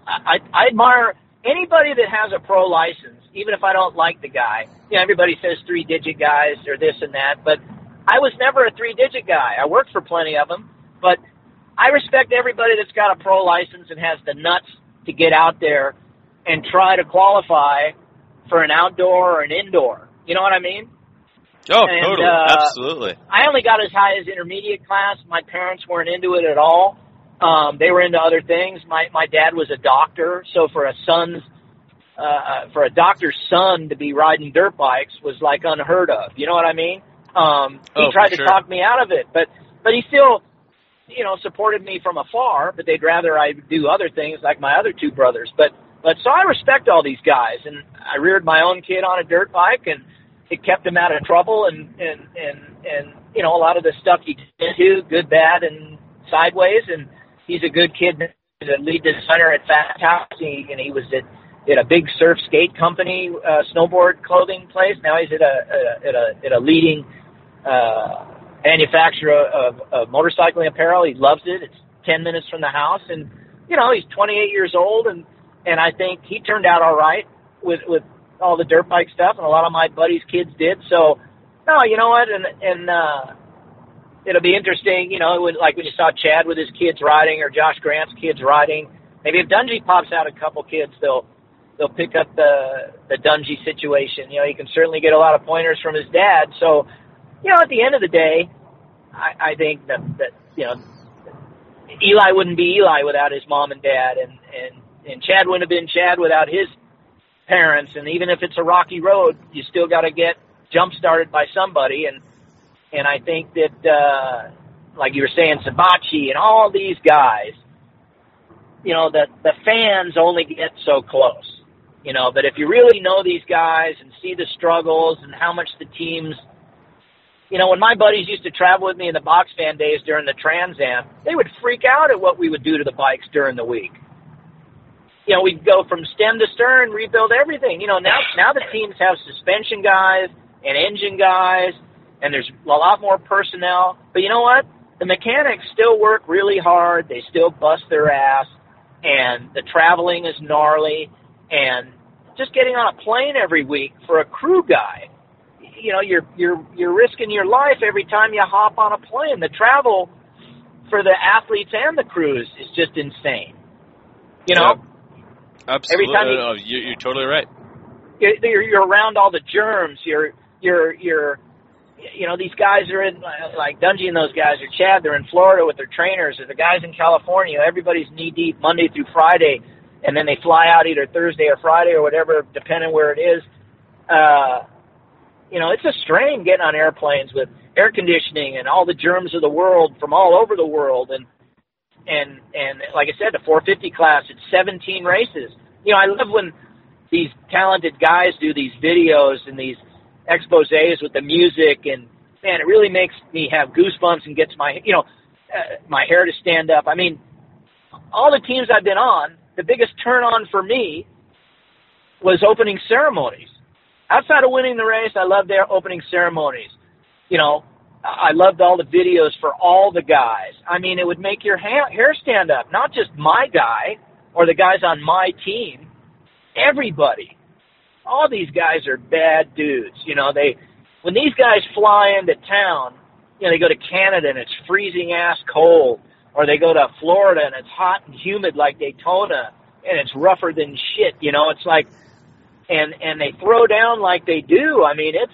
I, 0.07 0.37
I 0.53 0.67
admire 0.69 1.15
anybody 1.45 1.95
that 1.95 2.09
has 2.09 2.33
a 2.35 2.41
pro 2.41 2.67
license, 2.67 3.21
even 3.33 3.55
if 3.55 3.65
I 3.65 3.73
don't 3.73 3.97
like 3.97 4.21
the 4.21 4.29
guy. 4.29 4.67
You 4.91 4.97
know, 4.97 5.03
everybody 5.03 5.37
says 5.41 5.59
three 5.67 5.85
digit 5.85 6.19
guys 6.19 6.57
or 6.67 6.77
this 6.77 6.97
and 7.01 7.15
that, 7.15 7.45
but 7.45 7.59
I 8.07 8.19
was 8.19 8.33
never 8.39 8.67
a 8.67 8.71
three 8.73 8.95
digit 8.95 9.27
guy. 9.27 9.57
I 9.61 9.67
worked 9.67 9.91
for 9.93 10.01
plenty 10.01 10.37
of 10.37 10.49
them, 10.49 10.69
but 11.01 11.19
I 11.77 11.89
respect 11.89 12.33
everybody 12.33 12.75
that's 12.77 12.93
got 12.93 13.19
a 13.19 13.23
pro 13.23 13.43
license 13.45 13.89
and 13.91 13.99
has 13.99 14.19
the 14.27 14.35
nuts 14.35 14.69
to 15.07 15.13
get 15.13 15.33
out 15.33 15.61
there 15.61 15.95
and 16.47 16.65
try 16.65 16.97
to 16.97 17.05
qualify 17.05 17.91
for 18.49 18.63
an 18.63 18.71
outdoor 18.71 19.41
or 19.41 19.43
an 19.43 19.51
indoor. 19.53 20.09
You 20.27 20.35
know 20.35 20.43
what 20.43 20.53
I 20.53 20.59
mean? 20.61 20.91
Oh, 21.71 21.87
And, 21.89 22.05
totally, 22.05 22.29
uh, 22.29 22.53
absolutely. 22.53 23.15
I 23.31 23.47
only 23.49 23.63
got 23.63 23.83
as 23.83 23.91
high 23.91 24.19
as 24.21 24.27
intermediate 24.29 24.87
class. 24.87 25.17
My 25.27 25.41
parents 25.43 25.85
weren't 25.89 26.09
into 26.11 26.35
it 26.35 26.45
at 26.45 26.59
all. 26.59 26.99
Um, 27.41 27.79
they 27.79 27.91
were 27.91 28.03
into 28.03 28.19
other 28.19 28.43
things. 28.43 28.81
My 28.87 29.07
my 29.13 29.27
dad 29.27 29.55
was 29.55 29.71
a 29.71 29.77
doctor, 29.77 30.45
so 30.55 30.69
for 30.73 30.85
a 30.85 30.93
son's 31.05 31.43
uh, 32.17 32.69
for 32.73 32.85
a 32.85 32.91
doctor's 32.91 33.37
son 33.51 33.89
to 33.89 33.97
be 33.97 34.13
riding 34.13 34.53
dirt 34.53 34.77
bikes 34.77 35.15
was 35.23 35.37
like 35.41 35.63
unheard 35.65 36.11
of. 36.11 36.33
You 36.37 36.47
know 36.47 36.55
what 36.55 36.65
I 36.67 36.73
mean? 36.73 37.03
Um, 37.35 37.81
he 37.97 38.03
Oh, 38.07 38.13
tried 38.13 38.29
to 38.29 38.37
sure. 38.37 38.47
talk 38.47 38.69
me 38.69 38.81
out 38.83 39.03
of 39.03 39.11
it, 39.11 39.27
but 39.33 39.49
but 39.83 39.93
he 39.93 40.03
still, 40.09 40.43
you 41.09 41.25
know, 41.25 41.37
supported 41.43 41.83
me 41.83 41.99
from 42.03 42.19
afar. 42.19 42.73
But 42.73 42.87
they'd 42.87 43.03
rather 43.03 43.37
I 43.39 43.53
do 43.53 43.89
other 43.89 44.09
things 44.09 44.39
like 44.43 44.61
my 44.61 44.77
other 44.79 44.93
two 44.93 45.11
brothers. 45.11 45.53
But 45.57 45.73
but 46.05 46.17
so 46.23 46.29
I 46.29 46.43
respect 46.43 46.87
all 46.87 47.03
these 47.03 47.19
guys, 47.25 47.65
and 47.65 47.83
I 47.99 48.19
reared 48.19 48.45
my 48.45 48.61
own 48.61 48.83
kid 48.83 49.05
on 49.05 49.19
a 49.19 49.25
dirt 49.25 49.51
bike, 49.51 49.87
and 49.87 50.05
it 50.51 50.63
kept 50.63 50.87
him 50.87 50.99
out 50.99 51.17
of 51.17 51.25
trouble, 51.25 51.65
and 51.65 51.89
and 51.99 52.21
and 52.37 52.59
and 52.85 53.15
you 53.35 53.43
know 53.43 53.57
a 53.57 53.59
lot 53.59 53.79
of 53.79 53.83
the 53.83 53.93
stuff 54.03 54.21
he 54.23 54.35
did 54.35 54.77
too, 54.77 55.03
good, 55.09 55.31
bad, 55.31 55.63
and 55.63 55.99
sideways, 56.31 56.83
and 56.93 57.09
he's 57.47 57.63
a 57.65 57.71
good 57.71 57.91
kid. 57.99 58.21
He's 58.61 58.69
a 58.69 58.83
lead 58.83 59.03
designer 59.03 59.51
at 59.51 59.67
Fast 59.67 59.99
House, 59.99 60.29
and 60.41 60.79
he 60.79 60.93
was 60.93 61.05
at 61.17 61.25
at 61.73 61.79
a 61.79 61.85
big 61.89 62.05
surf 62.19 62.37
skate 62.47 62.77
company, 62.77 63.31
uh, 63.41 63.63
snowboard 63.75 64.23
clothing 64.23 64.69
place. 64.71 64.97
Now 65.03 65.17
he's 65.19 65.33
at 65.33 65.41
a, 65.41 65.55
a 65.73 66.09
at 66.09 66.15
a 66.15 66.27
at 66.45 66.53
a 66.53 66.61
leading 66.61 67.07
uh, 67.65 68.27
manufacturer 68.63 69.49
of, 69.49 69.81
of 69.91 70.09
motorcycling 70.09 70.69
apparel. 70.69 71.05
He 71.05 71.15
loves 71.15 71.41
it. 71.47 71.63
It's 71.63 71.81
ten 72.05 72.23
minutes 72.23 72.47
from 72.51 72.61
the 72.61 72.69
house, 72.69 73.01
and 73.09 73.31
you 73.71 73.77
know 73.79 73.91
he's 73.91 74.05
28 74.15 74.51
years 74.51 74.75
old, 74.77 75.07
and 75.07 75.25
and 75.67 75.81
I 75.81 75.91
think 75.93 76.21
he 76.25 76.41
turned 76.41 76.67
out 76.67 76.83
all 76.83 76.97
right 76.97 77.27
with 77.63 77.81
with 77.87 78.03
all 78.41 78.57
the 78.57 78.65
dirt 78.65 78.89
bike 78.89 79.09
stuff, 79.15 79.37
and 79.37 79.47
a 79.47 79.49
lot 79.49 79.65
of 79.65 79.73
my 79.73 79.89
buddies' 79.89 80.23
kids 80.31 80.51
did. 80.59 80.79
So, 80.91 81.19
no, 81.67 81.85
you 81.85 81.97
know 81.97 82.09
what, 82.09 82.29
and 82.29 82.47
and 82.63 82.91
uh, 82.91 83.35
it'll 84.27 84.43
be 84.43 84.57
interesting. 84.57 85.11
You 85.11 85.19
know, 85.19 85.43
when, 85.43 85.57
like 85.57 85.77
when 85.77 85.87
you 85.87 85.93
saw 85.97 86.11
Chad 86.11 86.47
with 86.47 86.59
his 86.59 86.71
kids 86.79 87.01
riding, 87.03 87.43
or 87.43 87.51
Josh 87.51 87.79
Grant's 87.81 88.15
kids 88.21 88.41
riding. 88.43 88.89
Maybe 89.25 89.39
if 89.39 89.49
Dungey 89.49 89.85
pops 89.85 90.13
out 90.13 90.27
a 90.27 90.33
couple 90.33 90.63
kids, 90.65 90.93
they'll 91.01 91.25
they'll 91.79 91.89
pick 91.89 92.15
up 92.15 92.35
the 92.37 92.93
the 93.09 93.17
Dungey 93.17 93.65
situation. 93.65 94.31
You 94.31 94.41
know, 94.41 94.47
he 94.47 94.55
can 94.55 94.69
certainly 94.75 95.01
get 95.01 95.13
a 95.13 95.19
lot 95.19 95.35
of 95.35 95.47
pointers 95.47 95.81
from 95.83 95.95
his 95.95 96.05
dad. 96.13 96.53
So, 96.61 96.87
you 97.43 97.51
know, 97.51 97.57
at 97.63 97.69
the 97.69 97.83
end 97.83 97.95
of 97.95 98.03
the 98.03 98.09
day, 98.09 98.51
I, 99.15 99.53
I 99.53 99.55
think 99.55 99.87
that 99.87 100.01
that 100.19 100.31
you 100.57 100.65
know 100.65 100.77
Eli 102.03 102.33
wouldn't 102.33 102.57
be 102.57 102.77
Eli 102.79 103.03
without 103.05 103.33
his 103.33 103.43
mom 103.49 103.73
and 103.73 103.81
dad, 103.83 104.19
and 104.19 104.33
and 104.33 104.84
and 105.07 105.23
Chad 105.23 105.47
wouldn't 105.47 105.63
have 105.63 105.69
been 105.69 105.87
Chad 105.87 106.19
without 106.19 106.49
his 106.49 106.69
parents. 107.47 107.93
And 107.95 108.09
even 108.09 108.31
if 108.31 108.41
it's 108.43 108.57
a 108.57 108.63
rocky 108.63 109.01
road, 109.01 109.37
you 109.53 109.63
still 109.69 109.87
got 109.87 110.03
to 110.03 110.11
get 110.11 110.37
jump 110.73 110.93
started 110.95 111.31
by 111.31 111.47
somebody. 111.55 112.07
And 112.07 112.21
and 112.93 113.07
I 113.07 113.19
think 113.19 113.55
that 113.55 113.89
uh, 113.89 114.51
like 114.97 115.15
you 115.15 115.23
were 115.23 115.31
saying, 115.35 115.59
Savatgy 115.67 116.29
and 116.29 116.37
all 116.37 116.71
these 116.71 116.97
guys, 117.05 117.53
you 118.85 118.95
know, 118.95 119.11
the 119.11 119.27
the 119.43 119.53
fans 119.65 120.15
only 120.17 120.45
get 120.45 120.71
so 120.85 121.03
close. 121.03 121.51
You 122.05 122.13
know, 122.13 122.31
but 122.33 122.45
if 122.45 122.59
you 122.59 122.69
really 122.69 123.01
know 123.01 123.23
these 123.23 123.41
guys 123.49 123.95
and 124.01 124.13
see 124.21 124.35
the 124.35 124.45
struggles 124.55 125.19
and 125.23 125.35
how 125.35 125.55
much 125.55 125.71
the 125.79 125.87
teams 125.87 126.35
you 127.51 127.59
know, 127.59 127.69
when 127.69 127.79
my 127.79 127.95
buddies 127.95 128.27
used 128.27 128.43
to 128.45 128.51
travel 128.51 128.89
with 128.89 128.97
me 128.97 129.09
in 129.09 129.15
the 129.15 129.21
box 129.21 129.51
fan 129.57 129.77
days 129.77 130.01
during 130.05 130.27
the 130.27 130.33
Trans 130.33 130.77
Am, 130.81 131.05
they 131.25 131.35
would 131.35 131.49
freak 131.63 131.83
out 131.85 132.11
at 132.11 132.21
what 132.21 132.39
we 132.39 132.49
would 132.49 132.65
do 132.65 132.79
to 132.79 132.85
the 132.85 132.93
bikes 132.93 133.27
during 133.33 133.55
the 133.55 133.65
week. 133.65 133.93
You 135.27 135.37
know, 135.37 135.43
we'd 135.43 135.65
go 135.65 135.85
from 135.89 136.05
stem 136.15 136.39
to 136.39 136.47
stern, 136.55 136.91
rebuild 136.91 137.33
everything. 137.33 137.81
You 137.81 137.87
know, 137.87 137.99
now 137.99 138.19
now 138.37 138.53
the 138.53 138.63
teams 138.73 138.95
have 138.99 139.17
suspension 139.27 139.83
guys 139.83 140.29
and 140.65 140.77
engine 140.77 141.17
guys, 141.17 141.73
and 142.23 142.33
there's 142.33 142.51
a 142.65 142.69
lot 142.69 143.01
more 143.01 143.19
personnel. 143.19 143.99
But 144.13 144.23
you 144.23 144.29
know 144.29 144.43
what? 144.43 144.67
The 145.01 145.07
mechanics 145.07 145.65
still 145.73 145.99
work 145.99 146.23
really 146.29 146.59
hard. 146.59 147.09
They 147.09 147.23
still 147.31 147.51
bust 147.51 147.85
their 147.89 148.11
ass, 148.11 148.47
and 149.03 149.51
the 149.55 149.63
traveling 149.63 150.27
is 150.27 150.35
gnarly. 150.41 151.11
And 151.51 151.89
just 152.37 152.53
getting 152.53 152.75
on 152.75 152.95
a 152.95 153.03
plane 153.03 153.35
every 153.37 153.65
week 153.65 153.93
for 154.07 154.21
a 154.21 154.25
crew 154.25 154.65
guy 154.67 155.09
you 155.85 155.93
know 155.93 156.01
you're 156.01 156.27
you're 156.37 156.67
you're 156.75 156.95
risking 156.95 157.31
your 157.31 157.45
life 157.45 157.83
every 157.87 158.05
time 158.05 158.33
you 158.33 158.43
hop 158.43 158.79
on 158.79 158.93
a 158.93 158.99
plane. 158.99 159.41
The 159.41 159.49
travel 159.49 160.09
for 160.89 161.03
the 161.03 161.15
athletes 161.23 161.71
and 161.73 161.97
the 161.97 162.05
crews 162.05 162.49
is 162.61 162.69
just 162.75 162.97
insane. 162.97 163.55
You 164.47 164.55
know, 164.55 164.83
Absolutely, 165.67 166.05
every 166.05 166.15
time 166.15 166.29
you- 166.29 166.37
no, 166.37 166.53
you, 166.55 166.79
you're 166.89 166.97
totally 166.97 167.25
right. 167.27 167.47
you're, 168.21 168.35
you're 168.43 168.63
you're 168.63 168.87
around 168.87 169.17
all 169.17 169.31
the 169.31 169.41
germs. 169.41 169.99
You're 170.05 170.33
you're 170.61 170.95
you're 170.95 171.39
you 172.15 172.27
know 172.27 172.37
these 172.37 172.53
guys 172.59 172.91
are 172.91 173.03
in 173.03 173.21
like 173.57 173.81
Dungey 173.81 174.09
and 174.09 174.17
those 174.17 174.33
guys 174.33 174.57
or 174.61 174.69
Chad. 174.77 175.03
They're 175.03 175.17
in 175.17 175.25
Florida 175.31 175.65
with 175.65 175.77
their 175.77 175.89
trainers. 175.95 176.39
Or 176.41 176.47
the 176.47 176.55
guys 176.55 176.85
in 176.85 176.93
California. 176.93 177.59
Everybody's 177.67 178.11
knee 178.13 178.31
deep 178.31 178.61
Monday 178.61 178.89
through 178.93 179.07
Friday, 179.13 179.61
and 180.03 180.17
then 180.17 180.27
they 180.27 180.37
fly 180.43 180.67
out 180.69 180.87
either 180.87 181.07
Thursday 181.07 181.49
or 181.49 181.57
Friday 181.61 181.93
or 181.93 182.03
whatever, 182.03 182.47
depending 182.53 182.93
where 182.93 183.13
it 183.13 183.21
is. 183.21 183.43
Uh, 184.09 184.67
you 185.51 185.61
know, 185.61 185.71
it's 185.71 185.85
a 185.85 185.93
strain 186.03 186.45
getting 186.45 186.61
on 186.61 186.75
airplanes 186.75 187.33
with 187.33 187.49
air 187.77 187.91
conditioning 187.91 188.57
and 188.59 188.69
all 188.69 188.85
the 188.85 188.95
germs 188.95 189.35
of 189.35 189.41
the 189.41 189.49
world 189.49 189.97
from 189.99 190.13
all 190.13 190.35
over 190.35 190.57
the 190.57 190.67
world. 190.67 191.11
And, 191.11 191.27
and, 192.07 192.41
and 192.55 192.83
like 192.95 193.09
I 193.09 193.19
said, 193.19 193.33
the 193.33 193.45
450 193.45 193.91
class, 193.91 194.25
it's 194.29 194.41
17 194.51 195.05
races. 195.05 195.51
You 195.85 195.93
know, 195.93 195.99
I 195.99 196.07
love 196.07 196.31
when 196.31 196.53
these 197.11 197.31
talented 197.51 197.99
guys 198.01 198.33
do 198.41 198.53
these 198.53 198.73
videos 198.83 199.39
and 199.47 199.59
these 199.59 199.77
exposés 200.31 201.03
with 201.03 201.13
the 201.13 201.21
music 201.21 201.87
and 201.87 202.09
man, 202.43 202.61
it 202.61 202.67
really 202.67 202.89
makes 202.89 203.15
me 203.33 203.49
have 203.51 203.71
goosebumps 203.71 204.27
and 204.27 204.37
gets 204.37 204.53
my, 204.59 204.81
you 204.85 204.93
know, 204.93 205.05
uh, 205.55 205.77
my 205.89 206.05
hair 206.09 206.25
to 206.25 206.33
stand 206.41 206.71
up. 206.71 206.85
I 206.87 206.95
mean, 206.95 207.19
all 208.13 208.31
the 208.31 208.45
teams 208.47 208.69
I've 208.75 208.85
been 208.85 208.99
on, 208.99 209.37
the 209.57 209.63
biggest 209.63 209.93
turn 210.03 210.25
on 210.25 210.47
for 210.51 210.63
me 210.63 211.07
was 212.23 212.43
opening 212.47 212.79
ceremonies 212.89 213.49
outside 214.11 214.45
of 214.45 214.51
winning 214.51 214.77
the 214.77 214.85
race, 214.85 215.13
I 215.17 215.25
love 215.25 215.49
their 215.49 215.71
opening 215.71 216.03
ceremonies. 216.11 216.71
You 217.29 217.39
know, 217.39 217.65
I 218.05 218.33
loved 218.33 218.61
all 218.61 218.77
the 218.77 218.85
videos 218.85 219.31
for 219.41 219.53
all 219.55 219.91
the 219.91 220.03
guys. 220.03 220.53
I 220.69 220.79
mean, 220.79 220.99
it 220.99 221.07
would 221.07 221.19
make 221.19 221.43
your 221.43 221.57
ha- 221.57 221.91
hair 221.91 222.15
stand 222.21 222.51
up. 222.51 222.71
Not 222.71 222.93
just 222.93 223.11
my 223.17 223.47
guy 223.53 223.97
or 224.35 224.47
the 224.47 224.55
guys 224.55 224.83
on 224.83 225.03
my 225.03 225.31
team. 225.45 225.89
Everybody. 226.55 227.37
All 228.05 228.29
these 228.29 228.51
guys 228.51 228.87
are 228.87 228.99
bad 228.99 229.55
dudes. 229.55 229.97
You 230.05 230.15
know, 230.15 230.33
they 230.35 230.57
when 231.03 231.15
these 231.15 231.33
guys 231.35 231.63
fly 231.75 232.17
into 232.19 232.35
town, 232.47 232.95
you 233.41 233.47
know, 233.47 233.53
they 233.53 233.59
go 233.59 233.69
to 233.69 233.77
Canada 233.77 234.29
and 234.29 234.39
it's 234.39 234.53
freezing 234.67 235.13
ass 235.13 235.39
cold, 235.53 236.01
or 236.35 236.47
they 236.47 236.59
go 236.59 236.73
to 236.75 236.89
Florida 237.01 237.41
and 237.45 237.55
it's 237.59 237.69
hot 237.69 238.03
and 238.07 238.15
humid 238.15 238.55
like 238.57 238.79
Daytona 238.79 239.53
and 239.89 239.99
it's 239.99 240.15
rougher 240.15 240.53
than 240.55 240.77
shit. 240.97 241.15
You 241.21 241.33
know, 241.33 241.49
it's 241.51 241.65
like 241.65 241.89
and 242.69 242.95
and 243.01 243.21
they 243.21 243.33
throw 243.41 243.67
down 243.67 244.01
like 244.01 244.27
they 244.27 244.43
do. 244.43 244.85
I 244.85 244.95
mean, 244.95 245.15
it's 245.15 245.33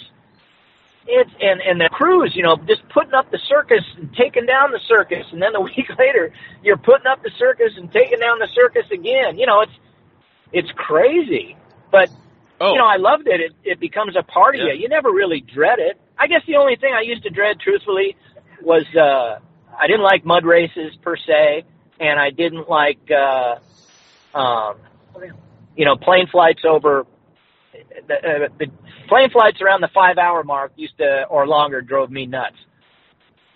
it's 1.07 1.31
and 1.41 1.61
and 1.61 1.81
the 1.81 1.89
crews, 1.91 2.33
you 2.35 2.43
know, 2.43 2.57
just 2.57 2.89
putting 2.91 3.15
up 3.15 3.31
the 3.31 3.39
circus 3.49 3.85
and 3.97 4.13
taking 4.15 4.47
down 4.47 4.71
the 4.73 4.81
circus, 4.87 5.27
and 5.33 5.41
then 5.41 5.55
a 5.55 5.61
week 5.71 5.89
later 5.99 6.33
you're 6.63 6.77
putting 6.77 7.07
up 7.07 7.23
the 7.23 7.31
circus 7.39 7.73
and 7.77 7.91
taking 7.93 8.19
down 8.21 8.39
the 8.39 8.49
circus 8.55 8.85
again. 8.93 9.39
You 9.39 9.47
know, 9.47 9.63
it's 9.63 9.73
it's 10.53 10.71
crazy, 10.77 11.57
but 11.91 12.11
Oh. 12.63 12.73
you 12.73 12.79
know, 12.79 12.85
I 12.87 12.97
loved 12.97 13.27
it. 13.27 13.41
It 13.41 13.53
it 13.65 13.81
becomes 13.81 14.17
a 14.17 14.23
part 14.23 14.55
of 14.55 14.61
you. 14.61 14.73
You 14.75 14.89
never 14.91 15.11
really 15.11 15.41
dread 15.41 15.79
it. 15.79 15.99
I 16.19 16.27
guess 16.27 16.43
the 16.47 16.57
only 16.57 16.77
thing 16.77 16.93
I 16.95 17.01
used 17.01 17.23
to 17.23 17.31
dread, 17.31 17.59
truthfully, 17.59 18.17
was 18.61 18.85
uh 18.95 19.39
I 19.79 19.87
didn't 19.87 20.03
like 20.03 20.27
mud 20.27 20.45
races 20.45 20.93
per 21.01 21.17
se, 21.17 21.65
and 21.99 22.21
I 22.21 22.29
didn't 22.29 22.69
like 22.69 22.99
uh 23.11 23.57
um 24.37 24.77
you 25.75 25.87
know 25.87 25.97
plane 25.97 26.27
flights 26.31 26.61
over 26.69 27.07
the, 28.07 28.15
uh, 28.15 28.49
the 28.59 28.67
plane 29.11 29.29
flights 29.31 29.61
around 29.61 29.83
the 29.83 29.91
five 29.93 30.17
hour 30.17 30.45
mark 30.45 30.73
used 30.77 30.97
to 30.99 31.25
or 31.29 31.47
longer 31.47 31.83
drove 31.83 32.11
me 32.11 32.27
nuts. 32.27 32.57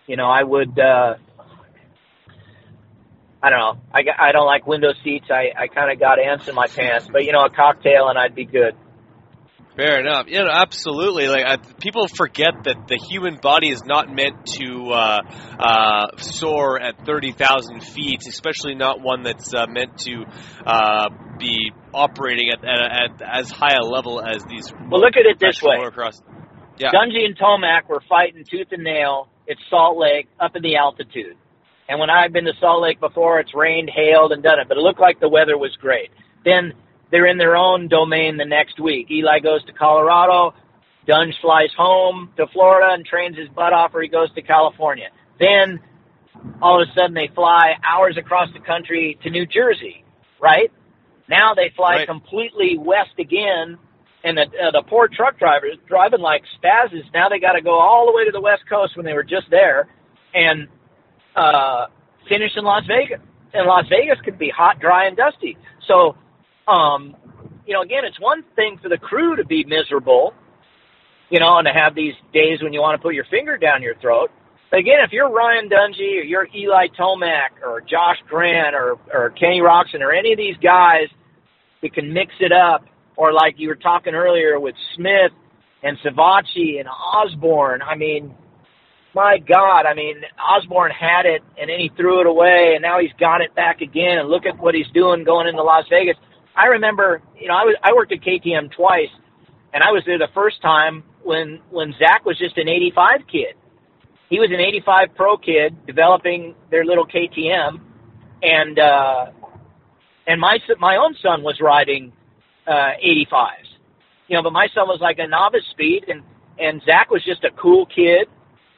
You 0.06 0.16
know, 0.16 0.26
I 0.26 0.42
would 0.42 0.78
uh 0.78 1.14
I 3.42 3.50
don't 3.50 3.58
know. 3.58 3.80
I 3.92 4.02
I 4.18 4.32
don't 4.32 4.46
like 4.46 4.66
window 4.66 4.92
seats. 5.04 5.26
I 5.30 5.52
I 5.56 5.68
kind 5.68 5.92
of 5.92 6.00
got 6.00 6.18
ants 6.18 6.48
in 6.48 6.54
my 6.54 6.66
pants, 6.66 7.08
but 7.10 7.24
you 7.24 7.32
know, 7.32 7.44
a 7.44 7.50
cocktail 7.50 8.08
and 8.08 8.18
I'd 8.18 8.34
be 8.34 8.44
good. 8.44 8.74
Fair 9.76 9.98
enough. 9.98 10.26
Yeah, 10.28 10.46
absolutely. 10.48 11.26
Like 11.26 11.44
uh, 11.44 11.56
people 11.80 12.06
forget 12.06 12.54
that 12.64 12.86
the 12.86 12.96
human 12.96 13.38
body 13.42 13.70
is 13.70 13.82
not 13.84 14.08
meant 14.08 14.46
to 14.58 14.90
uh, 14.92 15.20
uh, 15.58 16.16
soar 16.18 16.80
at 16.80 17.04
thirty 17.04 17.32
thousand 17.32 17.80
feet, 17.80 18.20
especially 18.28 18.76
not 18.76 19.00
one 19.00 19.24
that's 19.24 19.52
uh, 19.52 19.66
meant 19.66 19.98
to 19.98 20.24
uh, 20.64 21.08
be 21.40 21.72
operating 21.92 22.50
at, 22.50 22.64
at, 22.64 23.20
at 23.20 23.40
as 23.40 23.50
high 23.50 23.74
a 23.74 23.84
level 23.84 24.22
as 24.22 24.44
these. 24.44 24.72
Well, 24.72 25.00
look 25.00 25.16
at 25.16 25.26
it 25.26 25.40
this 25.40 25.60
way. 25.60 25.76
Across, 25.84 26.22
yeah. 26.78 26.90
Dungey 26.92 27.24
and 27.24 27.36
Tomac 27.36 27.88
were 27.88 28.02
fighting 28.08 28.44
tooth 28.48 28.68
and 28.70 28.84
nail 28.84 29.28
at 29.50 29.56
Salt 29.70 29.98
Lake 29.98 30.28
up 30.38 30.54
in 30.54 30.62
the 30.62 30.76
altitude. 30.76 31.36
And 31.88 31.98
when 31.98 32.10
I've 32.10 32.32
been 32.32 32.44
to 32.44 32.54
Salt 32.60 32.80
Lake 32.80 33.00
before, 33.00 33.40
it's 33.40 33.54
rained, 33.54 33.90
hailed, 33.94 34.32
and 34.32 34.42
done 34.42 34.60
it, 34.60 34.68
but 34.68 34.78
it 34.78 34.80
looked 34.80 35.00
like 35.00 35.20
the 35.20 35.28
weather 35.28 35.58
was 35.58 35.76
great. 35.80 36.10
Then 36.44 36.72
they're 37.14 37.28
in 37.28 37.38
their 37.38 37.54
own 37.54 37.86
domain 37.86 38.36
the 38.38 38.44
next 38.44 38.80
week. 38.80 39.08
Eli 39.08 39.38
goes 39.38 39.64
to 39.66 39.72
Colorado. 39.72 40.52
Dunge 41.06 41.36
flies 41.40 41.70
home 41.76 42.30
to 42.36 42.48
Florida 42.52 42.92
and 42.92 43.06
trains 43.06 43.38
his 43.38 43.48
butt 43.50 43.72
off, 43.72 43.92
or 43.94 44.02
he 44.02 44.08
goes 44.08 44.32
to 44.34 44.42
California. 44.42 45.10
Then 45.38 45.78
all 46.60 46.82
of 46.82 46.88
a 46.88 46.92
sudden 46.92 47.14
they 47.14 47.30
fly 47.32 47.74
hours 47.86 48.16
across 48.18 48.48
the 48.52 48.58
country 48.58 49.16
to 49.22 49.30
New 49.30 49.46
Jersey, 49.46 50.02
right? 50.42 50.72
Now 51.28 51.54
they 51.54 51.70
fly 51.76 51.98
Right. 51.98 52.08
completely 52.08 52.78
west 52.78 53.14
again, 53.20 53.78
and 54.24 54.36
the 54.36 54.42
uh, 54.42 54.72
the 54.72 54.82
poor 54.88 55.06
truck 55.06 55.38
drivers 55.38 55.76
driving 55.86 56.20
like 56.20 56.42
spazzes. 56.58 57.04
Now 57.14 57.28
they 57.28 57.38
got 57.38 57.52
to 57.52 57.62
go 57.62 57.78
all 57.78 58.06
the 58.06 58.12
way 58.12 58.24
to 58.24 58.32
the 58.32 58.40
west 58.40 58.62
coast 58.68 58.96
when 58.96 59.06
they 59.06 59.12
were 59.14 59.22
just 59.22 59.48
there, 59.50 59.86
and 60.34 60.66
uh, 61.36 61.86
finish 62.28 62.50
in 62.56 62.64
Las 62.64 62.82
Vegas. 62.88 63.20
And 63.52 63.68
Las 63.68 63.84
Vegas 63.88 64.18
could 64.24 64.36
be 64.36 64.50
hot, 64.50 64.80
dry, 64.80 65.06
and 65.06 65.16
dusty. 65.16 65.56
So, 65.86 66.16
um, 66.68 67.16
you 67.66 67.74
know, 67.74 67.82
again, 67.82 68.04
it's 68.04 68.20
one 68.20 68.44
thing 68.56 68.78
for 68.82 68.88
the 68.88 68.98
crew 68.98 69.36
to 69.36 69.44
be 69.44 69.64
miserable, 69.64 70.34
you 71.30 71.40
know, 71.40 71.58
and 71.58 71.66
to 71.66 71.72
have 71.72 71.94
these 71.94 72.14
days 72.32 72.62
when 72.62 72.72
you 72.72 72.80
want 72.80 72.98
to 72.98 73.02
put 73.02 73.14
your 73.14 73.24
finger 73.30 73.56
down 73.56 73.82
your 73.82 73.94
throat. 73.96 74.30
But 74.70 74.80
again, 74.80 74.98
if 75.04 75.12
you're 75.12 75.30
Ryan 75.30 75.68
Dungey 75.68 76.20
or 76.20 76.24
you're 76.24 76.48
Eli 76.54 76.88
Tomac 76.98 77.62
or 77.64 77.80
Josh 77.80 78.16
Grant 78.28 78.74
or, 78.74 78.98
or 79.12 79.30
Kenny 79.30 79.60
Roczen 79.60 80.00
or 80.00 80.12
any 80.12 80.32
of 80.32 80.38
these 80.38 80.56
guys 80.62 81.08
that 81.82 81.94
can 81.94 82.12
mix 82.12 82.32
it 82.40 82.52
up, 82.52 82.84
or 83.16 83.32
like 83.32 83.54
you 83.58 83.68
were 83.68 83.76
talking 83.76 84.14
earlier 84.14 84.58
with 84.58 84.74
Smith 84.96 85.30
and 85.82 85.96
Savatgy 85.98 86.80
and 86.80 86.88
Osborne, 86.88 87.82
I 87.82 87.94
mean, 87.94 88.34
my 89.14 89.38
God, 89.38 89.86
I 89.86 89.94
mean, 89.94 90.16
Osborne 90.38 90.90
had 90.90 91.24
it 91.24 91.42
and 91.56 91.70
then 91.70 91.78
he 91.78 91.90
threw 91.96 92.20
it 92.20 92.26
away 92.26 92.72
and 92.74 92.82
now 92.82 92.98
he's 92.98 93.12
got 93.20 93.40
it 93.40 93.54
back 93.54 93.80
again 93.80 94.18
and 94.18 94.28
look 94.28 94.44
at 94.44 94.58
what 94.58 94.74
he's 94.74 94.90
doing 94.92 95.22
going 95.22 95.46
into 95.46 95.62
Las 95.62 95.84
Vegas. 95.88 96.16
I 96.56 96.66
remember, 96.66 97.22
you 97.38 97.48
know, 97.48 97.54
I 97.54 97.64
was 97.64 97.76
I 97.82 97.92
worked 97.94 98.12
at 98.12 98.20
KTM 98.20 98.72
twice 98.72 99.10
and 99.72 99.82
I 99.82 99.92
was 99.92 100.02
there 100.06 100.18
the 100.18 100.28
first 100.34 100.62
time 100.62 101.04
when 101.22 101.60
when 101.70 101.94
Zach 101.98 102.24
was 102.24 102.38
just 102.38 102.56
an 102.58 102.68
85 102.68 103.20
kid. 103.30 103.54
He 104.30 104.40
was 104.40 104.50
an 104.50 104.60
85 104.60 105.14
pro 105.16 105.36
kid 105.36 105.86
developing 105.86 106.54
their 106.70 106.84
little 106.84 107.06
KTM 107.06 107.80
and 108.42 108.78
uh 108.78 109.26
and 110.26 110.40
my 110.40 110.58
my 110.78 110.96
own 110.96 111.16
son 111.22 111.42
was 111.42 111.60
riding 111.60 112.12
uh 112.66 112.92
85s. 113.04 113.68
You 114.28 114.36
know, 114.36 114.42
but 114.42 114.52
my 114.52 114.68
son 114.74 114.88
was 114.88 115.00
like 115.00 115.18
a 115.18 115.26
novice 115.26 115.66
speed 115.70 116.04
and 116.08 116.22
and 116.58 116.82
Zach 116.86 117.10
was 117.10 117.24
just 117.24 117.44
a 117.44 117.50
cool 117.52 117.86
kid 117.86 118.28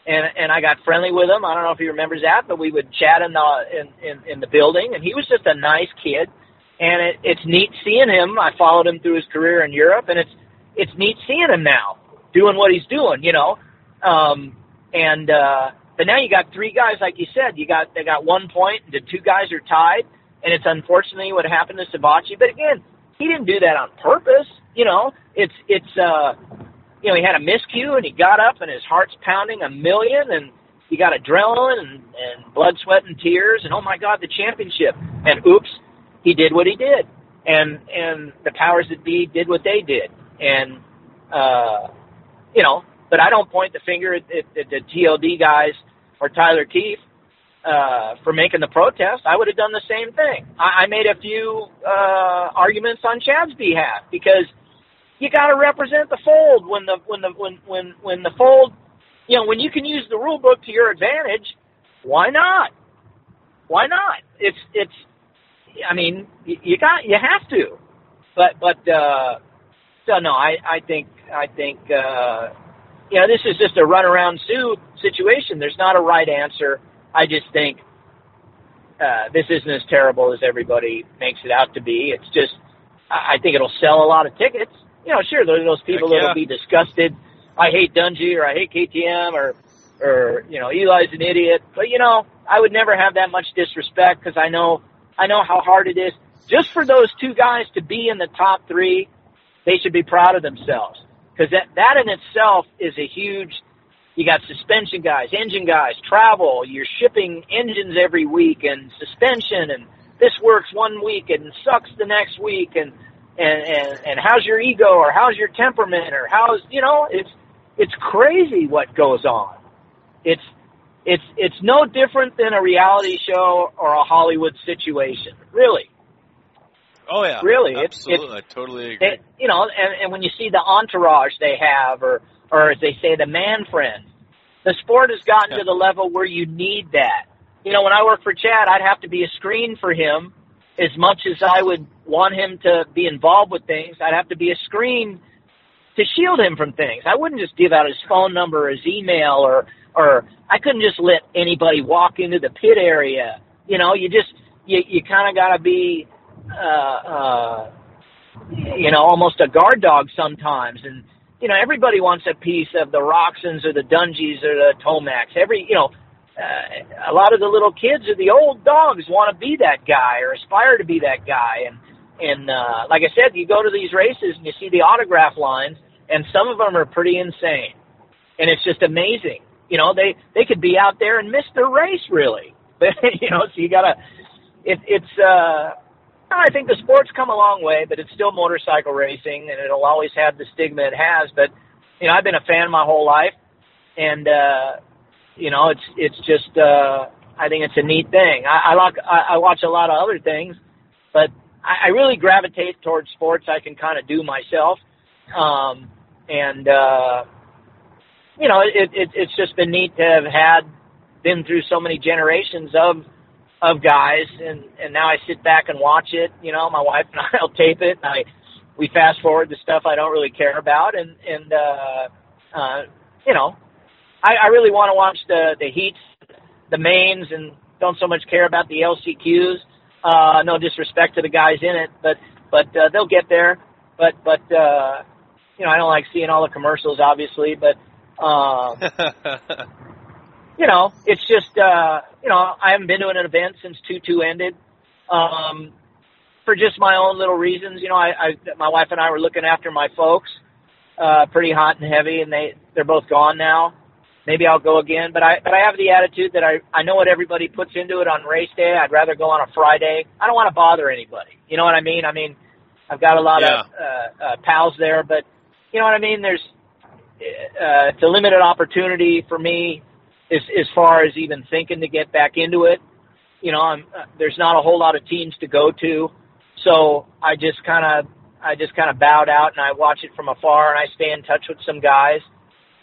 and 0.06 0.26
and 0.36 0.52
I 0.52 0.60
got 0.60 0.78
friendly 0.84 1.12
with 1.12 1.28
him. 1.28 1.44
I 1.44 1.54
don't 1.54 1.64
know 1.64 1.72
if 1.72 1.78
he 1.78 1.88
remembers 1.88 2.22
that, 2.22 2.48
but 2.48 2.58
we 2.58 2.70
would 2.70 2.92
chat 2.92 3.22
in 3.22 3.32
the 3.32 3.48
in 3.72 4.08
in, 4.08 4.32
in 4.32 4.40
the 4.40 4.46
building, 4.46 4.94
and 4.94 5.02
he 5.02 5.14
was 5.14 5.26
just 5.28 5.46
a 5.46 5.54
nice 5.54 5.88
kid. 6.02 6.30
And 6.78 7.02
it, 7.02 7.16
it's 7.22 7.40
neat 7.44 7.70
seeing 7.84 8.08
him. 8.08 8.38
I 8.38 8.50
followed 8.58 8.86
him 8.86 9.00
through 9.00 9.16
his 9.16 9.24
career 9.32 9.64
in 9.64 9.72
Europe, 9.72 10.06
and 10.08 10.18
it's 10.18 10.30
it's 10.76 10.92
neat 10.98 11.16
seeing 11.26 11.48
him 11.48 11.62
now 11.62 11.98
doing 12.34 12.56
what 12.56 12.70
he's 12.70 12.86
doing. 12.86 13.22
You 13.22 13.32
know, 13.32 13.58
um, 14.02 14.54
and 14.92 15.30
uh, 15.30 15.70
but 15.96 16.06
now 16.06 16.18
you 16.18 16.28
got 16.28 16.52
three 16.52 16.72
guys, 16.72 16.96
like 17.00 17.18
you 17.18 17.26
said. 17.32 17.56
You 17.56 17.66
got 17.66 17.94
they 17.94 18.04
got 18.04 18.24
one 18.24 18.48
point, 18.48 18.82
the 18.92 19.00
two 19.00 19.20
guys 19.24 19.52
are 19.52 19.60
tied, 19.60 20.04
and 20.44 20.52
it's 20.52 20.64
unfortunately 20.66 21.32
what 21.32 21.46
happened 21.46 21.80
to 21.80 21.98
Savatgy. 21.98 22.38
But 22.38 22.50
again, 22.50 22.84
he 23.18 23.26
didn't 23.26 23.46
do 23.46 23.58
that 23.60 23.76
on 23.76 23.88
purpose. 24.02 24.46
You 24.74 24.84
know, 24.84 25.12
it's 25.34 25.54
it's 25.68 25.96
uh, 25.96 26.34
you 27.02 27.10
know, 27.10 27.16
he 27.16 27.22
had 27.24 27.36
a 27.36 27.44
miscue 27.44 27.96
and 27.96 28.04
he 28.04 28.10
got 28.10 28.40
up 28.40 28.60
and 28.60 28.70
his 28.70 28.82
heart's 28.88 29.14
pounding 29.24 29.62
a 29.62 29.70
million 29.70 30.30
and 30.30 30.50
he 30.88 30.96
got 30.96 31.12
adrenaline 31.12 31.78
and, 31.78 32.02
and 32.02 32.54
blood, 32.54 32.74
sweat, 32.82 33.04
and 33.04 33.18
tears 33.18 33.62
and 33.64 33.72
oh 33.72 33.80
my 33.80 33.96
God, 33.96 34.18
the 34.20 34.28
championship. 34.28 34.94
And 35.24 35.44
oops, 35.46 35.68
he 36.26 36.34
did 36.34 36.52
what 36.52 36.66
he 36.66 36.74
did. 36.74 37.06
And 37.46 37.78
and 37.88 38.32
the 38.44 38.50
powers 38.58 38.86
that 38.90 39.04
be 39.04 39.26
did 39.26 39.48
what 39.48 39.62
they 39.62 39.80
did. 39.80 40.10
And 40.40 40.80
uh, 41.32 41.88
you 42.54 42.62
know, 42.64 42.82
but 43.08 43.20
I 43.20 43.30
don't 43.30 43.48
point 43.50 43.72
the 43.72 43.80
finger 43.86 44.12
at, 44.14 44.24
at, 44.24 44.44
at 44.58 44.68
the 44.68 44.80
TLD 44.90 45.38
guys 45.38 45.74
or 46.20 46.28
Tyler 46.28 46.64
Keefe 46.64 46.98
uh, 47.64 48.16
for 48.24 48.32
making 48.32 48.60
the 48.60 48.66
protest. 48.66 49.22
I 49.24 49.36
would 49.36 49.46
have 49.46 49.56
done 49.56 49.70
the 49.70 49.86
same 49.88 50.12
thing. 50.12 50.46
I, 50.58 50.82
I 50.82 50.86
made 50.88 51.06
a 51.06 51.14
few 51.20 51.68
uh, 51.86 52.50
arguments 52.56 53.02
on 53.04 53.20
Chad's 53.20 53.54
behalf 53.54 54.02
because 54.10 54.50
you 55.20 55.30
got 55.30 55.46
to 55.46 55.56
represent 55.56 56.10
the 56.10 56.18
fold 56.24 56.66
when 56.66 56.86
the 56.86 56.98
when 57.06 57.20
the 57.20 57.30
when 57.36 57.58
when 57.66 57.94
when 58.02 58.22
the 58.24 58.32
fold 58.36 58.72
you 59.28 59.38
know 59.38 59.46
when 59.46 59.60
you 59.60 59.70
can 59.70 59.84
use 59.84 60.04
the 60.10 60.16
rule 60.16 60.38
book 60.38 60.60
to 60.64 60.72
your 60.72 60.90
advantage 60.90 61.46
why 62.02 62.30
not 62.30 62.72
why 63.68 63.86
not 63.86 64.18
it's 64.40 64.58
it's 64.74 64.92
i 65.88 65.94
mean 65.94 66.26
you, 66.44 66.56
you 66.62 66.78
got 66.78 67.04
you 67.04 67.16
have 67.20 67.48
to 67.48 67.78
but 68.34 68.58
but 68.60 68.88
uh 68.88 69.38
so 70.06 70.18
no 70.18 70.30
i 70.30 70.56
i 70.64 70.80
think 70.80 71.08
i 71.32 71.46
think 71.46 71.78
uh 71.90 72.50
you 73.10 73.20
know 73.20 73.26
this 73.26 73.40
is 73.44 73.56
just 73.58 73.76
a 73.76 73.84
run 73.84 74.04
around 74.04 74.40
sue 74.46 74.76
situation 75.00 75.58
there's 75.58 75.78
not 75.78 75.96
a 75.96 76.00
right 76.00 76.28
answer 76.28 76.80
i 77.14 77.26
just 77.26 77.46
think 77.52 77.78
uh 79.00 79.28
this 79.32 79.46
isn't 79.50 79.70
as 79.70 79.82
terrible 79.88 80.32
as 80.32 80.40
everybody 80.42 81.04
makes 81.20 81.40
it 81.44 81.50
out 81.50 81.72
to 81.74 81.80
be 81.80 82.14
it's 82.14 82.28
just 82.34 82.54
i 83.10 83.36
think 83.42 83.54
it'll 83.54 83.72
sell 83.80 84.02
a 84.02 84.08
lot 84.08 84.26
of 84.26 84.36
tickets 84.38 84.72
you 85.06 85.12
know, 85.12 85.22
sure, 85.30 85.46
there 85.46 85.60
are 85.60 85.64
those 85.64 85.82
people 85.82 86.12
yeah. 86.12 86.20
that'll 86.20 86.34
be 86.34 86.46
disgusted. 86.46 87.14
I 87.56 87.70
hate 87.70 87.94
Dungey 87.94 88.36
or 88.36 88.44
I 88.44 88.54
hate 88.54 88.72
KTM 88.72 89.32
or, 89.32 89.54
or, 90.00 90.44
you 90.50 90.60
know, 90.60 90.68
Eli's 90.68 91.12
an 91.12 91.22
idiot. 91.22 91.62
But, 91.74 91.88
you 91.88 91.98
know, 91.98 92.26
I 92.48 92.60
would 92.60 92.72
never 92.72 92.96
have 92.96 93.14
that 93.14 93.30
much 93.30 93.46
disrespect 93.54 94.20
because 94.20 94.36
I 94.36 94.48
know, 94.48 94.82
I 95.18 95.26
know 95.26 95.42
how 95.42 95.60
hard 95.60 95.88
it 95.88 95.98
is. 95.98 96.12
Just 96.48 96.70
for 96.70 96.84
those 96.84 97.12
two 97.20 97.34
guys 97.34 97.66
to 97.74 97.82
be 97.82 98.08
in 98.08 98.18
the 98.18 98.28
top 98.36 98.68
three, 98.68 99.08
they 99.64 99.78
should 99.78 99.92
be 99.92 100.02
proud 100.02 100.36
of 100.36 100.42
themselves. 100.42 101.00
Because 101.32 101.50
that, 101.50 101.68
that 101.74 101.96
in 101.96 102.08
itself 102.08 102.66
is 102.78 102.94
a 102.98 103.06
huge, 103.06 103.52
you 104.14 104.24
got 104.24 104.40
suspension 104.46 105.02
guys, 105.02 105.28
engine 105.32 105.66
guys, 105.66 105.94
travel, 106.08 106.64
you're 106.64 106.86
shipping 107.00 107.44
engines 107.50 107.96
every 108.00 108.24
week 108.24 108.64
and 108.64 108.90
suspension 108.98 109.70
and 109.70 109.86
this 110.18 110.32
works 110.42 110.72
one 110.72 111.04
week 111.04 111.30
and 111.30 111.52
sucks 111.64 111.90
the 111.98 112.06
next 112.06 112.38
week 112.40 112.70
and, 112.74 112.92
and 113.38 113.62
and 113.62 114.06
and 114.06 114.20
how's 114.22 114.44
your 114.44 114.60
ego 114.60 114.94
or 114.94 115.12
how's 115.12 115.36
your 115.36 115.48
temperament 115.48 116.12
or 116.14 116.26
how's 116.30 116.60
you 116.70 116.80
know 116.80 117.06
it's 117.10 117.28
it's 117.76 117.92
crazy 118.00 118.66
what 118.66 118.94
goes 118.94 119.24
on 119.24 119.56
it's 120.24 120.42
it's 121.06 121.22
it's 121.36 121.54
no 121.62 121.86
different 121.86 122.36
than 122.36 122.52
a 122.52 122.60
reality 122.60 123.16
show 123.26 123.72
or 123.78 123.94
a 123.94 124.02
hollywood 124.04 124.54
situation 124.66 125.32
really. 125.52 125.88
Oh 127.08 127.22
yeah, 127.24 127.40
Really, 127.42 127.72
it's- 127.72 127.84
absolutely. 127.84 128.36
I 128.36 128.40
totally 128.40 128.94
agree. 128.94 128.98
they, 128.98 129.20
you 129.38 129.48
know 129.48 129.62
and 129.62 129.94
and 130.02 130.12
when 130.12 130.22
you 130.22 130.30
see 130.36 130.50
the 130.50 130.58
entourage 130.60 131.32
they 131.40 131.56
have 131.60 132.02
or 132.02 132.20
or 132.50 132.72
as 132.72 132.78
they 132.80 132.96
say 133.00 133.14
the 133.16 133.26
man 133.26 133.64
friend 133.70 134.04
the 134.64 134.74
sport 134.82 135.10
has 135.10 135.20
gotten 135.24 135.56
to 135.58 135.64
the 135.64 135.70
level 135.72 136.10
where 136.10 136.24
you 136.24 136.44
need 136.46 136.90
that. 136.92 137.26
You 137.64 137.72
know 137.72 137.82
when 137.82 137.92
i 137.92 138.02
worked 138.04 138.24
for 138.24 138.34
chad 138.34 138.66
i'd 138.68 138.82
have 138.82 139.00
to 139.02 139.08
be 139.08 139.22
a 139.22 139.28
screen 139.36 139.76
for 139.76 139.92
him 139.94 140.34
as 140.78 140.90
much 140.98 141.20
as 141.30 141.40
i 141.42 141.62
would 141.62 141.86
want 142.04 142.34
him 142.34 142.58
to 142.58 142.84
be 142.94 143.06
involved 143.06 143.50
with 143.52 143.64
things. 143.66 143.96
I'd 144.00 144.14
have 144.14 144.28
to 144.28 144.36
be 144.36 144.50
a 144.52 144.56
screen 144.64 145.20
to 145.96 146.04
shield 146.14 146.38
him 146.38 146.56
from 146.56 146.72
things. 146.72 147.02
I 147.06 147.16
wouldn't 147.16 147.40
just 147.40 147.56
give 147.56 147.72
out 147.72 147.86
his 147.86 147.96
phone 148.08 148.32
number 148.34 148.66
or 148.68 148.70
his 148.70 148.86
email 148.86 149.38
or 149.46 149.66
or 149.96 150.24
i 150.50 150.58
couldn't 150.58 150.82
just 150.82 151.00
let 151.00 151.22
anybody 151.34 151.82
walk 151.82 152.18
into 152.18 152.38
the 152.38 152.50
pit 152.50 152.78
area 152.78 153.40
you 153.66 153.78
know 153.78 153.94
you 153.94 154.08
just 154.08 154.32
you 154.66 154.82
you 154.86 155.02
kind 155.02 155.28
of 155.28 155.34
got 155.34 155.56
to 155.56 155.62
be 155.62 156.06
uh 156.52 157.08
uh 157.08 157.70
you 158.52 158.90
know, 158.90 159.02
almost 159.02 159.40
a 159.40 159.48
guard 159.48 159.80
dog 159.80 160.08
sometimes. 160.16 160.80
And, 160.84 161.04
you 161.40 161.48
know, 161.48 161.54
everybody 161.60 162.00
wants 162.00 162.26
a 162.30 162.34
piece 162.34 162.68
of 162.80 162.92
the 162.92 163.00
Roczens 163.00 163.64
or 163.64 163.72
the 163.72 163.82
Dungeys 163.82 164.42
or 164.44 164.54
the 164.54 164.74
Tomacs. 164.84 165.36
Every, 165.36 165.66
you 165.68 165.74
know, 165.74 165.90
uh, 166.38 167.10
a 167.10 167.14
lot 167.14 167.32
of 167.32 167.40
the 167.40 167.46
little 167.46 167.72
kids 167.72 168.04
or 168.08 168.14
the 168.16 168.30
old 168.30 168.64
dogs 168.64 169.04
want 169.08 169.34
to 169.34 169.38
be 169.38 169.56
that 169.60 169.86
guy 169.86 170.20
or 170.20 170.32
aspire 170.32 170.78
to 170.78 170.84
be 170.84 171.00
that 171.00 171.26
guy. 171.26 171.66
And, 171.68 171.78
and, 172.20 172.50
uh, 172.50 172.86
like 172.90 173.02
I 173.02 173.12
said, 173.14 173.34
you 173.34 173.46
go 173.46 173.62
to 173.62 173.70
these 173.72 173.92
races 173.92 174.36
and 174.36 174.46
you 174.46 174.52
see 174.60 174.68
the 174.70 174.82
autograph 174.82 175.36
lines 175.36 175.76
and 176.08 176.24
some 176.32 176.48
of 176.48 176.58
them 176.58 176.76
are 176.76 176.86
pretty 176.86 177.18
insane. 177.18 177.74
And 178.38 178.50
it's 178.50 178.64
just 178.64 178.82
amazing. 178.82 179.40
You 179.68 179.78
know, 179.78 179.94
they, 179.94 180.16
they 180.34 180.44
could 180.44 180.60
be 180.60 180.76
out 180.78 180.98
there 180.98 181.18
and 181.18 181.30
miss 181.30 181.44
their 181.54 181.68
race 181.68 182.02
really. 182.10 182.54
But, 182.78 182.94
you 183.20 183.30
know, 183.30 183.42
so 183.46 183.60
you 183.60 183.68
gotta, 183.68 183.94
it, 184.64 184.78
it's, 184.86 185.18
uh, 185.18 185.74
I 186.30 186.50
think 186.52 186.68
the 186.68 186.76
sport's 186.82 187.10
come 187.14 187.30
a 187.30 187.36
long 187.36 187.62
way, 187.62 187.86
but 187.88 187.98
it's 187.98 188.10
still 188.14 188.32
motorcycle 188.32 188.92
racing, 188.92 189.48
and 189.50 189.60
it'll 189.64 189.84
always 189.84 190.10
have 190.16 190.38
the 190.38 190.44
stigma 190.54 190.82
it 190.82 190.94
has. 190.94 191.30
But 191.34 191.50
you 192.00 192.08
know, 192.08 192.14
I've 192.14 192.24
been 192.24 192.34
a 192.34 192.40
fan 192.40 192.70
my 192.70 192.84
whole 192.84 193.06
life, 193.06 193.34
and 193.96 194.26
uh, 194.26 194.72
you 195.36 195.50
know, 195.50 195.70
it's 195.70 195.80
it's 195.96 196.16
just 196.26 196.56
uh, 196.58 197.06
I 197.38 197.48
think 197.48 197.64
it's 197.64 197.76
a 197.76 197.82
neat 197.82 198.10
thing. 198.10 198.44
I, 198.46 198.72
I 198.72 198.74
like 198.74 198.94
I, 198.98 199.34
I 199.34 199.36
watch 199.38 199.60
a 199.62 199.68
lot 199.68 199.90
of 199.90 199.96
other 200.02 200.18
things, 200.18 200.56
but 201.12 201.30
I, 201.64 201.86
I 201.86 201.88
really 201.88 202.16
gravitate 202.16 202.82
towards 202.82 203.08
sports 203.10 203.46
I 203.48 203.60
can 203.60 203.76
kind 203.76 203.98
of 203.98 204.06
do 204.08 204.22
myself, 204.22 204.78
um, 205.36 205.88
and 206.28 206.66
uh, 206.66 207.24
you 208.38 208.48
know, 208.48 208.60
it, 208.60 208.90
it 208.92 209.10
it's 209.14 209.34
just 209.36 209.56
been 209.56 209.70
neat 209.70 209.96
to 209.96 210.02
have 210.02 210.24
had 210.24 210.60
been 211.22 211.44
through 211.44 211.62
so 211.68 211.80
many 211.80 211.98
generations 211.98 212.70
of 212.74 213.04
of 213.62 213.82
guys, 213.82 214.26
and 214.40 214.64
and 214.80 214.92
now 214.92 215.08
I 215.08 215.16
sit 215.26 215.42
back 215.42 215.68
and 215.68 215.80
watch 215.80 216.10
it. 216.12 216.30
You 216.42 216.52
know, 216.52 216.68
my 216.70 216.80
wife 216.80 217.06
and 217.12 217.20
I'll 217.40 217.48
tape 217.48 217.80
it. 217.80 217.98
And 218.02 218.04
I 218.04 218.24
we 218.76 218.88
fast 218.92 219.20
forward 219.22 219.48
the 219.48 219.56
stuff 219.62 219.84
I 219.86 219.94
don't 219.94 220.12
really 220.12 220.30
care 220.30 220.58
about, 220.58 220.94
and 220.98 221.16
and 221.26 221.52
uh, 221.52 222.08
uh, 222.54 222.82
you 223.26 223.34
know, 223.34 223.56
I, 224.22 224.34
I 224.44 224.46
really 224.48 224.70
want 224.70 224.90
to 224.90 224.94
watch 224.94 225.18
the 225.28 225.56
the 225.58 225.70
heats, 225.70 225.98
the 226.70 226.78
mains, 226.78 227.26
and 227.30 227.52
don't 227.80 227.98
so 227.98 228.06
much 228.06 228.22
care 228.28 228.46
about 228.46 228.68
the 228.68 228.82
LCQs. 228.82 229.56
Uh, 230.04 230.42
no 230.44 230.58
disrespect 230.58 231.16
to 231.16 231.22
the 231.22 231.28
guys 231.28 231.58
in 231.62 231.74
it, 231.74 231.90
but 232.02 232.18
but 232.50 232.66
uh, 232.76 232.90
they'll 232.92 233.08
get 233.08 233.28
there. 233.28 233.58
But 233.98 234.12
but 234.22 234.40
uh, 234.54 235.02
you 235.58 235.64
know, 235.64 235.70
I 235.70 235.78
don't 235.78 235.88
like 235.88 236.04
seeing 236.12 236.28
all 236.28 236.42
the 236.46 236.52
commercials, 236.52 237.00
obviously, 237.00 237.54
but. 237.54 237.76
Uh, 238.18 238.76
you 240.58 240.66
know, 240.66 240.92
it's 241.06 241.22
just 241.26 241.56
uh, 241.58 242.00
you 242.22 242.28
know, 242.28 242.36
I 242.62 242.72
haven't 242.72 242.86
been 242.86 243.00
to 243.00 243.08
an 243.08 243.16
event 243.16 243.56
since 243.62 243.76
TwoTwo 243.88 244.24
ended. 244.28 244.54
Um, 245.10 245.72
for 246.44 246.54
just 246.56 246.78
my 246.78 246.96
own 246.96 247.18
little 247.18 247.34
reasons, 247.34 247.80
you 247.82 247.88
know, 247.88 247.96
I, 247.96 248.08
I 248.10 248.54
my 248.56 248.68
wife 248.68 248.88
and 248.90 249.00
I 249.00 249.10
were 249.10 249.20
looking 249.20 249.44
after 249.44 249.70
my 249.70 249.88
folks, 249.96 250.30
uh, 250.98 251.26
pretty 251.32 251.52
hot 251.52 251.80
and 251.80 251.92
heavy, 251.92 252.20
and 252.22 252.32
they 252.32 252.54
they're 252.74 252.84
both 252.84 253.08
gone 253.08 253.36
now. 253.36 253.74
Maybe 254.26 254.46
I'll 254.46 254.58
go 254.58 254.78
again, 254.78 255.10
but 255.12 255.22
I 255.22 255.38
but 255.42 255.54
I 255.54 255.60
have 255.66 255.76
the 255.76 255.90
attitude 255.90 256.32
that 256.34 256.42
I 256.42 256.60
I 256.74 256.82
know 256.82 256.94
what 256.96 257.08
everybody 257.08 257.48
puts 257.48 257.72
into 257.74 258.00
it 258.00 258.08
on 258.08 258.24
race 258.24 258.48
day. 258.56 258.74
I'd 258.80 258.90
rather 258.90 259.14
go 259.14 259.30
on 259.30 259.46
a 259.48 259.52
Friday. 259.52 260.04
I 260.20 260.26
don't 260.26 260.34
want 260.34 260.48
to 260.48 260.54
bother 260.54 260.90
anybody. 260.90 261.38
You 261.48 261.56
know 261.56 261.64
what 261.64 261.74
I 261.74 261.80
mean? 261.80 262.04
I 262.04 262.12
mean, 262.12 262.34
I've 262.90 263.00
got 263.00 263.16
a 263.16 263.20
lot 263.20 263.42
Yeah. 263.42 263.60
of 263.60 263.66
uh, 263.80 264.24
uh, 264.24 264.36
pals 264.42 264.74
there, 264.78 265.02
but 265.04 265.24
you 265.72 265.78
know 265.78 265.86
what 265.86 265.94
I 265.94 265.98
mean. 265.98 266.22
There's 266.22 266.42
uh, 267.20 267.88
it's 267.88 268.02
a 268.02 268.06
limited 268.06 268.40
opportunity 268.40 269.24
for 269.28 269.38
me 269.38 269.82
as 270.30 270.40
as 270.58 270.66
far 270.74 271.04
as 271.04 271.16
even 271.16 271.44
thinking 271.50 271.80
to 271.80 271.88
get 271.88 272.12
back 272.12 272.32
into 272.36 272.64
it. 272.64 272.80
You 273.40 273.52
know, 273.52 273.60
I'm, 273.60 273.84
uh, 273.96 274.04
there's 274.18 274.36
not 274.38 274.58
a 274.58 274.62
whole 274.62 274.78
lot 274.78 274.96
of 274.96 275.06
teams 275.06 275.34
to 275.40 275.46
go 275.46 275.70
to, 275.70 276.10
so 276.64 277.06
I 277.22 277.36
just 277.36 277.62
kind 277.64 277.84
of 277.84 278.12
I 278.42 278.54
just 278.54 278.74
kind 278.74 278.90
of 278.90 278.98
bowed 278.98 279.28
out 279.28 279.52
and 279.52 279.60
I 279.60 279.72
watch 279.72 280.00
it 280.02 280.10
from 280.14 280.28
afar 280.28 280.74
and 280.74 280.78
I 280.78 280.92
stay 280.94 281.12
in 281.12 281.22
touch 281.22 281.46
with 281.48 281.58
some 281.66 281.80
guys. 281.80 282.20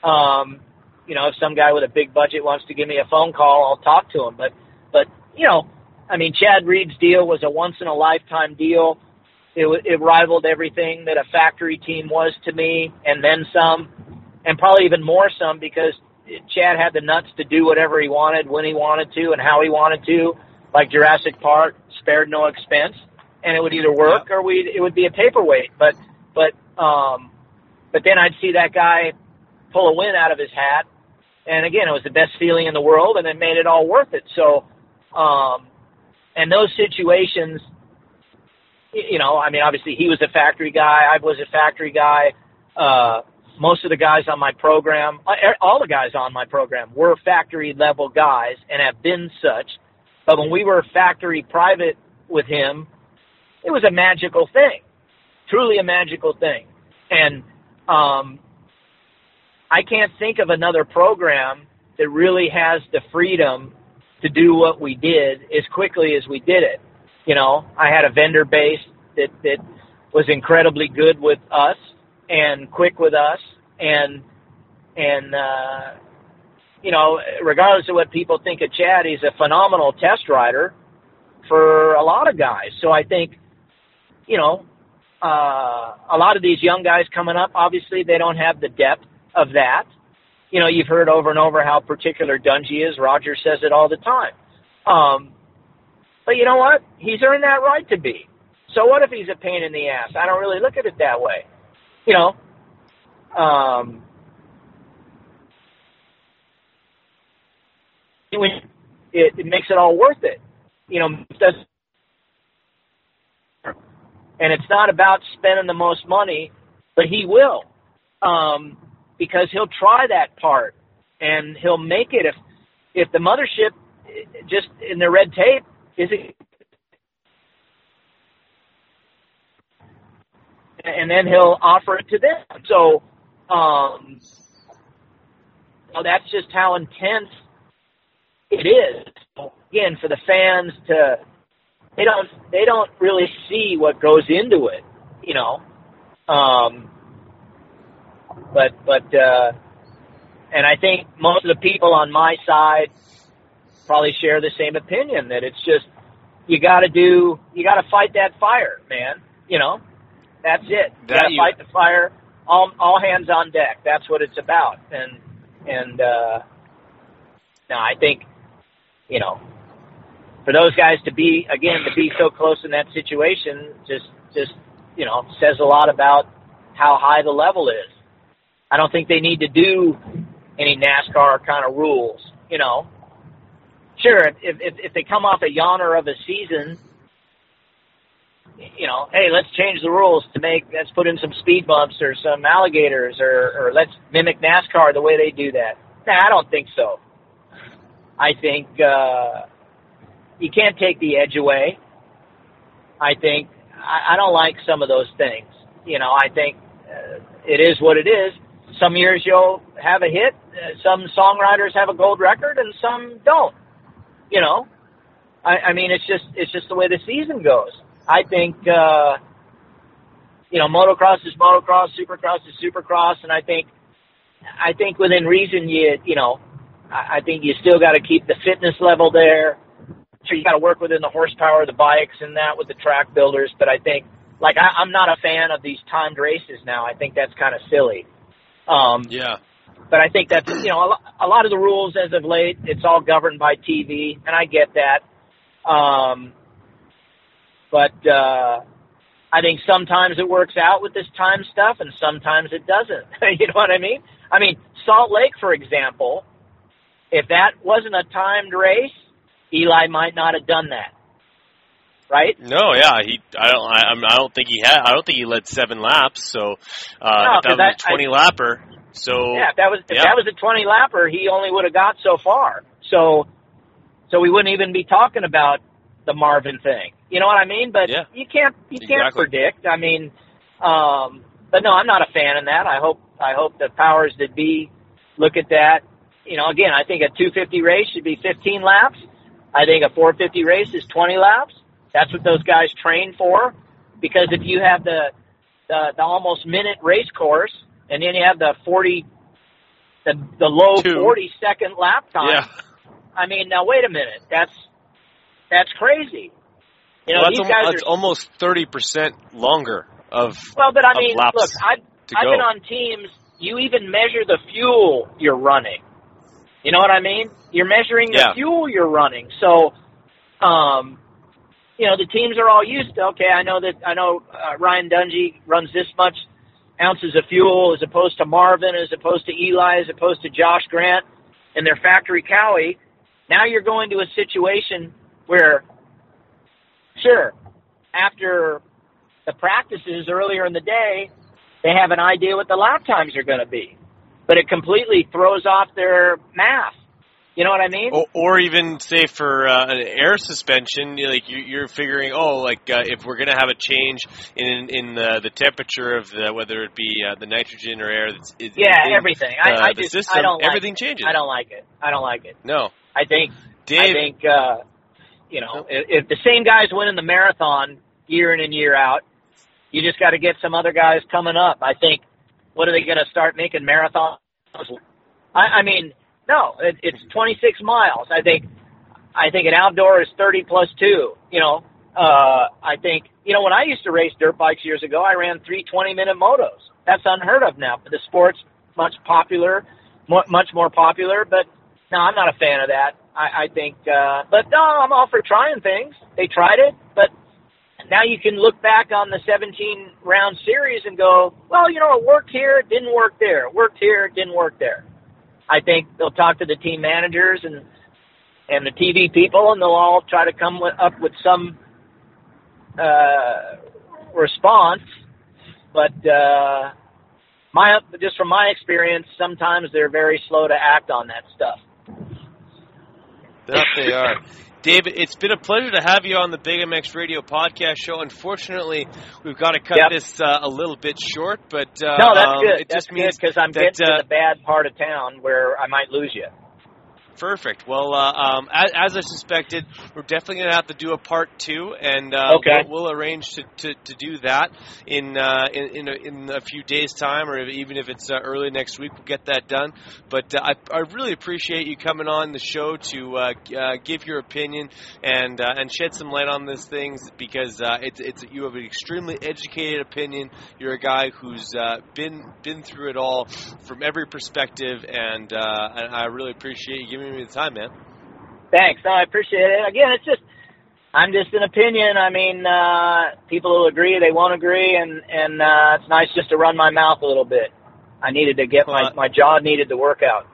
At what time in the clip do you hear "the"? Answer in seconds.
16.94-17.02, 32.04-32.10, 32.74-32.82, 43.90-43.98, 45.80-45.88, 62.92-63.02, 88.60-88.68, 93.88-93.98, 99.72-99.88, 115.68-115.74, 123.12-123.20, 125.00-125.10, 140.08-140.18, 151.56-151.62, 154.42-154.52, 161.58-161.66, 177.22-177.32, 189.82-189.90, 194.94-195.02, 201.00-201.18, 216.70-216.76, 216.88-217.00, 228.28-228.36, 231.02-231.10, 231.66-231.74, 232.68-232.76, 241.52-241.58, 276.06-276.14, 283.60-283.70, 294.84-295.12, 295.68-295.94, 295.96-296.02, 298.40-298.56, 300.04-300.14, 300.40-300.48, 314.26-314.38, 318.12-318.20, 321.98-322.06, 339.26-339.34, 340.54-340.62, 342.48-342.56, 354.94-355.20, 355.24-355.32, 356.12-356.32, 357.20-357.26, 359.74-359.82, 366.08-366.18, 366.96-367.02, 387.92-388.00, 399.10-399.20, 406.46-406.56, 408.66-408.72, 426.32-426.38, 434.04-434.08, 452.32-452.40, 467.24-467.32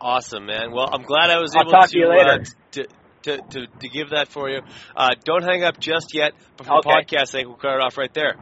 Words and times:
Awesome, 0.00 0.46
man. 0.46 0.72
Well, 0.72 0.88
I'm 0.92 1.02
glad 1.02 1.30
I 1.30 1.40
was 1.40 1.54
I'll 1.54 1.62
able 1.62 1.72
talk 1.72 1.88
to, 1.88 1.92
to 1.92 1.98
you 1.98 2.08
later. 2.08 2.40
Uh, 2.42 2.44
to, 2.72 2.86
to 3.22 3.36
to 3.50 3.66
to 3.80 3.88
give 3.88 4.10
that 4.10 4.28
for 4.28 4.48
you. 4.48 4.60
Uh, 4.96 5.10
don't 5.24 5.42
hang 5.42 5.64
up 5.64 5.78
just 5.80 6.14
yet, 6.14 6.32
but 6.56 6.66
for 6.66 6.78
Okay. 6.78 6.88
the 6.88 7.16
podcast 7.16 7.28
sake, 7.28 7.46
we'll 7.46 7.56
cut 7.56 7.74
it 7.74 7.80
off 7.80 7.98
right 7.98 8.12
there. 8.14 8.36